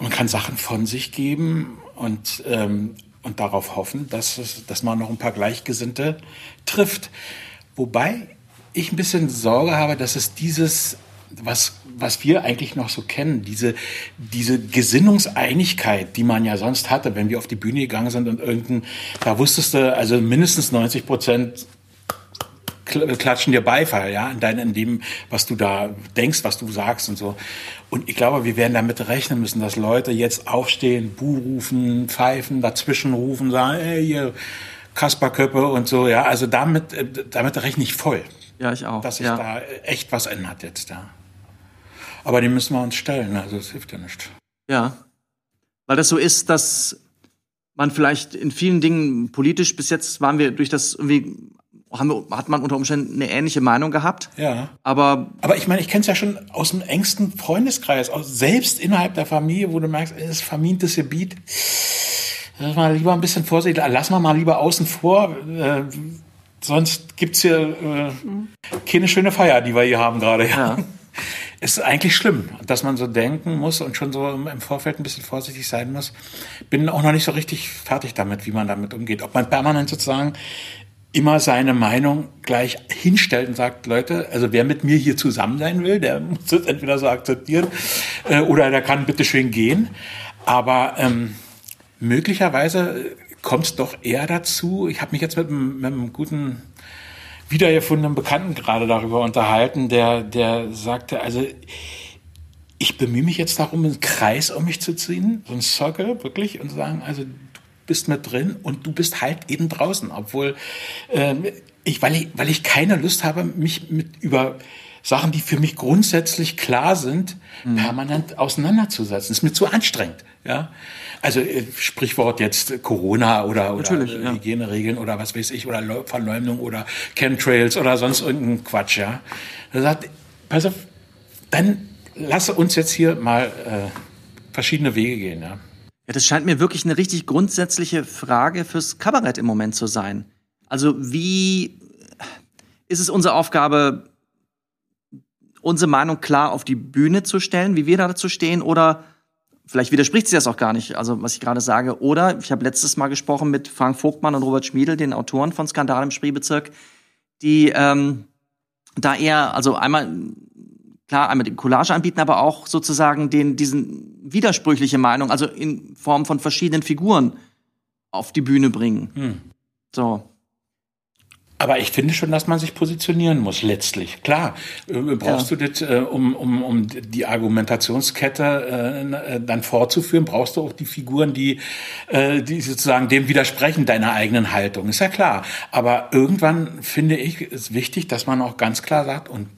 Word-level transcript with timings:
man 0.01 0.11
kann 0.11 0.27
Sachen 0.27 0.57
von 0.57 0.87
sich 0.87 1.13
geben 1.13 1.79
und, 1.95 2.43
ähm, 2.47 2.97
und 3.23 3.39
darauf 3.39 3.77
hoffen, 3.77 4.09
dass, 4.09 4.39
es, 4.39 4.67
dass 4.67 4.83
man 4.83 4.99
noch 4.99 5.11
ein 5.11 5.17
paar 5.17 5.33
Gleichgesinnte 5.33 6.19
trifft. 6.65 7.11
Wobei 7.77 8.29
ich 8.73 8.93
ein 8.93 8.97
bisschen 8.97 9.29
Sorge 9.29 9.77
habe, 9.77 9.97
dass 9.97 10.17
es 10.17 10.35
dieses 10.35 10.99
was, 11.31 11.75
was 11.97 12.25
wir 12.25 12.45
eigentlich 12.45 12.77
noch 12.77 12.89
so 12.89 13.03
kennen, 13.03 13.43
diese, 13.43 13.75
diese 14.19 14.59
Gesinnungseinigkeit, 14.59 16.17
die 16.17 16.25
man 16.25 16.45
ja 16.45 16.57
sonst 16.57 16.91
hatte, 16.91 17.15
wenn 17.15 17.29
wir 17.29 17.39
auf 17.39 17.47
die 17.47 17.57
Bühne 17.57 17.81
gegangen 17.81 18.11
sind 18.11 18.29
und 18.29 18.41
irgendein, 18.41 18.85
da 19.21 19.39
wusstest 19.39 19.75
du, 19.75 19.95
also 19.95 20.21
mindestens 20.21 20.73
90 20.73 21.07
Prozent 21.07 21.67
kl- 22.87 23.17
klatschen 23.17 23.53
dir 23.53 23.61
Beifall, 23.61 24.13
ja, 24.13 24.31
in 24.31 24.41
deinem, 24.41 24.69
in 24.69 24.75
dem, 24.75 25.03
was 25.31 25.47
du 25.47 25.57
da 25.57 25.95
denkst, 26.17 26.45
was 26.45 26.59
du 26.59 26.71
sagst 26.71 27.09
und 27.09 27.17
so. 27.17 27.37
Und 27.91 28.09
ich 28.09 28.17
glaube, 28.17 28.45
wir 28.45 28.57
werden 28.57 28.75
damit 28.75 29.09
rechnen 29.09 29.41
müssen, 29.41 29.61
dass 29.61 29.77
Leute 29.77 30.13
jetzt 30.13 30.49
aufstehen, 30.49 31.15
Buh 31.15 31.39
rufen, 31.39 32.09
pfeifen, 32.09 32.63
dazwischen 32.63 33.15
rufen, 33.15 33.51
sagen, 33.51 33.79
ey, 33.81 34.05
hier, 34.05 34.35
Kasperköppe 34.95 35.67
und 35.67 35.87
so, 35.87 36.09
ja, 36.09 36.23
also 36.23 36.47
damit, 36.47 36.95
äh, 36.95 37.07
damit 37.31 37.63
rechne 37.63 37.85
ich 37.85 37.93
voll 37.95 38.23
Ja, 38.59 38.73
ich 38.73 38.87
auch. 38.87 39.01
dass 39.01 39.17
sich 39.17 39.27
ja. 39.27 39.37
da 39.37 39.61
echt 39.85 40.13
was 40.13 40.27
ändert 40.27 40.63
jetzt 40.63 40.91
da. 40.91 41.11
Aber 42.25 42.41
die 42.41 42.49
müssen 42.49 42.75
wir 42.75 42.83
uns 42.83 42.95
stellen, 42.95 43.37
also 43.37 43.57
es 43.57 43.71
hilft 43.71 43.93
ja 43.93 43.99
nicht. 43.99 44.31
Ja. 44.69 44.97
Weil 45.87 45.97
das 45.97 46.09
so 46.09 46.17
ist, 46.17 46.51
dass 46.51 47.01
man 47.75 47.91
vielleicht 47.91 48.35
in 48.35 48.51
vielen 48.51 48.81
Dingen 48.81 49.31
politisch 49.31 49.77
bis 49.77 49.91
jetzt 49.91 50.21
waren 50.21 50.39
wir 50.39 50.51
durch 50.51 50.69
das 50.69 50.95
irgendwie 50.95 51.37
haben 51.93 52.09
wir, 52.09 52.37
hat 52.37 52.49
man 52.49 52.63
unter 52.63 52.77
Umständen 52.77 53.15
eine 53.15 53.31
ähnliche 53.31 53.61
Meinung 53.61 53.91
gehabt. 53.91 54.31
Ja. 54.37 54.71
Aber 54.83 55.29
Aber 55.41 55.57
ich 55.57 55.69
meine, 55.69 55.81
ich 55.81 55.89
kenne 55.89 56.01
es 56.01 56.07
ja 56.07 56.15
schon 56.15 56.51
aus 56.51 56.71
dem 56.71 56.83
engsten 56.83 57.33
Freundeskreis, 57.33 58.11
aus, 58.11 58.39
selbst 58.39 58.81
innerhalb 58.81 59.15
der 59.15 59.27
Familie, 59.27 59.73
wo 59.73 59.81
du 59.81 59.89
merkst, 59.89 60.15
es 60.19 60.31
ist 60.31 60.43
vermintes 60.43 60.97
Gebiet. 60.97 61.37
Lass 62.59 62.75
mal 62.75 62.95
lieber 62.95 63.13
ein 63.13 63.21
bisschen 63.21 63.45
vorsichtig, 63.45 63.83
lass 63.89 64.11
mal 64.11 64.19
mal 64.19 64.37
lieber 64.37 64.59
außen 64.59 64.87
vor, 64.87 65.37
äh, 65.47 65.83
sonst 66.67 67.17
gibt's 67.17 67.43
hier 67.43 67.59
äh, 67.61 68.11
keine 68.91 69.09
schöne 69.09 69.33
Feier, 69.33 69.61
die 69.61 69.75
wir 69.75 69.83
hier 69.83 69.99
haben 69.99 70.21
gerade. 70.21 70.49
Ja. 70.49 70.57
Ja. 70.57 70.79
Es 71.61 71.73
ist 71.79 71.85
eigentlich 71.85 72.15
schlimm, 72.15 72.51
dass 72.67 72.83
man 72.83 72.97
so 72.97 73.07
denken 73.07 73.57
muss 73.57 73.81
und 73.81 73.97
schon 73.97 74.13
so 74.13 74.29
im 74.29 74.61
Vorfeld 74.61 74.99
ein 75.01 75.03
bisschen 75.03 75.25
vorsichtig 75.25 75.67
sein 75.67 75.93
muss. 75.93 76.13
Bin 76.69 76.89
auch 76.89 77.03
noch 77.03 77.13
nicht 77.13 77.25
so 77.25 77.33
richtig 77.33 77.69
fertig 77.69 78.15
damit, 78.15 78.47
wie 78.47 78.53
man 78.53 78.69
damit 78.69 78.93
umgeht. 78.93 79.23
Ob 79.23 79.35
man 79.35 79.49
permanent 79.49 79.89
sozusagen 79.89 80.35
immer 81.13 81.41
seine 81.41 81.73
Meinung 81.73 82.29
gleich 82.43 82.77
hinstellt 82.91 83.49
und 83.49 83.55
sagt, 83.55 83.87
Leute, 83.87 84.29
also 84.33 84.53
wer 84.53 84.65
mit 84.65 84.85
mir 84.85 84.99
hier 84.99 85.17
zusammen 85.17 85.59
sein 85.59 85.83
will, 85.83 85.99
der 85.99 86.21
muss 86.21 86.45
das 86.47 86.67
entweder 86.67 86.99
so 86.99 87.09
akzeptieren 87.09 87.69
äh, 88.29 88.41
oder 88.41 88.71
der 88.71 88.83
kann 88.83 89.07
bitte 89.07 89.25
schön 89.25 89.51
gehen. 89.51 89.89
Aber 90.45 90.95
ähm, 90.99 91.35
möglicherweise 92.01 93.17
kommt 93.47 93.65
es 93.65 93.77
doch 93.77 93.97
eher 94.03 94.27
dazu. 94.27 94.89
Ich 94.89 95.01
habe 95.01 95.13
mich 95.13 95.21
jetzt 95.21 95.37
mit 95.37 95.47
einem, 95.47 95.77
mit 95.77 95.85
einem 95.87 96.13
guten 96.13 96.63
wiedergefundenen 97.49 98.17
Bekannten 98.17 98.57
gerade 98.57 98.89
darüber 98.89 99.21
unterhalten, 99.21 99.89
der, 99.89 100.25
der 100.25 100.73
sagte, 100.73 101.21
also 101.21 101.47
ich 102.79 102.99
bemühe 102.99 103.23
mich 103.23 103.39
jetzt 103.39 103.61
darum, 103.61 103.85
einen 103.85 104.01
Kreis 104.01 104.51
um 104.51 104.65
mich 104.65 104.81
zu 104.81 104.95
ziehen, 104.95 105.45
so 105.47 105.53
einen 105.53 105.63
Circle 105.63 106.25
wirklich, 106.25 106.61
und 106.61 106.71
sagen, 106.71 107.03
also 107.07 107.23
du 107.23 107.31
bist 107.87 108.09
mit 108.09 108.29
drin 108.29 108.57
und 108.65 108.85
du 108.85 108.91
bist 108.91 109.23
halt 109.23 109.49
eben 109.49 109.69
draußen, 109.69 110.11
obwohl 110.11 110.57
ähm, 111.13 111.45
ich, 111.85 112.03
weil 112.03 112.17
ich, 112.17 112.29
weil 112.35 112.51
ich 112.51 112.65
keine 112.65 112.97
Lust 112.97 113.23
habe, 113.23 113.45
mich 113.45 113.91
mit 113.91 114.09
über 114.23 114.59
Sachen, 115.07 115.31
die 115.31 115.39
für 115.39 115.61
mich 115.61 115.77
grundsätzlich 115.77 116.57
klar 116.57 116.97
sind, 116.97 117.37
permanent 117.77 118.41
auseinanderzusetzen. 118.41 119.29
Das 119.29 119.31
ist 119.31 119.45
mir 119.45 119.53
zu 119.53 119.67
anstrengend, 119.67 120.25
ja. 120.45 120.73
Also 121.23 121.39
äh, 121.39 121.65
Sprichwort 121.77 122.41
jetzt 122.41 122.83
Corona 122.83 123.45
oder, 123.45 123.75
oder 123.75 123.83
Natürlich, 123.83 124.15
äh, 124.15 124.25
ja. 124.25 124.33
Hygieneregeln 124.33 124.99
oder 124.99 125.17
was 125.17 125.37
weiß 125.37 125.53
ich 125.53 125.69
oder 125.69 125.81
Leu- 125.81 126.03
Verleumdung 126.05 126.59
oder 126.59 126.87
Chemtrails 127.15 127.77
oder 127.77 127.97
sonst 127.99 128.21
irgendein 128.21 128.65
Quatsch, 128.65 128.99
ja. 128.99 129.21
Er 129.73 129.83
sagt, 129.83 130.11
pass 130.49 130.67
auf, 130.67 130.75
dann 131.51 131.89
lasse 132.17 132.55
uns 132.55 132.75
jetzt 132.75 132.91
hier 132.91 133.15
mal 133.15 133.45
äh, 133.47 134.53
verschiedene 134.53 134.97
Wege 134.97 135.19
gehen, 135.19 135.41
ja. 135.41 135.51
Ja, 136.09 136.13
das 136.15 136.27
scheint 136.27 136.47
mir 136.47 136.59
wirklich 136.59 136.85
eine 136.85 136.97
richtig 136.99 137.27
grundsätzliche 137.27 138.03
Frage 138.03 138.65
fürs 138.65 138.99
Kabarett 138.99 139.39
im 139.39 139.47
Moment 139.47 139.77
zu 139.77 139.87
sein. 139.87 140.25
Also 140.69 140.97
wie 140.99 141.79
ist 142.89 142.99
es 142.99 143.09
unsere 143.09 143.35
Aufgabe, 143.35 144.09
unsere 145.67 145.91
Meinung 145.91 146.21
klar 146.21 146.53
auf 146.53 146.63
die 146.63 146.77
Bühne 146.77 147.25
zu 147.25 147.41
stellen, 147.41 147.75
wie 147.75 147.87
wir 147.87 147.97
dazu 147.97 148.29
stehen, 148.29 148.63
oder 148.63 149.03
vielleicht 149.67 149.91
widerspricht 149.91 150.29
sie 150.29 150.37
das 150.37 150.47
auch 150.47 150.57
gar 150.57 150.73
nicht, 150.73 150.95
also 150.95 151.21
was 151.23 151.35
ich 151.35 151.41
gerade 151.41 151.61
sage. 151.61 152.01
Oder 152.01 152.39
ich 152.39 152.53
habe 152.53 152.63
letztes 152.63 152.97
Mal 152.97 153.09
gesprochen 153.09 153.51
mit 153.51 153.67
Frank 153.67 153.99
Vogtmann 153.99 154.37
und 154.37 154.45
Robert 154.45 154.65
Schmiedel, 154.65 154.97
den 154.97 155.13
Autoren 155.13 155.51
von 155.51 155.67
Skandal 155.67 156.05
im 156.05 156.13
Spreebezirk, 156.13 156.71
die 157.43 157.73
ähm, 157.75 158.27
da 158.95 159.17
eher, 159.17 159.57
also 159.57 159.75
einmal 159.75 160.17
klar 161.09 161.31
einmal 161.31 161.45
die 161.45 161.57
Collage 161.57 161.93
anbieten, 161.93 162.21
aber 162.21 162.43
auch 162.43 162.69
sozusagen 162.69 163.29
den 163.29 163.57
diesen 163.57 164.21
widersprüchliche 164.23 164.99
Meinung, 164.99 165.33
also 165.33 165.47
in 165.47 165.97
Form 165.97 166.27
von 166.27 166.39
verschiedenen 166.39 166.83
Figuren 166.83 167.33
auf 168.13 168.31
die 168.33 168.41
Bühne 168.41 168.71
bringen. 168.71 169.11
So. 169.93 170.23
Aber 171.59 171.79
ich 171.79 171.91
finde 171.91 172.13
schon, 172.13 172.31
dass 172.31 172.47
man 172.47 172.59
sich 172.59 172.75
positionieren 172.75 173.39
muss, 173.39 173.63
letztlich. 173.63 174.23
Klar, 174.23 174.55
äh, 174.89 174.95
brauchst 175.17 175.51
Ja. 175.51 175.57
du 175.57 175.67
das, 175.69 175.81
äh, 175.81 176.01
um, 176.01 176.37
um, 176.37 176.63
um 176.63 176.87
die 176.87 177.25
Argumentationskette 177.25 179.07
äh, 179.27 179.41
dann 179.41 179.63
fortzuführen, 179.63 180.27
brauchst 180.27 180.57
du 180.57 180.63
auch 180.63 180.73
die 180.73 180.85
Figuren, 180.85 181.33
die, 181.33 181.61
äh, 182.09 182.43
die 182.43 182.61
sozusagen 182.61 183.09
dem 183.09 183.29
widersprechen, 183.29 183.87
deiner 183.87 184.13
eigenen 184.13 184.53
Haltung. 184.53 184.89
Ist 184.89 185.01
ja 185.01 185.09
klar. 185.09 185.45
Aber 185.71 186.11
irgendwann 186.13 186.83
finde 186.83 187.17
ich 187.17 187.41
es 187.51 187.73
wichtig, 187.73 188.07
dass 188.09 188.27
man 188.27 188.43
auch 188.43 188.59
ganz 188.59 188.83
klar 188.83 189.05
sagt, 189.07 189.29
und 189.31 189.49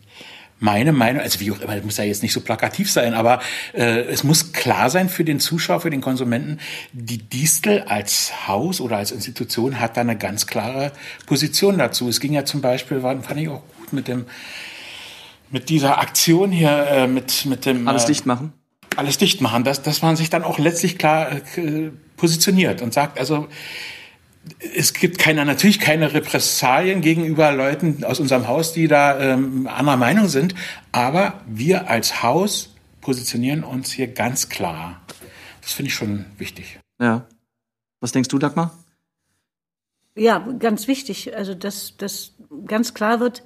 meine 0.61 0.93
Meinung, 0.93 1.23
also 1.23 1.41
wie 1.41 1.53
auch 1.53 1.61
immer, 1.61 1.75
das 1.77 1.85
muss 1.85 1.97
ja 1.97 2.05
jetzt 2.05 2.23
nicht 2.23 2.33
so 2.33 2.41
plakativ 2.41 2.91
sein, 2.91 3.15
aber 3.15 3.41
äh, 3.75 4.01
es 4.03 4.25
muss 4.25 4.53
klar 4.53 4.91
sein 4.91 5.09
für 5.09 5.25
den 5.25 5.41
Zuschauer, 5.41 5.81
für 5.81 5.91
den 5.91 6.01
Konsumenten, 6.01 6.59
die 6.93 7.19
Distel 7.19 7.83
als 7.83 8.49
Haus 8.49 8.81
oder 8.81 8.97
als 8.97 9.13
Institution 9.13 9.81
hat 9.81 9.97
da 9.97 10.01
eine 10.01 10.17
ganz 10.17 10.47
klare 10.47 10.93
Position 11.27 11.79
dazu. 11.79 12.09
Es 12.09 12.21
ging 12.21 12.33
ja 12.33 12.45
zum 12.45 12.61
Beispiel, 12.61 13.03
war, 13.03 13.21
fand 13.23 13.41
ich 13.41 13.49
auch 13.49 13.63
gut 13.79 13.93
mit 13.93 14.09
dem 14.09 14.27
mit 15.51 15.69
dieser 15.69 15.99
Aktion 15.99 16.53
hier, 16.53 16.87
äh, 16.91 17.07
mit, 17.07 17.47
mit 17.47 17.65
dem 17.65 17.89
Alles 17.89 18.05
äh, 18.05 18.09
dicht 18.09 18.27
machen. 18.27 18.53
alles 18.97 19.19
dicht 19.19 19.41
machen, 19.41 19.65
dass, 19.65 19.83
dass 19.83 20.03
man 20.03 20.17
sich 20.17 20.29
dann 20.29 20.45
auch 20.45 20.59
letztlich 20.59 20.99
klar 20.99 21.33
äh, 21.57 21.91
positioniert 22.17 22.83
und 22.83 22.93
sagt, 22.93 23.19
also 23.19 23.49
es 24.77 24.93
gibt 24.93 25.19
keine, 25.19 25.45
natürlich 25.45 25.81
keine 25.81 26.13
Repressalien 26.13 27.01
gegenüber 27.01 27.53
Leuten 27.53 28.05
aus 28.05 28.21
unserem 28.21 28.49
Haus, 28.49 28.73
die 28.73 28.89
da 28.89 29.19
ähm, 29.19 29.67
anderer 29.67 29.97
Meinung 29.97 30.29
sind, 30.29 30.55
aber 30.93 31.41
wir 31.47 31.89
als 31.89 32.23
Haus 32.23 32.75
positionieren 33.01 33.65
uns 33.65 33.93
hier 33.93 34.09
ganz 34.09 34.49
klar. 34.49 35.01
Das 35.63 35.73
finde 35.73 35.89
ich 35.89 35.95
schon 35.95 36.25
wichtig. 36.37 36.79
Ja. 37.01 37.27
Was 38.01 38.13
denkst 38.13 38.29
du, 38.29 38.39
Dagmar? 38.39 38.77
Ja, 40.15 40.39
ganz 40.59 40.89
wichtig. 40.89 41.35
Also, 41.37 41.55
dass, 41.55 41.97
dass 41.97 42.33
ganz 42.67 42.95
klar 42.95 43.21
wird, 43.21 43.43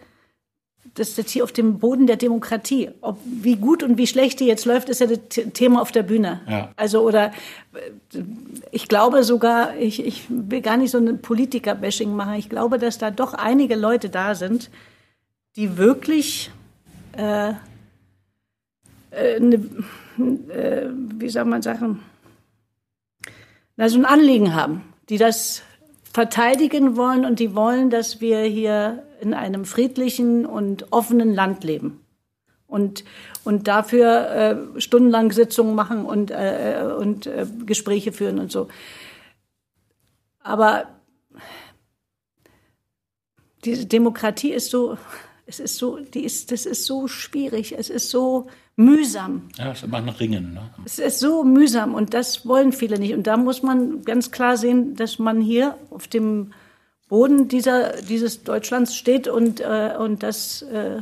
das 0.94 1.16
hier 1.16 1.44
auf 1.44 1.52
dem 1.52 1.78
Boden 1.78 2.06
der 2.06 2.16
Demokratie, 2.16 2.90
ob 3.00 3.18
wie 3.24 3.56
gut 3.56 3.82
und 3.82 3.96
wie 3.96 4.06
schlecht 4.06 4.40
die 4.40 4.46
jetzt 4.46 4.66
läuft, 4.66 4.88
ist 4.88 5.00
ja 5.00 5.06
das 5.06 5.18
Thema 5.54 5.80
auf 5.80 5.92
der 5.92 6.02
Bühne. 6.02 6.40
Ja. 6.48 6.70
Also 6.76 7.00
oder 7.00 7.32
ich 8.70 8.88
glaube 8.88 9.24
sogar, 9.24 9.76
ich, 9.76 10.04
ich 10.04 10.26
will 10.28 10.60
gar 10.60 10.76
nicht 10.76 10.90
so 10.90 10.98
ein 10.98 11.22
Politiker-Bashing 11.22 12.14
machen. 12.14 12.34
Ich 12.34 12.48
glaube, 12.48 12.78
dass 12.78 12.98
da 12.98 13.10
doch 13.10 13.32
einige 13.34 13.74
Leute 13.74 14.10
da 14.10 14.34
sind, 14.34 14.70
die 15.56 15.78
wirklich 15.78 16.50
äh, 17.16 17.54
äh, 19.12 19.40
ne, 19.40 19.54
äh, 20.48 20.88
wie 21.18 21.28
soll 21.28 21.44
man 21.44 21.62
sagen, 21.62 22.02
na, 23.76 23.88
so 23.88 23.98
ein 23.98 24.04
Anliegen 24.04 24.54
haben, 24.54 24.82
die 25.08 25.18
das 25.18 25.62
verteidigen 26.12 26.96
wollen 26.96 27.24
und 27.24 27.40
die 27.40 27.54
wollen, 27.54 27.90
dass 27.90 28.20
wir 28.20 28.42
hier 28.42 29.02
in 29.20 29.34
einem 29.34 29.64
friedlichen 29.64 30.44
und 30.44 30.92
offenen 30.92 31.34
Land 31.34 31.64
leben. 31.64 32.04
Und, 32.66 33.04
und 33.44 33.68
dafür 33.68 34.30
äh, 34.76 34.80
stundenlang 34.80 35.30
Sitzungen 35.32 35.74
machen 35.74 36.04
und, 36.04 36.30
äh, 36.30 36.82
und 36.98 37.26
äh, 37.26 37.46
Gespräche 37.66 38.12
führen 38.12 38.38
und 38.38 38.50
so. 38.50 38.68
Aber 40.40 40.88
diese 43.64 43.86
Demokratie 43.86 44.52
ist 44.52 44.70
so, 44.70 44.96
es 45.46 45.60
ist 45.60 45.76
so, 45.76 45.98
die 45.98 46.24
ist, 46.24 46.50
das 46.50 46.66
ist 46.66 46.86
so 46.86 47.08
schwierig, 47.08 47.76
es 47.76 47.90
ist 47.90 48.10
so 48.10 48.48
mühsam. 48.76 49.42
Ja, 49.56 49.66
das 49.66 49.78
ist 49.78 49.84
immer 49.84 49.98
ein 49.98 50.08
Ringen. 50.08 50.54
Ne? 50.54 50.70
Es 50.84 50.98
ist 50.98 51.20
so 51.20 51.44
mühsam 51.44 51.94
und 51.94 52.14
das 52.14 52.46
wollen 52.46 52.72
viele 52.72 52.98
nicht. 52.98 53.14
Und 53.14 53.26
da 53.26 53.36
muss 53.36 53.62
man 53.62 54.02
ganz 54.02 54.30
klar 54.30 54.56
sehen, 54.56 54.94
dass 54.96 55.18
man 55.18 55.40
hier 55.40 55.76
auf 55.90 56.08
dem 56.08 56.52
Boden 57.08 57.48
dieser, 57.48 58.00
dieses 58.02 58.42
Deutschlands 58.42 58.96
steht 58.96 59.28
und, 59.28 59.60
äh, 59.60 59.94
und 59.98 60.22
das 60.22 60.62
äh, 60.62 61.00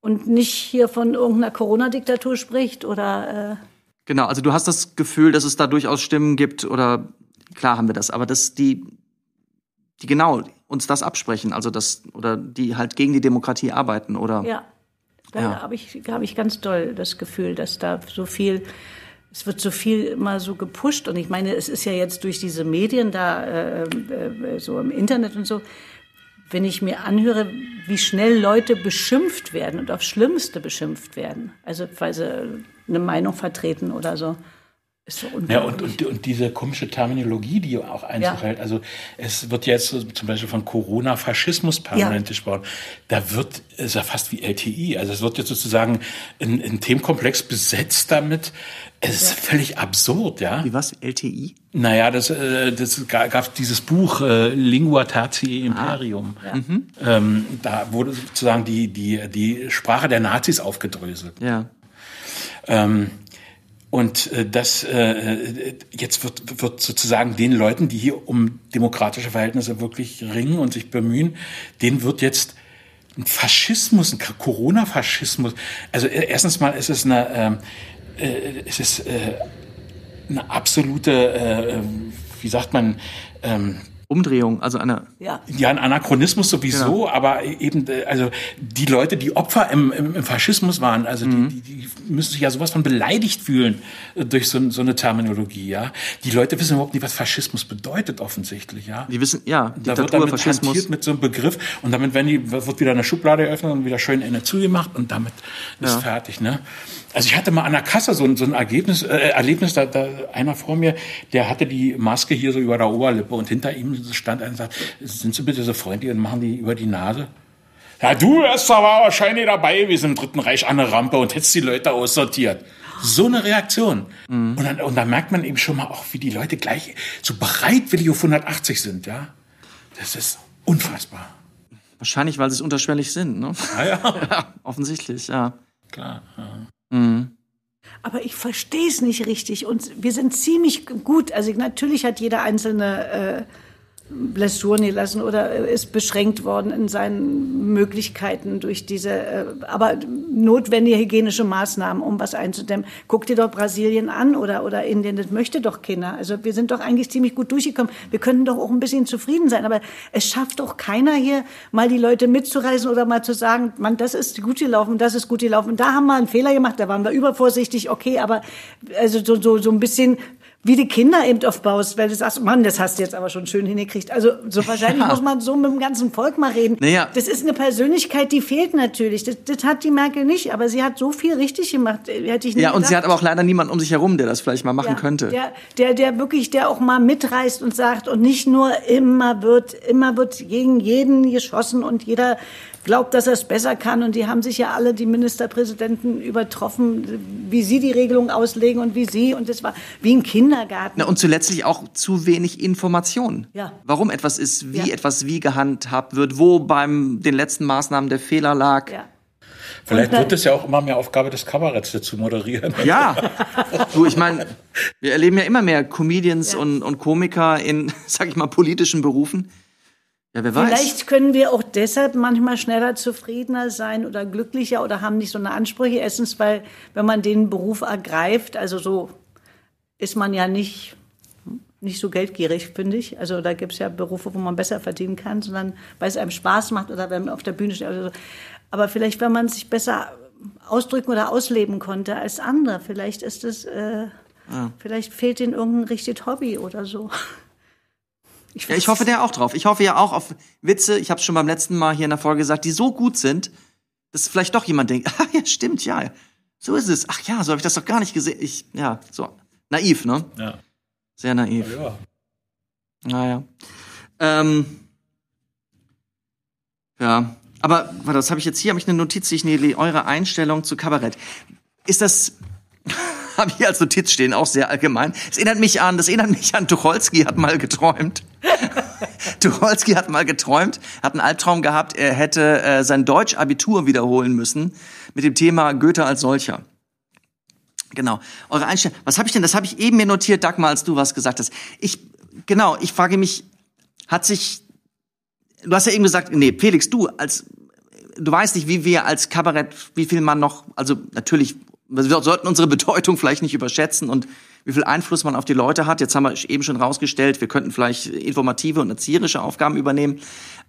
und 0.00 0.26
nicht 0.26 0.52
hier 0.52 0.88
von 0.88 1.14
irgendeiner 1.14 1.50
Corona-Diktatur 1.50 2.36
spricht 2.36 2.84
oder 2.84 3.52
äh, 3.52 3.56
Genau, 4.06 4.26
also 4.26 4.42
du 4.42 4.52
hast 4.52 4.68
das 4.68 4.96
Gefühl, 4.96 5.32
dass 5.32 5.44
es 5.44 5.56
da 5.56 5.66
durchaus 5.66 6.02
Stimmen 6.02 6.36
gibt 6.36 6.64
oder 6.64 7.08
klar 7.54 7.78
haben 7.78 7.88
wir 7.88 7.94
das, 7.94 8.10
aber 8.10 8.26
dass 8.26 8.54
die, 8.54 8.84
die 10.02 10.06
genau 10.06 10.42
uns 10.66 10.86
das 10.86 11.02
absprechen, 11.02 11.52
also 11.54 11.70
das 11.70 12.02
oder 12.12 12.36
die 12.36 12.76
halt 12.76 12.96
gegen 12.96 13.14
die 13.14 13.22
Demokratie 13.22 13.72
arbeiten 13.72 14.16
oder 14.16 14.44
ja. 14.44 14.64
Da 15.34 15.40
Ja. 15.40 15.62
habe 15.62 15.74
ich, 15.74 16.00
hab 16.08 16.22
ich 16.22 16.34
ganz 16.34 16.60
doll 16.60 16.94
das 16.94 17.18
Gefühl, 17.18 17.54
dass 17.54 17.78
da 17.78 18.00
so 18.06 18.24
viel, 18.24 18.62
es 19.32 19.46
wird 19.46 19.60
so 19.60 19.70
viel 19.72 20.04
immer 20.04 20.38
so 20.38 20.54
gepusht. 20.54 21.08
Und 21.08 21.16
ich 21.16 21.28
meine, 21.28 21.54
es 21.54 21.68
ist 21.68 21.84
ja 21.84 21.92
jetzt 21.92 22.22
durch 22.24 22.38
diese 22.38 22.62
Medien 22.64 23.10
da, 23.10 23.44
äh, 23.44 23.82
äh, 23.82 24.58
so 24.60 24.78
im 24.78 24.90
Internet 24.92 25.34
und 25.36 25.44
so, 25.46 25.60
wenn 26.50 26.64
ich 26.64 26.82
mir 26.82 27.00
anhöre, 27.00 27.50
wie 27.88 27.98
schnell 27.98 28.38
Leute 28.40 28.76
beschimpft 28.76 29.52
werden 29.52 29.80
und 29.80 29.90
aufs 29.90 30.04
Schlimmste 30.06 30.60
beschimpft 30.60 31.16
werden, 31.16 31.52
also 31.64 31.88
weil 31.98 32.14
sie 32.14 32.62
eine 32.86 32.98
Meinung 33.00 33.32
vertreten 33.34 33.90
oder 33.90 34.16
so, 34.16 34.36
ist 35.06 35.20
so 35.20 35.26
Ja, 35.48 35.60
und, 35.60 35.82
und, 35.82 36.00
und 36.02 36.24
diese 36.24 36.50
komische 36.50 36.88
Terminologie, 36.88 37.60
die 37.60 37.76
auch 37.76 38.04
Einzug 38.04 38.22
Ja. 38.36 38.40
hält. 38.40 38.58
Also 38.60 38.80
es 39.18 39.50
wird 39.50 39.66
jetzt 39.66 39.88
so 39.88 40.02
zum 40.02 40.26
Beispiel 40.28 40.48
von 40.48 40.64
Corona-Faschismus 40.64 41.80
permanent 41.80 42.26
Ja. 42.26 42.30
gesprochen. 42.30 42.62
Da 43.08 43.30
wird, 43.32 43.60
ist 43.76 43.94
ja 43.96 44.02
fast 44.02 44.32
wie 44.32 44.40
LTI. 44.42 44.96
Also 44.96 45.12
es 45.12 45.20
wird 45.20 45.36
jetzt 45.36 45.48
sozusagen 45.48 46.00
ein, 46.40 46.62
ein 46.62 46.80
Themenkomplex 46.80 47.42
besetzt 47.42 48.10
damit. 48.10 48.52
Es 49.00 49.20
ist 49.20 49.32
völlig 49.38 49.76
absurd, 49.76 50.40
ja. 50.40 50.64
wie 50.64 50.72
was? 50.72 50.92
LTI? 51.02 51.54
Naja, 51.72 52.10
das, 52.10 52.30
äh, 52.30 52.72
das 52.72 53.06
ga- 53.06 53.26
gab 53.26 53.54
dieses 53.56 53.82
Buch 53.82 54.22
äh, 54.22 54.48
Lingua 54.54 55.04
Tertii 55.04 55.66
Imperium. 55.66 56.34
Ähm, 57.04 57.44
da 57.60 57.88
wurde 57.92 58.12
sozusagen 58.14 58.64
die, 58.64 58.88
die, 58.90 59.20
die 59.28 59.70
Sprache 59.70 60.08
der 60.08 60.20
Nazis 60.20 60.60
aufgedröselt. 60.60 61.34
Ja. 61.40 61.66
Ähm, 62.66 63.10
und 63.94 64.32
äh, 64.32 64.44
das 64.44 64.82
äh, 64.82 65.76
jetzt 65.92 66.24
wird, 66.24 66.60
wird 66.60 66.80
sozusagen 66.80 67.36
den 67.36 67.52
Leuten, 67.52 67.86
die 67.86 67.96
hier 67.96 68.26
um 68.28 68.58
demokratische 68.74 69.30
Verhältnisse 69.30 69.80
wirklich 69.80 70.20
ringen 70.20 70.58
und 70.58 70.72
sich 70.72 70.90
bemühen, 70.90 71.36
denen 71.80 72.02
wird 72.02 72.20
jetzt 72.20 72.56
ein 73.16 73.24
Faschismus, 73.24 74.12
ein 74.12 74.18
Corona-Faschismus. 74.18 75.54
Also 75.92 76.08
äh, 76.08 76.26
erstens 76.26 76.58
mal 76.58 76.70
ist 76.70 76.90
es 76.90 77.04
eine, 77.04 77.28
ähm, 77.34 77.58
äh, 78.18 78.64
es 78.66 78.80
ist 78.80 79.06
äh, 79.06 79.36
eine 80.28 80.50
absolute, 80.50 81.12
äh, 81.12 81.70
äh, 81.74 81.82
wie 82.42 82.48
sagt 82.48 82.72
man, 82.72 82.98
ähm, 83.44 83.80
Umdrehung, 84.14 84.62
also 84.62 84.78
eine 84.78 85.02
ja. 85.18 85.40
ja, 85.46 85.68
ein 85.68 85.78
Anachronismus 85.78 86.48
sowieso, 86.50 86.84
Genau. 87.04 87.08
aber 87.08 87.42
eben, 87.44 87.86
äh, 87.88 88.04
also 88.04 88.30
die 88.60 88.86
Leute, 88.86 89.16
die 89.16 89.34
Opfer 89.36 89.70
im, 89.70 89.92
im, 89.92 90.14
im 90.14 90.22
Faschismus 90.24 90.80
waren, 90.80 91.06
also 91.06 91.26
Mhm. 91.26 91.48
die, 91.48 91.60
die, 91.60 91.74
die 92.06 92.12
müssen 92.12 92.32
sich 92.32 92.40
ja 92.40 92.50
sowas 92.50 92.70
von 92.70 92.82
beleidigt 92.82 93.40
fühlen 93.42 93.82
äh, 94.14 94.24
durch 94.24 94.48
so, 94.48 94.70
so 94.70 94.80
eine 94.82 94.94
Terminologie, 94.94 95.68
ja. 95.68 95.92
Die 96.24 96.30
Leute 96.30 96.58
wissen 96.60 96.74
überhaupt 96.74 96.94
nicht, 96.94 97.02
was 97.02 97.12
Faschismus 97.12 97.64
bedeutet, 97.64 98.20
offensichtlich, 98.20 98.86
ja. 98.86 99.06
die 99.10 99.20
wissen, 99.20 99.42
ja, 99.44 99.70
Da 99.70 99.96
wird 99.96 99.98
Diktatur, 99.98 100.10
damit 100.10 100.30
Faschismus. 100.30 100.68
hantiert 100.68 100.90
mit 100.90 101.02
so 101.04 101.10
einem 101.10 101.20
Begriff 101.20 101.58
und 101.82 101.90
damit 101.92 102.14
werden 102.14 102.26
die, 102.28 102.50
wird 102.52 102.78
wieder 102.80 102.92
eine 102.92 103.04
Schublade 103.04 103.46
eröffnet 103.46 103.72
und 103.72 103.84
wieder 103.84 103.98
schön 103.98 104.22
eine 104.22 104.42
zugemacht 104.42 104.90
und 104.94 105.10
damit 105.10 105.32
ist 105.80 105.94
Ja. 105.94 106.00
fertig, 106.00 106.40
ne? 106.40 106.60
Also 107.14 107.28
ich 107.28 107.36
hatte 107.36 107.52
mal 107.52 107.62
an 107.62 107.72
der 107.72 107.82
Kasse 107.82 108.12
so 108.12 108.24
ein, 108.24 108.36
so 108.36 108.44
ein 108.44 108.54
Ergebnis, 108.54 109.02
äh, 109.02 109.28
Erlebnis, 109.28 109.72
da, 109.72 109.86
da 109.86 110.08
einer 110.32 110.56
vor 110.56 110.74
mir, 110.74 110.96
der 111.32 111.48
hatte 111.48 111.64
die 111.64 111.94
Maske 111.96 112.34
hier 112.34 112.52
so 112.52 112.58
über 112.58 112.76
der 112.76 112.88
Oberlippe 112.88 113.36
und 113.36 113.48
hinter 113.48 113.74
ihm 113.74 114.04
stand 114.12 114.42
einer 114.42 114.50
und 114.50 114.56
sagt, 114.56 114.74
sind 115.00 115.32
Sie 115.32 115.42
bitte 115.42 115.62
so 115.62 115.74
freundlich 115.74 116.10
und 116.10 116.18
machen 116.18 116.40
die 116.40 116.56
über 116.56 116.74
die 116.74 116.86
Nase? 116.86 117.28
Ja, 118.02 118.16
du 118.16 118.42
hast 118.42 118.68
aber 118.70 119.04
wahrscheinlich 119.04 119.46
dabei 119.46 119.82
gewesen 119.82 120.10
im 120.10 120.14
Dritten 120.16 120.40
Reich 120.40 120.66
an 120.66 120.76
der 120.76 120.90
Rampe 120.90 121.16
und 121.16 121.34
hättest 121.36 121.54
die 121.54 121.60
Leute 121.60 121.92
aussortiert. 121.92 122.64
So 123.00 123.26
eine 123.26 123.44
Reaktion. 123.44 124.06
Und, 124.56 124.64
dann, 124.64 124.80
und 124.80 124.96
da 124.96 125.04
merkt 125.04 125.30
man 125.30 125.44
eben 125.44 125.56
schon 125.56 125.76
mal 125.76 125.86
auch, 125.86 126.04
wie 126.12 126.18
die 126.18 126.30
Leute 126.30 126.56
gleich 126.56 126.94
so 127.22 127.34
bereitwillig 127.34 128.10
auf 128.10 128.16
180 128.16 128.82
sind, 128.82 129.06
ja. 129.06 129.28
Das 129.98 130.16
ist 130.16 130.40
unfassbar. 130.64 131.32
Wahrscheinlich, 131.98 132.38
weil 132.38 132.50
sie 132.50 132.54
es 132.54 132.60
unterschwellig 132.60 133.12
sind, 133.12 133.38
ne? 133.38 133.52
Ja, 133.78 133.84
ja. 133.84 133.98
ja, 134.30 134.54
offensichtlich, 134.64 135.28
ja. 135.28 135.52
Klar. 135.92 136.22
Ja. 136.36 136.66
Aber 138.02 138.24
ich 138.24 138.34
verstehe 138.34 138.88
es 138.88 139.00
nicht 139.00 139.26
richtig. 139.26 139.66
Und 139.66 139.90
wir 140.02 140.12
sind 140.12 140.34
ziemlich 140.34 140.86
gut. 140.86 141.32
Also 141.32 141.52
natürlich 141.52 142.04
hat 142.04 142.20
jeder 142.20 142.42
einzelne 142.42 143.08
äh, 143.10 143.42
Blessuren 144.14 144.82
gelassen 144.82 145.22
oder 145.22 145.54
ist 145.68 145.92
beschränkt 145.92 146.44
worden 146.44 146.70
in 146.70 146.88
seinen 146.88 147.72
Möglichkeiten 147.72 148.60
durch 148.60 148.86
diese, 148.86 149.10
äh, 149.10 149.44
aber 149.66 149.96
notwendige 150.30 150.96
hygienische 150.98 151.44
Maßnahmen, 151.44 152.02
um 152.02 152.20
was 152.20 152.34
einzudämmen. 152.34 152.86
Guck 153.08 153.26
dir 153.26 153.36
doch 153.36 153.50
Brasilien 153.50 154.08
an 154.08 154.36
oder, 154.36 154.64
oder 154.64 154.84
Indien, 154.84 155.16
das 155.16 155.30
möchte 155.30 155.60
doch 155.60 155.82
keiner. 155.82 156.16
Also 156.16 156.44
wir 156.44 156.52
sind 156.52 156.70
doch 156.70 156.80
eigentlich 156.80 157.10
ziemlich 157.10 157.34
gut 157.34 157.50
durchgekommen. 157.50 157.92
Wir 158.10 158.18
könnten 158.18 158.44
doch 158.44 158.56
auch 158.56 158.70
ein 158.70 158.80
bisschen 158.80 159.06
zufrieden 159.06 159.48
sein, 159.48 159.64
aber 159.64 159.80
es 160.12 160.24
schafft 160.26 160.60
doch 160.60 160.76
keiner 160.76 161.14
hier, 161.14 161.44
mal 161.72 161.88
die 161.88 161.98
Leute 161.98 162.28
mitzureisen 162.28 162.90
oder 162.90 163.06
mal 163.06 163.22
zu 163.22 163.34
sagen, 163.34 163.72
man, 163.78 163.96
das 163.96 164.14
ist 164.14 164.40
gut 164.42 164.58
gelaufen, 164.58 164.98
das 164.98 165.14
ist 165.14 165.28
gut 165.28 165.40
gelaufen. 165.40 165.76
Da 165.76 165.92
haben 165.92 166.06
wir 166.06 166.14
einen 166.14 166.28
Fehler 166.28 166.54
gemacht, 166.54 166.78
da 166.78 166.88
waren 166.88 167.04
wir 167.04 167.10
übervorsichtig, 167.10 167.90
okay, 167.90 168.18
aber 168.20 168.42
also 169.00 169.18
so, 169.24 169.40
so, 169.40 169.58
so 169.58 169.70
ein 169.70 169.80
bisschen 169.80 170.18
wie 170.66 170.76
die 170.76 170.88
Kinder 170.88 171.26
eben 171.26 171.44
aufbaust, 171.44 171.98
weil 171.98 172.08
du 172.08 172.14
sagst, 172.14 172.42
Mann, 172.42 172.62
das 172.64 172.80
hast 172.80 172.98
du 172.98 173.02
jetzt 173.02 173.14
aber 173.14 173.28
schon 173.28 173.46
schön 173.46 173.66
hingekriegt. 173.66 174.10
Also 174.10 174.30
so 174.48 174.66
wahrscheinlich 174.66 175.02
Ja. 175.02 175.08
muss 175.08 175.20
man 175.20 175.40
so 175.42 175.54
mit 175.56 175.70
dem 175.70 175.78
ganzen 175.78 176.10
Volk 176.10 176.38
mal 176.38 176.52
reden. 176.52 176.78
Naja. 176.80 177.08
Das 177.14 177.28
ist 177.28 177.42
eine 177.42 177.52
Persönlichkeit, 177.52 178.32
die 178.32 178.40
fehlt 178.40 178.72
natürlich. 178.72 179.24
Das, 179.24 179.36
das 179.44 179.62
hat 179.62 179.84
die 179.84 179.90
Merkel 179.90 180.24
nicht, 180.24 180.54
aber 180.54 180.68
sie 180.70 180.82
hat 180.82 180.98
so 180.98 181.12
viel 181.12 181.34
richtig 181.34 181.70
gemacht. 181.70 182.08
äh, 182.08 182.26
Hätte 182.30 182.48
ich 182.48 182.56
nie 182.56 182.62
Ja, 182.62 182.72
und 182.72 182.86
sie 182.86 182.96
hat 182.96 183.04
aber 183.04 183.14
auch 183.14 183.22
leider 183.22 183.42
niemanden 183.42 183.72
um 183.72 183.78
sich 183.78 183.90
herum, 183.90 184.16
der 184.16 184.26
das 184.26 184.40
vielleicht 184.40 184.64
mal 184.64 184.72
machen 184.72 184.94
Ja, 184.94 185.00
könnte. 185.00 185.28
Der, 185.28 185.52
der, 185.76 185.92
der 185.94 186.18
wirklich, 186.18 186.48
der 186.50 186.70
auch 186.70 186.80
mal 186.80 186.98
mitreißt 186.98 187.62
und 187.62 187.76
sagt 187.76 188.08
und 188.08 188.22
nicht 188.22 188.46
nur 188.46 188.70
immer 188.88 189.42
wird, 189.42 189.74
immer 189.74 190.16
wird 190.16 190.38
gegen 190.48 190.80
jeden 190.80 191.30
geschossen 191.30 191.84
und 191.84 192.04
jeder 192.04 192.38
glaubt, 192.84 193.14
dass 193.14 193.26
er 193.26 193.32
es 193.32 193.44
besser 193.44 193.74
kann. 193.76 194.02
Und 194.02 194.14
die 194.14 194.26
haben 194.26 194.42
sich 194.42 194.58
ja 194.58 194.70
alle, 194.72 194.94
die 194.94 195.06
Ministerpräsidenten, 195.06 196.20
übertroffen, 196.20 197.46
wie 197.50 197.62
sie 197.62 197.80
die 197.80 197.92
Regelung 197.92 198.30
auslegen 198.30 198.80
und 198.82 198.94
wie 198.94 199.06
sie. 199.06 199.34
Und 199.34 199.48
das 199.48 199.62
war 199.62 199.74
wie 200.00 200.14
ein 200.14 200.22
Kindergarten. 200.22 200.94
Na, 200.96 201.04
und 201.06 201.18
zuletzt 201.18 201.52
auch 201.64 201.84
zu 201.94 202.26
wenig 202.26 202.62
Information. 202.62 203.46
Ja. 203.52 203.72
Warum 203.84 204.10
etwas 204.10 204.38
ist, 204.38 204.72
wie 204.72 204.78
Ja. 204.78 204.86
etwas 204.94 205.26
wie 205.26 205.40
gehandhabt 205.40 206.14
wird, 206.16 206.38
wo 206.38 206.58
beim 206.60 207.20
den 207.22 207.34
letzten 207.34 207.64
Maßnahmen 207.64 208.08
der 208.10 208.18
Fehler 208.20 208.54
lag. 208.54 208.90
ja. 208.90 209.04
Vielleicht 209.86 210.12
wird 210.12 210.32
es 210.32 210.44
ja 210.44 210.54
auch 210.54 210.64
immer 210.66 210.80
mehr 210.80 210.96
Aufgabe 210.96 211.28
des 211.28 211.44
Kabaretts, 211.44 211.92
das 211.92 212.02
zu 212.02 212.16
moderieren. 212.16 212.72
Ja, 212.86 213.14
du, 213.92 214.06
ich 214.06 214.16
meine, 214.16 214.46
wir 215.00 215.12
erleben 215.12 215.36
ja 215.36 215.44
immer 215.44 215.60
mehr 215.60 215.84
Comedians 215.84 216.52
Ja. 216.52 216.58
und, 216.60 216.82
und 216.82 216.98
Komiker 216.98 217.60
in, 217.60 217.92
sag 218.06 218.28
ich 218.28 218.36
mal, 218.36 218.46
politischen 218.46 219.02
Berufen. 219.02 219.50
Ja, 220.34 220.42
wer 220.42 220.54
weiß. 220.54 220.68
Vielleicht 220.68 221.06
können 221.06 221.32
wir 221.32 221.52
auch 221.52 221.62
deshalb 221.62 222.16
manchmal 222.16 222.56
schneller 222.56 222.96
zufriedener 222.96 223.70
sein 223.70 224.04
oder 224.04 224.26
glücklicher 224.26 224.82
oder 224.82 225.00
haben 225.00 225.16
nicht 225.18 225.30
so 225.30 225.38
eine 225.38 225.52
Ansprüche. 225.52 225.98
Erstens, 225.98 226.40
weil 226.40 226.64
wenn 226.92 227.06
man 227.06 227.22
den 227.22 227.50
Beruf 227.50 227.82
ergreift, 227.82 228.56
also 228.56 228.78
so 228.78 229.10
ist 229.96 230.16
man 230.16 230.34
ja 230.34 230.48
nicht, 230.48 230.96
nicht 231.80 232.00
so 232.00 232.10
geldgierig, 232.10 232.70
finde 232.74 232.96
ich. 232.96 233.20
Also 233.20 233.40
da 233.40 233.52
gibt 233.52 233.72
es 233.72 233.78
ja 233.78 233.88
Berufe, 233.88 234.34
wo 234.34 234.38
man 234.40 234.56
besser 234.56 234.80
verdienen 234.80 235.14
kann, 235.14 235.40
sondern 235.40 235.74
weil 236.00 236.08
es 236.08 236.16
einem 236.16 236.32
Spaß 236.32 236.72
macht 236.72 236.90
oder 236.90 237.10
wenn 237.10 237.26
man 237.26 237.34
auf 237.34 237.44
der 237.44 237.52
Bühne 237.52 237.72
steht. 237.74 237.88
Oder 237.88 238.04
so. 238.06 238.10
Aber 238.72 238.88
vielleicht, 238.88 239.20
wenn 239.20 239.30
man 239.30 239.46
sich 239.46 239.70
besser 239.70 240.18
ausdrücken 240.68 241.12
oder 241.12 241.30
ausleben 241.30 241.78
konnte 241.78 242.16
als 242.16 242.40
andere, 242.40 242.80
vielleicht 242.80 243.22
ist 243.22 243.44
es, 243.44 243.66
äh, 243.66 244.08
vielleicht 244.78 245.14
fehlt 245.14 245.38
ihnen 245.38 245.54
irgendein 245.54 245.84
richtiges 245.84 246.26
Hobby 246.26 246.58
oder 246.58 246.84
so. 246.84 247.08
Ja, 248.54 248.76
ich 248.76 248.88
hoffe 248.88 249.04
der 249.04 249.22
auch 249.22 249.30
drauf. 249.30 249.54
Ich 249.54 249.66
hoffe 249.66 249.82
ja 249.82 249.96
auch 249.96 250.12
auf 250.12 250.34
Witze, 250.62 250.98
ich 250.98 251.10
habe 251.10 251.18
es 251.18 251.24
schon 251.24 251.34
beim 251.34 251.46
letzten 251.46 251.76
Mal 251.76 251.94
hier 251.94 252.04
in 252.04 252.10
der 252.10 252.18
Folge 252.18 252.38
gesagt, 252.38 252.64
die 252.64 252.70
so 252.70 252.92
gut 252.92 253.16
sind, 253.16 253.50
dass 254.12 254.28
vielleicht 254.28 254.54
doch 254.54 254.64
jemand 254.64 254.90
denkt, 254.90 255.12
ah 255.18 255.26
ja, 255.32 255.44
stimmt, 255.44 255.84
ja, 255.84 256.10
so 256.58 256.76
ist 256.76 256.88
es. 256.88 257.08
Ach 257.08 257.20
ja, 257.22 257.42
so 257.42 257.52
habe 257.52 257.58
ich 257.58 257.62
das 257.62 257.74
doch 257.74 257.84
gar 257.84 258.00
nicht 258.00 258.14
gesehen. 258.14 258.38
Ich, 258.40 258.64
ja, 258.72 259.00
so. 259.10 259.36
Naiv, 259.70 260.04
ne? 260.04 260.24
Ja. 260.38 260.58
Sehr 261.16 261.34
naiv. 261.34 261.66
ja. 261.72 261.98
Naja. 263.04 263.42
Ähm, 264.18 264.80
ja, 266.98 267.36
aber 267.60 267.90
warte, 268.04 268.18
das 268.18 268.30
habe 268.30 268.38
ich 268.38 268.44
jetzt 268.44 268.58
hier, 268.58 268.70
habe 268.70 268.78
ich 268.78 268.88
eine 268.88 268.96
Notiz, 268.96 269.30
ich 269.32 269.44
nehme 269.44 269.76
eure 269.76 270.06
Einstellung 270.06 270.64
zu 270.64 270.76
Kabarett. 270.76 271.18
Ist 271.86 272.00
das, 272.00 272.38
habe 273.36 273.50
ich 273.50 273.56
hier 273.56 273.68
als 273.68 273.80
Notiz 273.80 274.10
stehen, 274.10 274.32
auch 274.32 274.46
sehr 274.46 274.70
allgemein. 274.70 275.12
Es 275.30 275.36
erinnert 275.36 275.58
mich 275.58 275.80
an, 275.80 275.96
das 275.96 276.08
erinnert 276.08 276.30
mich 276.30 276.54
an 276.54 276.68
Tucholsky 276.68 277.24
hat 277.24 277.36
mal 277.36 277.58
geträumt. 277.58 278.22
Tucholsky 279.40 279.92
hat 279.92 280.08
mal 280.08 280.24
geträumt, 280.24 280.80
hat 281.02 281.14
einen 281.14 281.20
Albtraum 281.20 281.62
gehabt, 281.62 281.96
er 281.96 282.12
hätte 282.12 282.62
äh, 282.62 282.84
sein 282.84 283.04
Deutsch-Abitur 283.04 283.86
wiederholen 283.86 284.32
müssen 284.34 284.74
mit 285.14 285.24
dem 285.24 285.34
Thema 285.34 285.72
Goethe 285.72 286.04
als 286.04 286.20
solcher. 286.20 286.62
Genau. 287.94 288.20
Eure 288.48 288.66
Einstellung. 288.66 288.96
Was 289.04 289.18
habe 289.18 289.28
ich 289.28 289.32
denn? 289.32 289.42
Das 289.42 289.54
habe 289.54 289.66
ich 289.66 289.78
eben 289.78 289.96
mir 289.96 290.06
notiert, 290.06 290.42
Dagmar, 290.42 290.70
als 290.70 290.82
du 290.84 290.96
was 290.96 291.14
gesagt 291.14 291.38
hast. 291.38 291.52
Ich 291.78 292.00
genau. 292.46 292.76
Ich 292.80 292.92
frage 292.92 293.16
mich, 293.16 293.44
hat 294.08 294.24
sich 294.24 294.62
Du 295.64 295.74
hast 295.74 295.86
ja 295.86 295.92
eben 295.92 296.02
gesagt, 296.02 296.30
nee, 296.30 296.54
Felix, 296.58 296.90
du 296.90 297.06
als 297.06 297.46
du 298.16 298.30
weißt 298.30 298.54
nicht, 298.56 298.68
wie 298.68 298.84
wir 298.84 299.06
als 299.06 299.28
Kabarett, 299.28 299.74
wie 299.94 300.04
viel 300.04 300.20
man 300.20 300.38
noch, 300.38 300.64
also 300.76 300.96
natürlich, 301.12 301.56
wir 301.88 302.22
sollten 302.22 302.46
unsere 302.46 302.66
Bedeutung 302.66 303.16
vielleicht 303.16 303.42
nicht 303.42 303.54
überschätzen 303.54 304.08
und 304.08 304.26
wie 304.64 304.72
viel 304.72 304.84
Einfluss 304.84 305.24
man 305.24 305.36
auf 305.36 305.44
die 305.44 305.52
Leute 305.52 305.86
hat. 305.86 306.00
Jetzt 306.00 306.14
haben 306.14 306.24
wir 306.24 306.50
eben 306.50 306.62
schon 306.62 306.76
rausgestellt, 306.76 307.40
wir 307.40 307.48
könnten 307.48 307.70
vielleicht 307.70 308.06
informative 308.06 308.80
und 308.80 308.88
erzieherische 308.88 309.42
Aufgaben 309.42 309.76
übernehmen. 309.76 310.20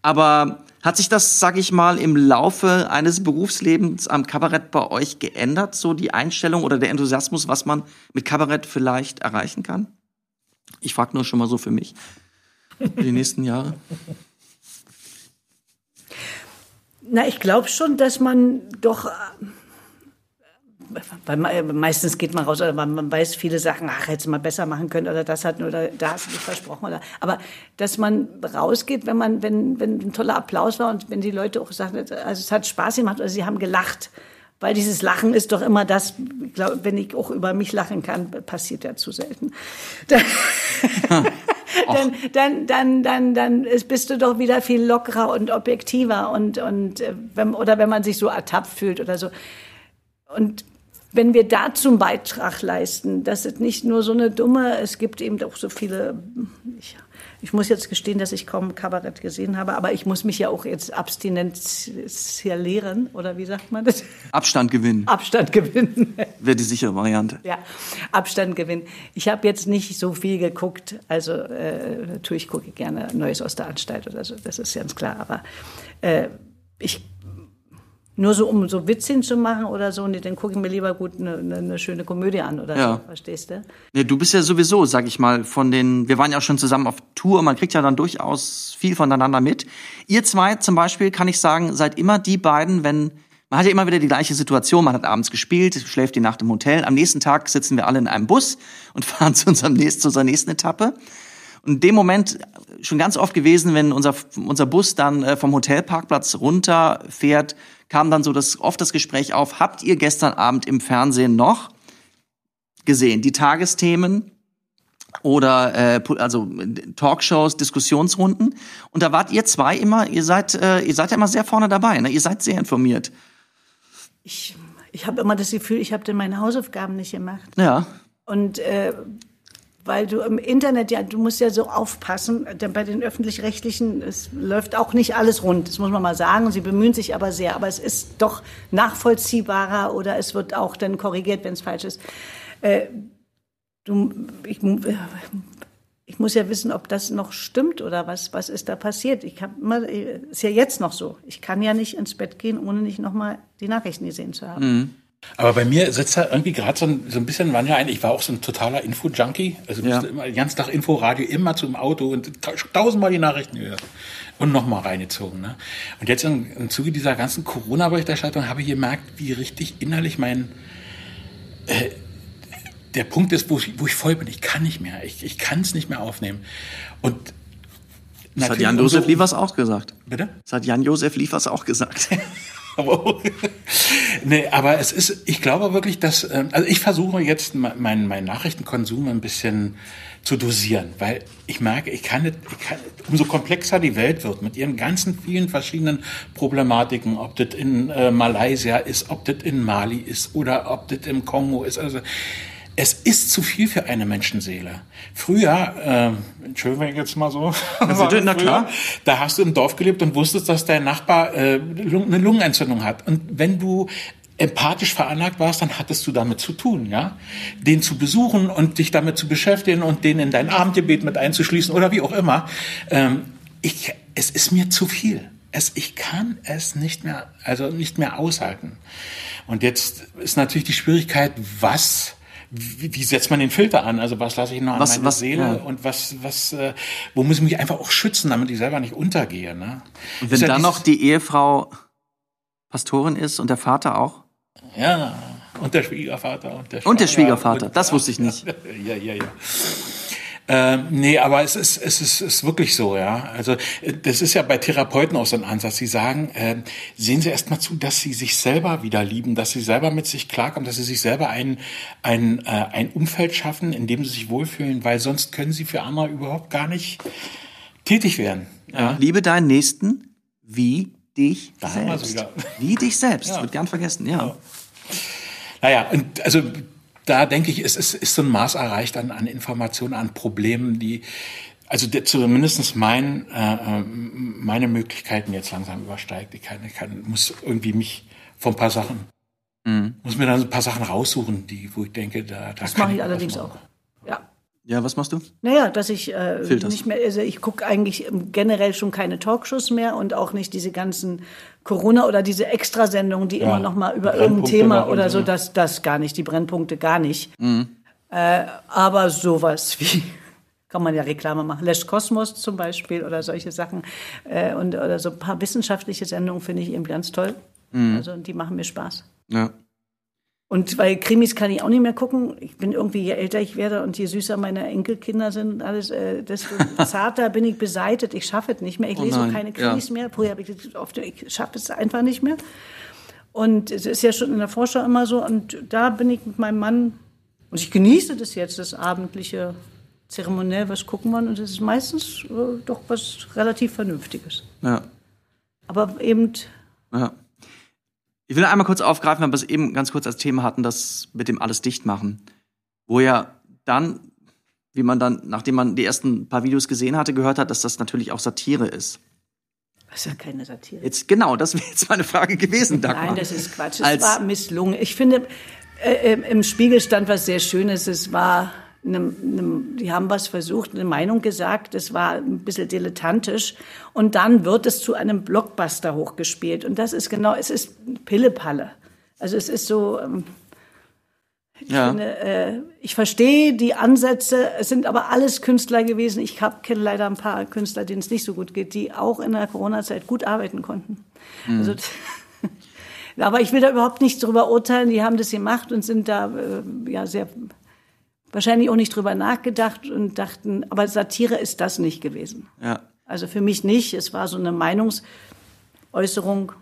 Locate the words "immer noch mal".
303.41-303.95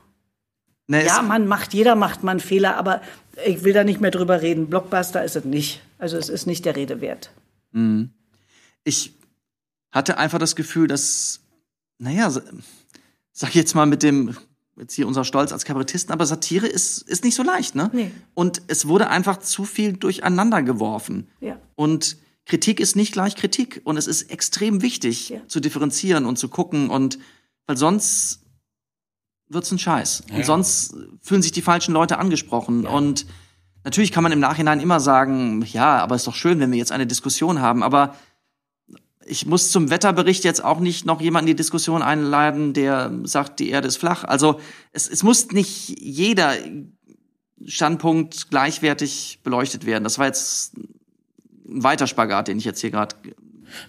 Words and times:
Nee, 0.87 1.05
Ja, 1.05 1.21
man 1.21 1.47
macht, 1.47 1.73
jeder 1.73 1.95
macht 1.95 2.25
einen 2.25 2.41
Fehler, 2.41 2.75
aber 2.75 3.01
ich 3.45 3.63
will 3.63 3.71
da 3.71 3.85
nicht 3.85 4.01
mehr 4.01 4.11
drüber 4.11 4.41
reden. 4.41 4.67
Blockbuster 4.69 5.23
ist 5.23 5.37
es 5.37 5.45
nicht. 5.45 5.81
Also 5.99 6.17
es 6.17 6.27
ist 6.27 6.45
nicht 6.45 6.65
der 6.65 6.75
Rede 6.75 6.99
wert. 6.99 7.31
ich 8.83 9.13
hatte 9.91 10.17
einfach 10.17 10.37
das 10.39 10.55
Gefühl, 10.57 10.87
dass, 10.87 11.39
naja, 11.97 12.29
sa- 12.29 12.41
sag 13.31 13.49
ich 13.49 13.55
jetzt 13.55 13.73
mal 13.73 13.85
mit 13.85 14.03
dem, 14.03 14.35
jetzt 14.77 14.93
hier 14.93 15.07
unser 15.07 15.23
Stolz 15.23 15.51
als 15.51 15.65
Kabarettisten, 15.65 16.11
aber 16.13 16.25
Satire 16.25 16.67
ist, 16.67 17.01
ist 17.03 17.23
nicht 17.23 17.35
so 17.35 17.43
leicht, 17.43 17.75
ne? 17.75 17.89
Nee. 17.93 18.11
Und 18.33 18.61
es 18.67 18.87
wurde 18.87 19.09
einfach 19.09 19.37
zu 19.37 19.65
viel 19.65 19.93
durcheinander 19.93 20.63
geworfen. 20.63 21.27
Ja. 21.41 21.57
Und 21.75 22.17
Kritik 22.45 22.79
ist 22.79 22.95
nicht 22.95 23.13
gleich 23.13 23.35
Kritik. 23.35 23.81
Und 23.83 23.97
es 23.97 24.07
ist 24.07 24.23
extrem 24.31 24.81
wichtig, 24.81 25.29
Ja. 25.29 25.47
zu 25.47 25.59
differenzieren 25.59 26.25
und 26.25 26.37
zu 26.37 26.49
gucken 26.49 26.89
und, 26.89 27.19
weil 27.67 27.77
sonst 27.77 28.41
wird's 29.47 29.71
ein 29.71 29.79
Scheiß. 29.79 30.23
Und 30.31 30.39
Ja. 30.39 30.43
sonst 30.43 30.95
fühlen 31.21 31.41
sich 31.41 31.51
die 31.51 31.61
falschen 31.61 31.93
Leute 31.93 32.17
angesprochen. 32.17 32.85
Und 32.87 33.25
natürlich 33.83 34.11
kann 34.11 34.23
man 34.23 34.31
im 34.31 34.39
Nachhinein 34.39 34.79
immer 34.79 34.99
sagen, 34.99 35.63
ja, 35.71 35.99
aber 35.99 36.15
ist 36.15 36.27
doch 36.27 36.35
schön, 36.35 36.59
wenn 36.59 36.71
wir 36.71 36.79
jetzt 36.79 36.91
eine 36.91 37.07
Diskussion 37.07 37.61
haben. 37.61 37.83
Aber 37.83 38.15
ich 39.25 39.45
muss 39.45 39.71
zum 39.71 39.89
Wetterbericht 39.89 40.43
jetzt 40.43 40.63
auch 40.63 40.79
nicht 40.79 41.05
noch 41.05 41.21
jemanden 41.21 41.47
in 41.47 41.55
die 41.55 41.61
Diskussion 41.61 42.01
einladen, 42.01 42.73
der 42.73 43.11
sagt, 43.23 43.59
die 43.59 43.69
Erde 43.69 43.87
ist 43.87 43.97
flach. 43.97 44.23
Also 44.23 44.59
es, 44.91 45.09
es 45.09 45.23
muss 45.23 45.51
nicht 45.51 45.89
jeder 45.99 46.55
Standpunkt 47.65 48.49
gleichwertig 48.49 49.39
beleuchtet 49.43 49.85
werden. 49.85 50.03
Das 50.03 50.19
war 50.19 50.25
jetzt 50.25 50.77
ein 50.77 51.83
weiter 51.83 52.07
Spagat, 52.07 52.47
den 52.47 52.57
ich 52.57 52.65
jetzt 52.65 52.81
hier 52.81 52.91
gerade 52.91 53.15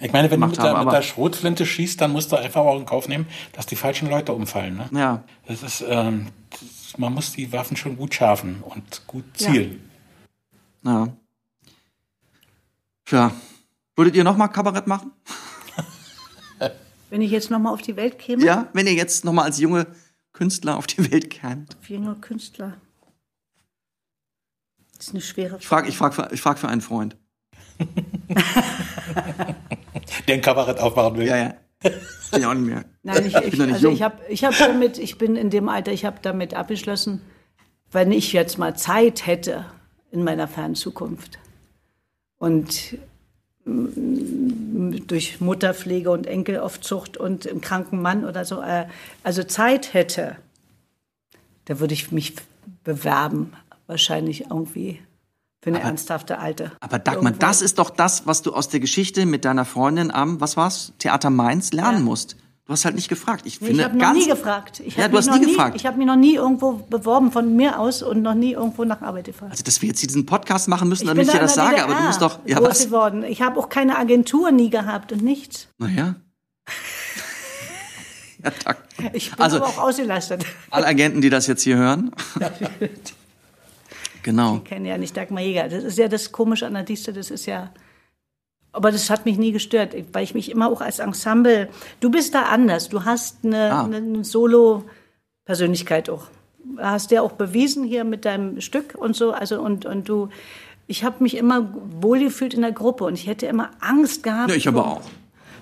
Ich 0.00 0.12
meine, 0.12 0.30
wenn 0.30 0.40
du 0.40 0.46
mit 0.46 0.56
der, 0.56 0.64
habe, 0.64 0.84
mit 0.84 0.94
der 0.94 1.02
Schrotflinte 1.02 1.66
schießt, 1.66 2.00
dann 2.00 2.12
musst 2.12 2.32
du 2.32 2.36
einfach 2.36 2.62
auch 2.62 2.78
in 2.78 2.86
Kauf 2.86 3.08
nehmen, 3.08 3.26
dass 3.52 3.66
die 3.66 3.76
falschen 3.76 4.08
Leute 4.08 4.32
umfallen. 4.32 4.76
Ne? 4.76 4.88
ja. 4.92 5.24
Das 5.46 5.62
ist, 5.62 5.84
ähm, 5.86 6.28
das, 6.50 6.98
man 6.98 7.12
muss 7.12 7.32
die 7.32 7.52
Waffen 7.52 7.76
schon 7.76 7.96
gut 7.96 8.14
schärfen 8.14 8.62
und 8.62 9.06
gut 9.06 9.24
zielen. 9.34 9.90
Ja. 10.84 11.08
Tja. 13.06 13.32
Würdet 13.96 14.16
ihr 14.16 14.24
noch 14.24 14.36
mal 14.36 14.48
Kabarett 14.48 14.86
machen? 14.86 15.12
Wenn 17.10 17.22
ich 17.22 17.30
jetzt 17.30 17.50
nochmal 17.50 17.72
auf 17.72 17.82
die 17.82 17.94
Welt 17.96 18.18
käme, 18.18 18.44
Ja, 18.44 18.68
wenn 18.72 18.88
ihr 18.88 18.94
jetzt 18.94 19.24
noch 19.24 19.32
mal 19.32 19.44
als 19.44 19.60
junge 19.60 19.86
Künstler 20.32 20.76
auf 20.76 20.88
die 20.88 21.12
Welt 21.12 21.30
kämt. 21.30 21.76
junge 21.86 22.16
Künstler. 22.16 22.76
Das 24.96 25.06
ist 25.08 25.12
eine 25.12 25.20
schwere 25.20 25.58
Ich 25.58 25.66
frage 25.66 25.88
ich 25.88 25.96
frag 25.96 26.12
für, 26.14 26.28
ich 26.32 26.40
frag 26.40 26.58
für 26.58 26.66
einen 26.68 26.80
Freund. 26.80 27.16
Der 30.26 30.34
ein 30.34 30.40
Kabarett 30.40 30.80
aufmachen 30.80 31.16
will. 31.18 31.26
Ja, 31.26 31.36
ja. 31.36 31.54
Bin 32.32 32.40
ja 32.42 32.50
auch 32.50 32.54
nicht 32.54 32.66
mehr. 32.66 32.84
Nein, 33.02 33.26
ich, 33.26 33.32
bin 33.34 33.42
ich, 33.46 33.58
doch 33.58 33.66
nicht 33.66 33.74
also 33.74 33.86
jung. 33.88 33.94
ich 33.94 34.02
habe 34.02 34.18
ich 34.28 34.44
hab 34.44 34.56
damit, 34.58 34.98
ich 34.98 35.18
bin 35.18 35.36
in 35.36 35.50
dem 35.50 35.68
Alter, 35.68 35.92
ich 35.92 36.04
habe 36.04 36.18
damit 36.22 36.54
abgeschlossen, 36.54 37.20
wenn 37.92 38.10
ich 38.10 38.32
jetzt 38.32 38.58
mal 38.58 38.74
Zeit 38.76 39.26
hätte 39.26 39.66
in 40.10 40.24
meiner 40.24 40.48
fernen 40.48 40.74
Zukunft 40.74 41.38
und 42.38 42.96
durch 43.66 45.40
Mutterpflege 45.40 46.10
und 46.10 46.26
Enkelaufzucht 46.26 47.16
und 47.16 47.46
im 47.46 47.60
kranken 47.60 48.02
Mann 48.02 48.24
oder 48.24 48.44
so, 48.44 48.60
äh, 48.60 48.86
also 49.22 49.42
Zeit 49.42 49.94
hätte, 49.94 50.36
da 51.64 51.80
würde 51.80 51.94
ich 51.94 52.12
mich 52.12 52.34
bewerben, 52.84 53.52
wahrscheinlich 53.86 54.42
irgendwie 54.50 55.00
für 55.62 55.70
eine 55.70 55.80
ernsthafte 55.80 56.38
Alte. 56.38 56.72
Aber 56.80 56.98
Dagmar, 56.98 57.32
Irgendwo. 57.32 57.40
das 57.46 57.62
ist 57.62 57.78
doch 57.78 57.88
das, 57.88 58.26
was 58.26 58.42
du 58.42 58.52
aus 58.52 58.68
der 58.68 58.80
Geschichte 58.80 59.24
mit 59.24 59.46
deiner 59.46 59.64
Freundin 59.64 60.10
am, 60.10 60.40
was 60.40 60.58
war's, 60.58 60.92
Theater 60.98 61.30
Mainz 61.30 61.72
lernen 61.72 61.98
Ja. 61.98 62.04
musst. 62.04 62.36
Du 62.66 62.72
hast 62.72 62.86
halt 62.86 62.94
nicht 62.94 63.08
gefragt. 63.10 63.42
Ich 63.44 63.60
Nee, 63.60 63.66
finde 63.68 63.82
ich 63.82 63.88
habe 63.90 63.98
noch 63.98 64.12
nie 64.14 64.26
gefragt. 64.26 64.80
Ich 64.80 64.96
Ja, 64.96 65.04
du 65.06 65.10
mich 65.10 65.18
hast 65.18 65.26
noch 65.26 65.38
nie 65.38 65.46
gefragt. 65.46 65.76
Ich 65.76 65.84
habe 65.84 65.98
mich 65.98 66.06
noch 66.06 66.16
nie 66.16 66.34
irgendwo 66.36 66.72
beworben 66.72 67.30
von 67.30 67.54
mir 67.54 67.78
aus 67.78 68.02
und 68.02 68.22
noch 68.22 68.32
nie 68.32 68.52
irgendwo 68.52 68.84
nach 68.84 69.02
Arbeit 69.02 69.26
gefragt. 69.26 69.52
Also, 69.52 69.64
dass 69.64 69.82
wir 69.82 69.88
jetzt 69.90 70.02
diesen 70.02 70.24
Podcast 70.24 70.66
machen 70.68 70.88
müssen, 70.88 71.02
Ich 71.02 71.08
damit 71.08 71.24
ich 71.26 71.28
bin 71.28 71.34
dir 71.34 71.40
da 71.40 71.44
das 71.46 71.54
sage, 71.54 71.76
aber 71.82 71.92
du 71.92 71.98
DDR 71.98 72.08
bist 72.08 72.22
doch, 72.22 72.38
ja, 72.46 72.58
groß 72.58 72.68
was? 72.68 72.84
geworden. 72.86 73.22
Ich 73.24 73.42
habe 73.42 73.60
auch 73.60 73.68
keine 73.68 73.98
Agentur 73.98 74.50
nie 74.50 74.70
gehabt 74.70 75.12
und 75.12 75.22
nichts. 75.22 75.68
Naja. 75.76 76.14
ja, 78.42 78.50
Tag. 78.64 78.78
Ich 79.12 79.30
bin 79.30 79.40
Also- 79.40 79.56
aber 79.58 79.66
auch 79.66 79.78
ausgelastet. 79.78 80.46
Alle 80.70 80.86
Agenten, 80.86 81.20
die 81.20 81.28
das 81.28 81.46
jetzt 81.46 81.62
hier 81.64 81.76
hören. 81.76 82.12
genau. 84.22 84.56
Ich 84.56 84.64
kenne 84.64 84.88
ja 84.88 84.96
nicht 84.96 85.14
Dagmar 85.14 85.42
Jäger. 85.42 85.68
Das 85.68 85.84
ist 85.84 85.98
ja 85.98 86.08
das 86.08 86.32
Komische 86.32 86.66
an 86.66 86.72
der 86.72 86.84
Distel. 86.84 87.12
Das 87.12 87.30
ist 87.30 87.44
ja. 87.44 87.72
Aber 88.74 88.90
das 88.90 89.08
hat 89.08 89.24
mich 89.24 89.38
nie 89.38 89.52
gestört, 89.52 89.94
weil 90.12 90.24
ich 90.24 90.34
mich 90.34 90.50
immer 90.50 90.68
auch 90.68 90.80
als 90.82 90.98
Ensemble. 90.98 91.68
Du 92.00 92.10
bist 92.10 92.34
da 92.34 92.42
anders. 92.42 92.88
Du 92.90 93.04
hast 93.04 93.38
eine, 93.44 93.72
Ah. 93.72 93.84
eine, 93.84 94.24
Solo-Persönlichkeit 94.24 96.10
auch. 96.10 96.24
Hast 96.78 97.10
ja 97.10 97.22
auch 97.22 97.32
bewiesen 97.32 97.84
hier 97.84 98.04
mit 98.04 98.24
deinem 98.24 98.60
Stück 98.60 98.94
und 98.96 99.14
so. 99.14 99.32
Also 99.32 99.60
und 99.60 99.86
und 99.86 100.08
du. 100.08 100.28
Ich 100.86 101.04
habe 101.04 101.22
mich 101.22 101.36
immer 101.36 101.72
wohlgefühlt 102.00 102.52
in 102.54 102.60
der 102.62 102.72
Gruppe 102.72 103.04
und 103.04 103.14
ich 103.14 103.26
hätte 103.26 103.46
immer 103.46 103.70
Angst 103.80 104.22
gehabt. 104.22 104.50
Ja, 104.50 104.56
ich 104.56 104.68
aber 104.68 104.86
auch. 104.86 105.00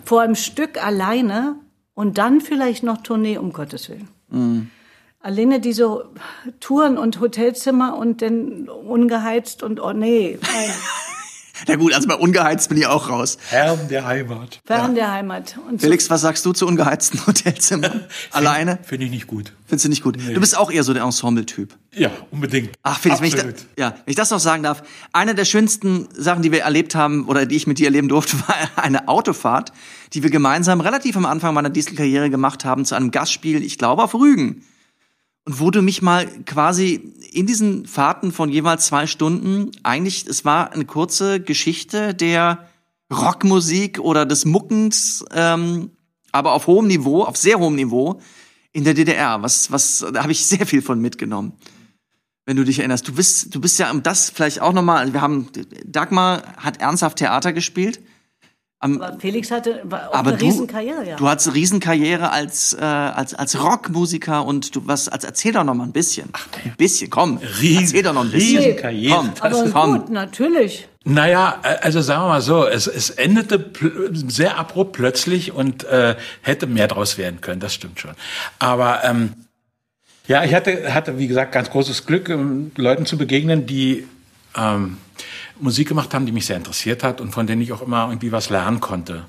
vor 0.05 0.21
einem 0.23 0.35
Stück 0.35 0.83
alleine 0.85 1.57
und 1.95 2.19
dann 2.19 2.41
vielleicht 2.41 2.83
noch 2.83 3.03
Tournee, 3.03 3.39
um 3.39 3.53
Gottes 3.53 3.89
Willen. 3.89 4.09
Mhm. 4.31 4.71
Alleine 5.21 5.61
diese 5.61 6.07
Touren 6.59 6.99
und 6.99 7.21
Hotelzimmer 7.21 7.97
und 7.97 8.23
dann 8.23 8.69
ungeheizt 8.69 9.63
und 9.63 9.79
oh 9.81 9.93
nee, 9.93 10.39
Ja 11.69 11.77
gut, 11.77 11.93
also 11.95 12.09
bei 12.09 12.15
ungeheizt 12.15 12.69
bin 12.69 12.79
ich 12.79 12.87
auch 12.87 13.09
raus. 13.09 13.39
Herrn 13.51 13.89
der 13.89 14.07
Heimat. 14.07 14.61
fern 14.65 14.95
der 14.95 15.13
Heimat. 15.13 15.59
Und 15.69 15.81
Felix, 15.81 16.11
was 16.11 16.23
sagst 16.23 16.45
du 16.45 16.53
zu 16.53 16.67
ungeheizten 16.67 17.21
Hotelzimmern? 17.27 18.05
Alleine? 18.31 18.79
Finde 18.83 19.07
ich 19.07 19.11
nicht 19.11 19.27
gut. 19.27 19.53
Findest 19.67 19.85
du 19.85 19.89
nicht 19.89 20.03
gut? 20.03 20.17
Du 20.17 20.41
bist 20.41 20.57
auch 20.57 20.71
eher 20.71 20.85
so 20.85 20.93
der 20.93 21.03
Ensemble-Typ. 21.05 21.75
Ja, 21.95 22.11
unbedingt. 22.31 22.71
Ach, 22.83 22.99
Felix, 22.99 23.21
wenn 23.21 23.29
ich, 23.29 23.35
da, 23.35 23.45
ja, 23.79 23.91
wenn 23.91 24.11
ich 24.11 24.17
das 24.17 24.31
noch 24.31 24.41
sagen 24.41 24.63
darf, 24.63 24.83
eine 25.13 25.35
der 25.35 25.45
schönsten 25.45 26.09
Sachen, 26.13 26.43
die 26.43 26.53
wir 26.53 26.63
erlebt 26.63 26.95
haben 26.95 27.27
oder 27.27 27.47
die 27.47 27.57
ich 27.57 27.67
mit 27.67 27.79
dir 27.79 27.87
erleben 27.87 28.09
durfte, 28.09 28.37
war 28.49 28.57
eine 28.77 29.09
Autofahrt, 29.09 29.73
die 30.13 30.23
wir 30.23 30.31
gemeinsam 30.31 30.81
relativ 30.81 31.17
am 31.17 31.27
Anfang 31.27 31.55
meiner 31.55 31.71
Dieselkarriere 31.71 32.31
gemacht 32.31 32.65
haben 32.65 32.85
zu 32.85 32.95
einem 32.95 33.11
Gastspiel, 33.11 33.63
ich 33.63 33.79
glaube 33.79 34.03
auf 34.03 34.15
Rügen. 34.15 34.63
Und 35.45 35.61
wo 35.61 35.71
du 35.71 35.83
mich 35.83 36.03
mal 36.03 36.27
quasi 36.45 37.13
in 37.33 37.47
diesen 37.47 37.87
Fahrten 37.87 38.33
von 38.33 38.49
jeweils 38.49 38.87
zwei 38.87 39.07
Stunden, 39.07 39.73
eigentlich, 39.83 40.27
es 40.27 40.45
war 40.45 40.73
eine 40.73 40.85
kurze 40.85 41.41
Geschichte 41.41 42.15
der 42.15 42.69
Rockmusik 43.13 43.99
oder 43.99 44.25
des 44.25 44.45
Muckens, 44.45 45.25
ähm, 45.33 45.91
aber 46.31 46.53
auf 46.53 46.67
hohem 46.67 46.87
Niveau, 46.87 47.25
auf 47.25 47.37
sehr 47.37 47.59
hohem 47.59 47.75
Niveau 47.75 48.21
in 48.73 48.85
der 48.85 48.95
DDR. 48.95 49.43
Was, 49.43 49.71
was, 49.73 50.05
da 50.13 50.23
habe 50.23 50.33
ich 50.33 50.47
sehr 50.47 50.65
viel 50.67 50.81
von 50.81 51.01
mitgenommen 51.01 51.55
wenn 52.45 52.57
du 52.57 52.65
dich 52.65 52.79
erinnerst. 52.79 53.07
Du 53.07 53.13
bist, 53.13 53.55
du 53.55 53.61
bist 53.61 53.79
ja, 53.79 53.91
um 53.91 54.03
das 54.03 54.31
vielleicht 54.31 54.61
auch 54.61 54.73
nochmal, 54.73 55.13
wir 55.13 55.21
haben, 55.21 55.49
Dagmar 55.85 56.43
hat 56.57 56.81
ernsthaft 56.81 57.19
Theater 57.19 57.53
gespielt, 57.53 58.01
aber 58.83 59.17
Felix 59.21 59.53
hatte 59.53 59.83
auch 59.89 60.13
aber 60.13 60.31
eine 60.31 60.39
du, 60.39 60.47
Riesenkarriere, 60.47 61.07
ja. 61.09 61.17
du 61.17 61.29
hattest 61.29 61.47
eine 61.49 61.57
Riesenkarriere 61.57 62.33
als, 62.33 62.73
äh, 62.75 62.81
als, 62.81 63.33
als 63.33 63.63
Rockmusiker 63.63 64.45
und 64.45 64.75
du, 64.75 64.83
was, 64.87 65.09
als, 65.09 65.23
erzähl 65.23 65.53
doch 65.53 65.63
noch 65.63 65.75
mal 65.75 65.85
ein 65.85 65.93
bisschen. 65.93 66.31
Ein 66.65 66.75
bisschen, 66.77 67.09
komm. 67.09 67.39
Riesen- 67.61 67.83
erzähl 67.85 68.03
doch 68.03 68.13
noch 68.13 68.25
ein 68.25 68.33
bisschen. 68.33 68.59
Riesenkarriere. 68.59 69.15
Komm, 69.15 69.33
aber 69.41 69.71
komm. 69.71 69.99
gut, 69.99 70.11
natürlich. 70.11 70.89
Naja, 71.05 71.61
äh, 71.63 71.77
also 71.81 72.01
sagen 72.01 72.23
wir 72.25 72.29
mal 72.29 72.43
so, 72.43 72.67
es, 72.67 72.89
es 72.89 73.11
endete 73.11 73.71
sehr 74.29 74.59
abrupt 74.59 74.95
plötzlich 74.95 75.53
und 75.53 75.85
äh, 75.85 76.17
hätte 76.43 76.67
mehr 76.67 76.89
draus 76.89 77.19
werden 77.19 77.41
können, 77.41 77.61
das 77.61 77.75
stimmt 77.75 78.01
schon. 78.01 78.13
Aber 78.59 79.05
ähm, 79.05 79.35
ja, 80.27 80.43
ich 80.45 80.55
hatte, 80.55 80.93
hatte, 80.93 81.19
wie 81.19 81.29
gesagt, 81.29 81.53
ganz 81.53 81.71
großes 81.71 82.05
Glück, 82.07 82.29
ähm, 82.29 82.73
Leuten 82.77 83.07
zu 83.07 83.17
begegnen, 83.17 83.65
die 83.67 84.07
ähm, 84.57 84.97
Musik 85.63 85.89
gemacht 85.89 86.13
haben, 86.13 86.27
die 86.27 86.33
mich 86.33 86.47
sehr 86.47 86.57
interessiert 86.57 87.05
hat 87.05 87.21
und 87.21 87.31
von 87.31 87.47
denen 87.47 87.63
ich 87.63 87.73
auch 87.73 87.83
immer 87.83 88.09
irgendwie 88.09 88.33
was 88.33 88.51
lernen 88.51 88.81
konnte. 88.81 89.25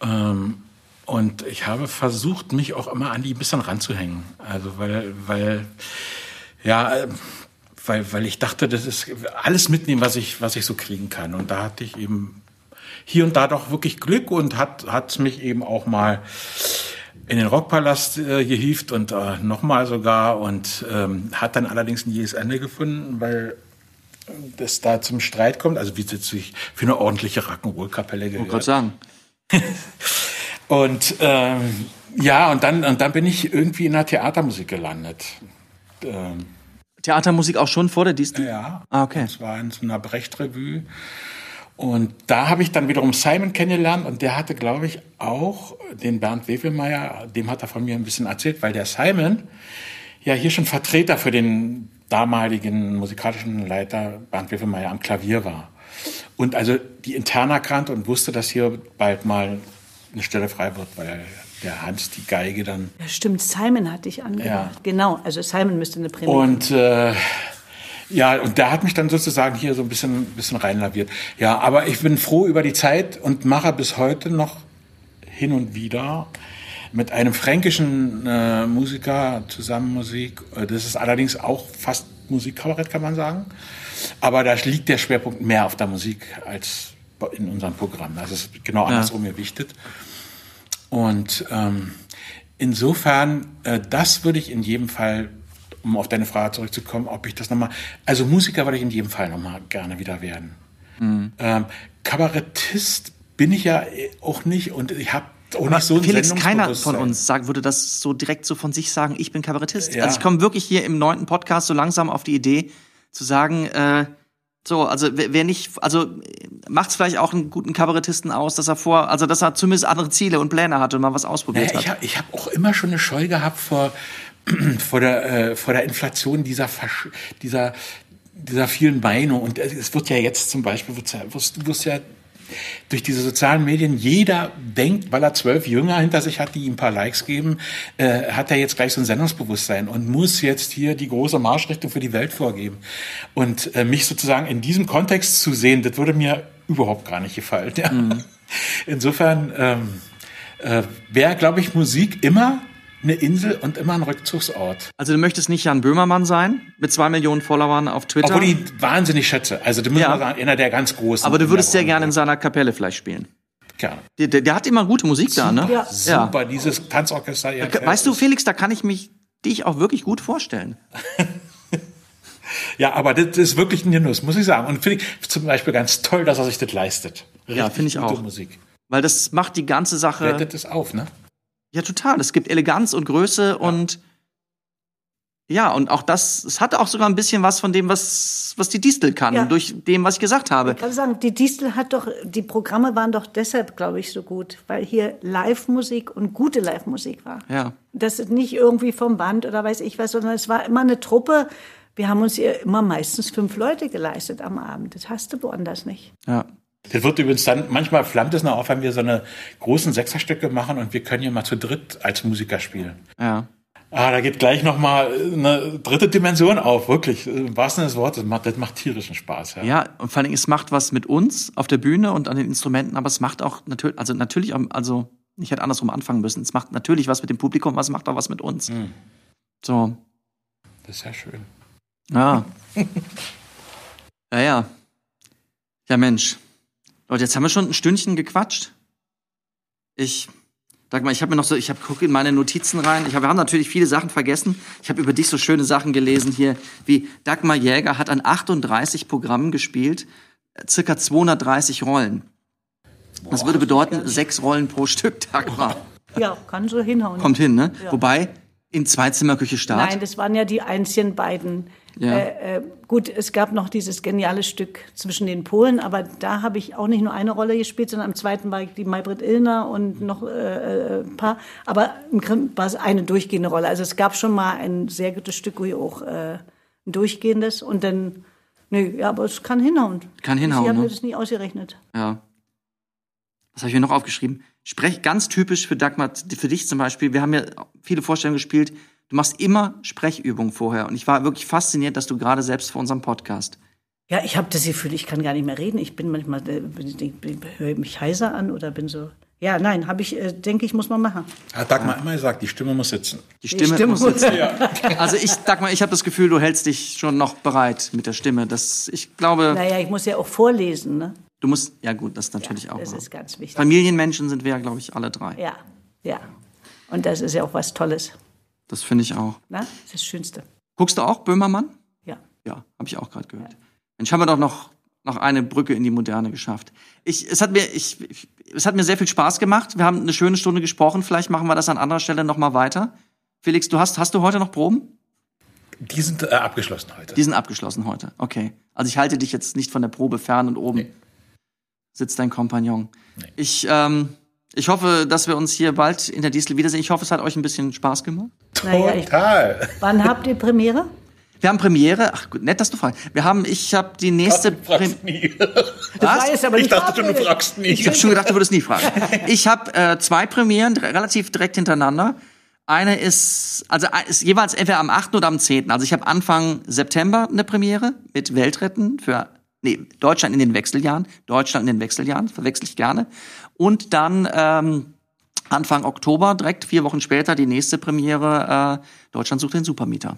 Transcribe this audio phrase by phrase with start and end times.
[0.00, 0.62] Ähm,
[1.04, 4.24] und ich habe versucht, mich auch immer an die ein bisschen ranzuhängen.
[4.38, 5.66] Also weil, weil,
[6.64, 6.92] ja,
[7.84, 9.10] weil, weil ich dachte, das ist
[9.42, 11.34] alles mitnehmen, was ich, was ich so kriegen kann.
[11.34, 12.42] Und da hatte ich eben
[13.04, 16.22] hier und da doch wirklich Glück und hat, hat mich eben auch mal
[17.26, 22.10] in den Rockpalast äh, gehievt und äh, nochmal sogar und ähm, hat dann allerdings ein
[22.10, 23.56] jähes Ende gefunden, weil
[24.56, 28.32] das da zum Streit kommt, also wie es jetzt sich für eine ordentliche Rock'n'Roll-Kapelle Ich
[28.34, 28.64] wollte gehört.
[28.64, 28.92] sagen.
[30.68, 31.86] Und ähm,
[32.20, 35.24] ja, und dann, und dann bin ich irgendwie in der Theatermusik gelandet.
[36.04, 36.44] Ähm,
[37.02, 38.46] Theatermusik auch schon vor der Distel?
[38.46, 38.82] ja.
[38.90, 39.22] Ah, okay.
[39.22, 40.82] Das war in so einer Brecht-Revue.
[41.76, 46.18] Und da habe ich dann wiederum Simon kennengelernt und der hatte, glaube ich, auch den
[46.18, 49.44] Bernd Wevelmeier, dem hat er von mir ein bisschen erzählt, weil der Simon
[50.24, 55.68] ja hier schon Vertreter für den damaligen musikalischen Leiter Bernd Wevelmeier am Klavier war.
[56.36, 59.58] Und also die Interna kannte und wusste, dass hier bald mal
[60.12, 61.24] eine Stelle frei wird, weil
[61.62, 64.70] der Hans die Geige dann Ja, stimmt, Simon hatte ich angehört.
[64.74, 64.80] Ja.
[64.82, 67.12] Genau, also Simon müsste eine Prämie Und äh,
[68.10, 71.10] ja, und der hat mich dann sozusagen hier so ein bisschen, bisschen reinlaviert.
[71.38, 74.56] Ja, aber ich bin froh über die Zeit und mache bis heute noch
[75.26, 76.26] hin und wieder
[76.92, 80.40] mit einem fränkischen äh, Musiker zusammen Musik.
[80.54, 83.46] Äh, Das ist allerdings auch fast Musikkabarett, kann man sagen.
[84.20, 86.92] Aber da liegt der Schwerpunkt mehr auf der Musik als
[87.32, 88.14] in unserem Programm.
[88.16, 89.74] Das ist genau andersrum gewichtet.
[90.90, 91.92] Und ähm,
[92.58, 95.30] insofern, äh, das würde ich in jedem Fall
[95.82, 97.70] um auf deine Frage zurückzukommen, ob ich das nochmal.
[98.04, 100.54] Also Musiker würde ich in jedem Fall nochmal gerne wieder werden.
[100.98, 101.32] Mhm.
[101.38, 101.64] Ähm,
[102.04, 103.84] Kabarettist bin ich ja
[104.20, 105.26] auch nicht und ich habe
[105.56, 106.96] auch nicht so Felix, keiner von Sendungsbewusstsein.
[106.96, 109.94] uns sagt, würde das so direkt so von sich sagen, ich bin Kabarettist.
[109.94, 110.04] Ja.
[110.04, 112.70] Also ich komme wirklich hier im neunten Podcast so langsam auf die Idee
[113.10, 114.06] zu sagen, äh,
[114.66, 116.06] so, also wer nicht, also
[116.68, 119.86] macht es vielleicht auch einen guten Kabarettisten aus, dass er vor, also dass er zumindest
[119.86, 121.96] andere Ziele und Pläne hat und mal was ausprobiert Naja, ich hat.
[121.96, 123.92] habe ich hab auch immer schon eine Scheu gehabt vor,
[124.78, 127.08] vor, der, äh, vor der Inflation dieser, Versch
[127.40, 127.72] dieser,
[128.34, 129.42] dieser vielen Meinungen.
[129.42, 132.00] Und es wird ja jetzt zum Beispiel, wird's ja, wirst, du wirst ja
[132.88, 136.74] durch diese sozialen Medien, jeder denkt, weil er zwölf Jünger hinter sich hat, die ihm
[136.74, 137.58] ein paar Likes geben,
[137.96, 141.90] äh, hat er jetzt gleich so ein Sendungsbewusstsein und muss jetzt hier die große Marschrichtung
[141.90, 142.78] für die Welt vorgeben.
[143.34, 147.34] Und äh, mich sozusagen in diesem Kontext zu sehen, das würde mir überhaupt gar nicht
[147.34, 147.72] gefallen.
[147.76, 147.90] Ja.
[148.86, 149.88] Insofern ähm,
[150.58, 152.62] äh, wäre, glaube ich, Musik immer
[153.02, 154.90] eine Insel und immer ein Rückzugsort.
[154.96, 158.56] Also du möchtest nicht Jan Böhmermann sein, mit zwei Millionen Followern auf Twitter, Obwohl ich
[158.80, 159.60] wahnsinnig schätze.
[159.64, 160.08] Also, du musst Ja.
[160.10, 161.24] mal sagen, einer der ganz großen.
[161.26, 163.28] aber du würdest sehr gerne in seiner Kapelle vielleicht spielen.
[163.78, 163.98] Gerne.
[164.18, 165.68] Der, der, der hat immer gute Musik da, ne?
[165.70, 165.84] Ja.
[165.84, 167.52] Super, dieses Tanzorchester.
[167.54, 169.10] Ja, Weißt du, Felix, da kann ich mich
[169.44, 170.76] dich auch wirklich gut vorstellen.
[172.78, 174.66] Ja, aber das ist wirklich ein Genuss, muss ich sagen.
[174.68, 177.26] Und finde ich zum Beispiel ganz toll, dass er sich das leistet.
[177.46, 178.22] Ja, Richtig finde ich auch.
[178.22, 178.58] Musik.
[178.88, 180.24] Weil das macht die ganze Sache.
[180.24, 181.06] Wertet es auf, ne?
[181.74, 182.18] Ja, total.
[182.20, 184.00] Es gibt Eleganz und Größe und
[185.50, 188.68] ja, und auch das, es hat auch sogar ein bisschen was von dem, was, was
[188.68, 189.46] die Distel kann, Ja.
[189.46, 190.72] durch dem, was ich gesagt habe.
[190.72, 194.22] Ich kann sagen, die Distel hat doch, die Programme waren doch deshalb, glaube ich, so
[194.22, 197.38] gut, weil hier Live-Musik und gute Live-Musik war.
[197.48, 197.72] Ja.
[197.94, 201.00] Das ist nicht irgendwie vom Band oder weiß ich was, sondern es war immer eine
[201.00, 201.48] Truppe.
[201.96, 204.94] Wir haben uns hier immer meistens fünf Leute geleistet am Abend.
[204.94, 206.12] Das hast du woanders nicht.
[206.26, 206.44] Ja.
[206.92, 209.22] Das wird übrigens dann, manchmal flammt es noch auf, wenn wir so eine
[209.60, 212.96] großen Sechserstücke machen und wir können hier mal zu dritt als Musiker spielen.
[213.18, 213.46] Ja.
[213.90, 217.26] Ah, da geht gleich noch mal eine dritte Dimension auf, wirklich.
[217.26, 219.54] Im wahrsten Sinne des Wortes, das macht, das macht tierischen Spaß.
[219.56, 219.62] Ja.
[219.62, 222.44] Ja, und vor allem, es macht was mit uns auf der Bühne und an den
[222.46, 226.42] Instrumenten, aber es macht auch natürlich, also natürlich, also ich hätte andersrum anfangen müssen.
[226.42, 228.70] Es macht natürlich was mit dem Publikum, aber es macht auch was mit uns.
[229.64, 229.96] So,
[230.86, 231.40] Das ist ja schön.
[232.12, 232.44] ja.
[234.32, 234.64] ja, ja.
[235.88, 236.36] Ja, Mensch.
[237.08, 238.72] Leute, jetzt haben wir schon ein Stündchen gequatscht.
[239.96, 240.28] Ich,
[240.90, 243.06] sag mal, ich habe mir noch so, ich habe gucke in meine Notizen rein.
[243.06, 244.60] Ich hab, wir haben natürlich viele Sachen vergessen.
[244.82, 249.08] Ich habe über dich so schöne Sachen gelesen hier, wie Dagmar Jäger hat an 38
[249.08, 250.06] Programmen gespielt,
[250.52, 252.22] äh, circa 230 Rollen.
[253.30, 255.76] Das würde bedeuten, sechs Rollen pro Stück, Dagmar.
[256.16, 257.20] Ja, kann so hinhauen.
[257.20, 257.72] Kommt hin, ne?
[257.90, 258.28] Wobei,
[258.70, 259.90] in Zweizimmerküche Start.
[259.90, 261.68] Nein, das waren ja die einzigen beiden.
[261.98, 262.16] Ja.
[262.16, 266.58] Äh, äh, gut, es gab noch dieses geniale Stück zwischen den Polen, aber da habe
[266.58, 269.68] ich auch nicht nur eine Rolle gespielt, sondern am zweiten war ich die Maybrit Illner
[269.68, 271.38] und noch äh, äh, ein paar.
[271.66, 273.66] Aber im Grunde war es eine durchgehende Rolle.
[273.66, 276.38] Also es gab schon mal ein sehr gutes Stück, wo ich auch äh,
[276.86, 278.24] ein durchgehendes und dann,
[278.70, 280.00] nö, ja, aber es kann hinhauen.
[280.22, 280.84] Kann hinhauen, Ich habe ne?
[280.84, 281.78] mir das nie ausgerechnet.
[281.94, 282.22] Ja.
[283.54, 284.44] Was habe ich mir noch aufgeschrieben?
[284.62, 287.12] Sprech ganz typisch für Dagmar, für dich zum Beispiel.
[287.12, 287.42] Wir haben ja
[287.82, 288.72] viele Vorstellungen gespielt.
[289.08, 290.86] Du machst immer Sprechübungen vorher.
[290.86, 293.58] Und ich war wirklich fasziniert, dass du gerade selbst vor unserem Podcast.
[294.10, 295.78] Ja, ich habe das Gefühl, ich kann gar nicht mehr reden.
[295.78, 296.62] Ich bin manchmal, äh,
[297.58, 299.10] höre mich heiser an oder bin so.
[299.40, 301.24] Ja, nein, habe ich, äh, denke ich, muss man machen.
[301.54, 303.20] Hat Dagmar immer gesagt, die Stimme muss sitzen.
[303.42, 304.32] Die Stimme, Stimme muss sitzen.
[304.98, 308.14] Also ich, Dagmar, ich habe das Gefühl, du hältst dich schon noch bereit mit der
[308.14, 308.46] Stimme.
[308.46, 311.14] Das, ich glaube, Naja, ich muss ja auch vorlesen, ne?
[311.40, 312.80] du musst, ja gut, das natürlich auch.
[312.80, 313.56] Das ist ganz wichtig.
[313.56, 315.34] Familienmenschen sind wir ja, glaube ich, alle drei.
[315.38, 315.52] Ja,
[316.02, 316.20] ja.
[316.90, 318.12] Und das ist ja auch was Tolles.
[318.68, 319.40] Das finde ich auch.
[319.48, 319.58] Ne?
[319.58, 320.42] Das ist das Schönste.
[320.76, 321.70] Guckst du auch Böhmermann?
[322.04, 322.18] Ja.
[322.46, 323.56] Ja, habe ich auch gerade gehört.
[323.96, 324.70] Mensch, haben wir doch noch,
[325.02, 326.72] noch eine Brücke in die Moderne geschafft.
[327.02, 329.76] Ich, es, hat mir, ich, ich, es hat mir sehr viel Spaß gemacht.
[329.76, 331.02] Wir haben eine schöne Stunde gesprochen.
[331.02, 332.94] Vielleicht machen wir das an anderer Stelle noch mal weiter.
[333.40, 334.98] Felix, du hast, hast du heute noch Proben?
[335.80, 337.14] Die sind äh, abgeschlossen heute.
[337.14, 338.12] Die sind abgeschlossen heute.
[338.18, 338.52] Okay.
[338.74, 340.86] Also ich halte dich jetzt nicht von der Probe fern und oben
[341.92, 342.88] sitzt dein Kompagnon.
[343.36, 344.16] Ich, ähm,
[344.58, 346.80] ich hoffe, dass wir uns hier bald in der Distel wiedersehen.
[346.80, 348.30] Ich hoffe, es hat euch ein bisschen Spaß gemacht.
[348.64, 349.68] Naja, ich, Total.
[349.80, 350.86] wann habt ihr Premiere?
[351.40, 352.12] Wir haben Premiere.
[352.12, 353.14] Ach gut, nett, dass du fragst.
[353.14, 355.32] Wir haben, ich habe die nächste Du fragst nie.
[356.00, 356.44] Was?
[356.44, 357.68] aber Ich nicht dachte schon, du fragst nie.
[357.68, 358.84] Ich habe schon gedacht, du würdest nie fragen.
[359.28, 362.16] Ich habe äh, zwei Premieren relativ direkt hintereinander.
[362.66, 365.14] Eine ist, also äh, ist jeweils entweder am 8.
[365.14, 365.70] oder am 10.
[365.70, 369.28] Also ich habe Anfang September eine Premiere mit Weltretten für
[369.62, 371.06] nee, Deutschland in den Wechseljahren.
[371.26, 373.06] Deutschland in den Wechseljahren, verwechsel ich gerne.
[373.58, 374.94] Und dann ähm,
[375.50, 380.16] Anfang Oktober, direkt vier Wochen später, die nächste Premiere, äh, Deutschland sucht den Supermieter.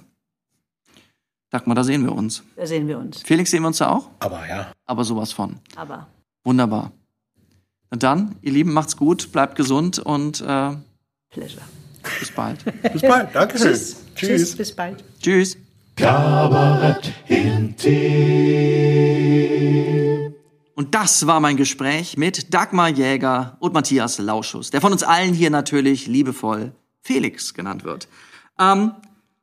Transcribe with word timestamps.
Dagmar, 1.51 1.75
da 1.75 1.83
sehen 1.83 2.05
wir 2.05 2.13
uns. 2.13 2.45
Da 2.55 2.65
sehen 2.67 2.87
wir 2.87 2.99
uns. 2.99 3.23
Felix, 3.23 3.51
sehen 3.51 3.63
wir 3.63 3.67
uns 3.69 3.79
da 3.79 3.91
auch? 3.91 4.09
Aber 4.21 4.47
ja. 4.49 4.73
Aber 4.87 5.03
sowas 5.03 5.33
von. 5.33 5.59
Aber 5.75 6.07
Wunderbar. 6.45 6.93
Und 7.91 8.03
dann, 8.03 8.37
ihr 8.43 8.53
Lieben, 8.53 8.73
macht's 8.73 8.97
gut, 8.97 9.33
bleibt 9.33 9.57
gesund 9.57 9.99
und 9.99 10.41
äh, 10.41 10.77
Pleasure. 11.31 11.63
Bis 12.19 12.31
bald. 12.31 12.65
Bis 12.93 13.03
bald. 13.03 13.35
Dankeschön. 13.35 13.73
Tschüss. 13.73 13.97
Tschüss. 14.15 14.57
Bis 14.57 14.73
bald. 14.75 15.05
Tschüss. 15.21 15.59
Kabarett 15.97 17.13
intim. 17.27 17.81
Und 20.81 20.95
das 20.95 21.27
war 21.27 21.41
mein 21.41 21.59
Gespräch 21.59 22.17
mit 22.17 22.55
Dagmar 22.55 22.89
Jäger 22.89 23.59
und 23.61 23.75
Matthias 23.75 24.17
Lauschus, 24.17 24.71
der 24.71 24.81
von 24.81 24.93
uns 24.93 25.03
allen 25.03 25.35
hier 25.35 25.51
natürlich 25.51 26.07
liebevoll 26.07 26.73
Felix 27.03 27.53
genannt 27.53 27.85
wird. 27.85 28.09
Ähm, 28.59 28.93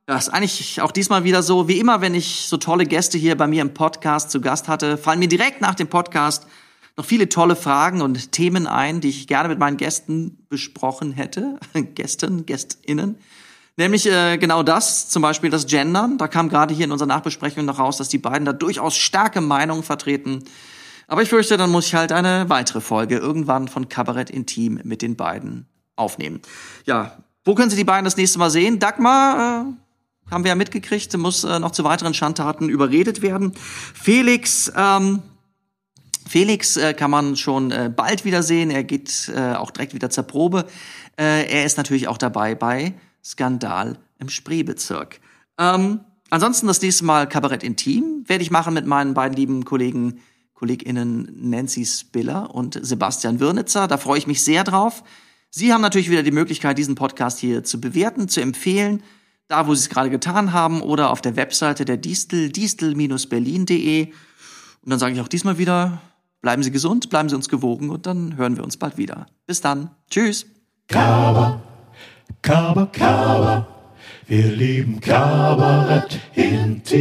das 0.08 0.30
ist 0.30 0.34
eigentlich 0.34 0.82
auch 0.82 0.92
diesmal 0.92 1.26
wieder 1.26 1.44
so, 1.44 1.68
wie 1.68 1.78
immer, 1.78 2.02
wenn 2.02 2.16
ich 2.16 2.48
so 2.48 2.58
tolle 2.58 2.88
Gäste 2.88 3.20
hier 3.20 3.38
bei 3.38 3.46
mir 3.46 3.62
im 3.62 3.76
Podcast 3.76 4.32
zu 4.32 4.42
Gast 4.42 4.68
hatte, 4.68 4.98
fallen 4.98 5.20
mir 5.20 5.28
direkt 5.28 5.62
nach 5.62 5.76
dem 5.76 5.88
Podcast 5.88 6.48
noch 6.96 7.06
viele 7.06 7.30
tolle 7.30 7.56
Fragen 7.56 8.02
und 8.02 8.32
Themen 8.32 8.66
ein, 8.66 9.00
die 9.00 9.10
ich 9.10 9.28
gerne 9.28 9.48
mit 9.48 9.60
meinen 9.60 9.78
Gästen 9.78 10.40
besprochen 10.50 11.12
hätte. 11.12 11.60
Gästen, 11.94 12.48
Gästinnen. 12.48 13.16
Nämlich 13.76 14.08
äh, 14.08 14.40
genau 14.40 14.64
das, 14.64 15.10
zum 15.10 15.22
Beispiel 15.22 15.52
das 15.52 15.68
Gendern. 15.68 16.18
Da 16.18 16.28
kam 16.28 16.50
gerade 16.50 16.74
hier 16.74 16.86
in 16.86 16.92
unserer 16.92 17.10
Nachbesprechung 17.10 17.64
noch 17.66 17.78
raus, 17.78 17.98
dass 17.98 18.10
die 18.10 18.18
beiden 18.18 18.44
da 18.44 18.54
durchaus 18.54 18.98
starke 18.98 19.40
Meinungen 19.40 19.84
vertreten. 19.84 20.44
Aber 21.08 21.22
ich 21.22 21.30
fürchte, 21.30 21.58
dann 21.58 21.72
muss 21.72 21.88
ich 21.88 21.96
halt 21.96 22.12
eine 22.12 22.50
weitere 22.50 22.82
Folge 22.82 23.18
irgendwann 23.18 23.68
von 23.68 23.90
Kabarett 23.90 24.30
Intim 24.30 24.80
mit 24.84 25.02
den 25.02 25.16
beiden 25.16 25.66
aufnehmen. 25.96 26.42
Ja, 26.86 27.18
wo 27.46 27.56
können 27.56 27.70
Sie 27.70 27.78
die 27.78 27.86
beiden 27.86 28.04
das 28.04 28.18
nächste 28.18 28.40
Mal 28.40 28.50
sehen? 28.50 28.78
Dagmar, 28.78 29.66
äh, 29.66 30.32
haben 30.32 30.44
wir 30.44 30.50
ja 30.50 30.56
mitgekriegt, 30.56 31.16
muss 31.18 31.46
äh, 31.46 31.60
noch 31.60 31.72
zu 31.72 31.86
weiteren 31.86 32.14
Schandtaten 32.14 32.68
überredet 32.68 33.22
werden. 33.22 33.54
Felix, 33.56 34.72
ähm, 34.76 35.22
Felix 36.28 36.76
äh, 36.76 36.94
kann 36.94 37.10
man 37.10 37.38
schon 37.38 37.72
äh, 37.72 37.92
bald 37.94 38.26
wiedersehen. 38.26 38.70
Er 38.70 38.84
geht 38.84 39.32
äh, 39.34 39.54
auch 39.54 39.72
direkt 39.72 39.94
wieder 39.94 40.10
zur 40.10 40.26
Probe. 40.26 40.66
Äh, 41.18 41.50
er 41.50 41.66
ist 41.66 41.78
natürlich 41.78 42.10
auch 42.10 42.18
dabei 42.18 42.54
bei 42.54 42.94
Skandal 43.24 43.98
im 44.20 44.28
Spreebezirk. 44.28 45.22
Ähm, 45.58 46.02
ansonsten 46.30 46.68
das 46.68 46.82
nächste 46.82 47.06
Mal 47.06 47.30
Kabarett 47.30 47.64
Intim 47.64 48.26
werde 48.28 48.44
ich 48.44 48.52
machen 48.52 48.74
mit 48.74 48.86
meinen 48.86 49.14
beiden 49.14 49.38
lieben 49.38 49.64
Kollegen, 49.64 50.20
KollegInnen 50.58 51.30
Nancy 51.36 51.86
Spiller 51.86 52.54
und 52.54 52.80
Sebastian 52.82 53.40
Wirnitzer. 53.40 53.88
Da 53.88 53.98
freue 53.98 54.18
ich 54.18 54.26
mich 54.26 54.44
sehr 54.44 54.64
drauf. 54.64 55.04
Sie 55.52 55.72
haben 55.72 55.82
natürlich 55.82 56.10
wieder 56.10 56.24
die 56.24 56.32
Möglichkeit, 56.32 56.80
diesen 56.80 56.96
Podcast 56.96 57.38
hier 57.38 57.64
zu 57.64 57.80
bewerten, 57.80 58.28
zu 58.28 58.42
empfehlen, 58.42 59.04
da 59.48 59.68
wo 59.68 59.76
Sie 59.76 59.82
es 59.82 59.90
gerade 59.90 60.10
getan 60.10 60.54
haben 60.54 60.82
oder 60.82 61.12
auf 61.12 61.22
der 61.22 61.36
Webseite 61.36 61.86
der 61.86 61.98
Distel, 61.98 62.50
distel-berlin.de. 62.52 64.08
Und 64.08 64.90
dann 64.90 64.98
sage 64.98 65.14
ich 65.14 65.22
auch 65.22 65.28
diesmal 65.28 65.60
wieder, 65.60 66.02
bleiben 66.42 66.64
Sie 66.64 66.72
gesund, 66.72 67.12
bleiben 67.12 67.30
Sie 67.30 67.36
uns 67.36 67.50
gewogen 67.50 67.92
und 67.92 68.08
dann 68.08 68.36
hören 68.36 68.58
wir 68.58 68.64
uns 68.64 68.78
bald 68.78 68.98
wieder. 68.98 69.28
Bis 69.46 69.62
dann. 69.62 69.92
Tschüss. 70.10 70.48
Kaber, 70.88 71.62
Kaber, 72.42 72.88
Kaber. 72.88 73.68
Wir 74.26 74.48
lieben 74.48 75.00
Kabarett 75.02 76.20
intim. 76.34 76.98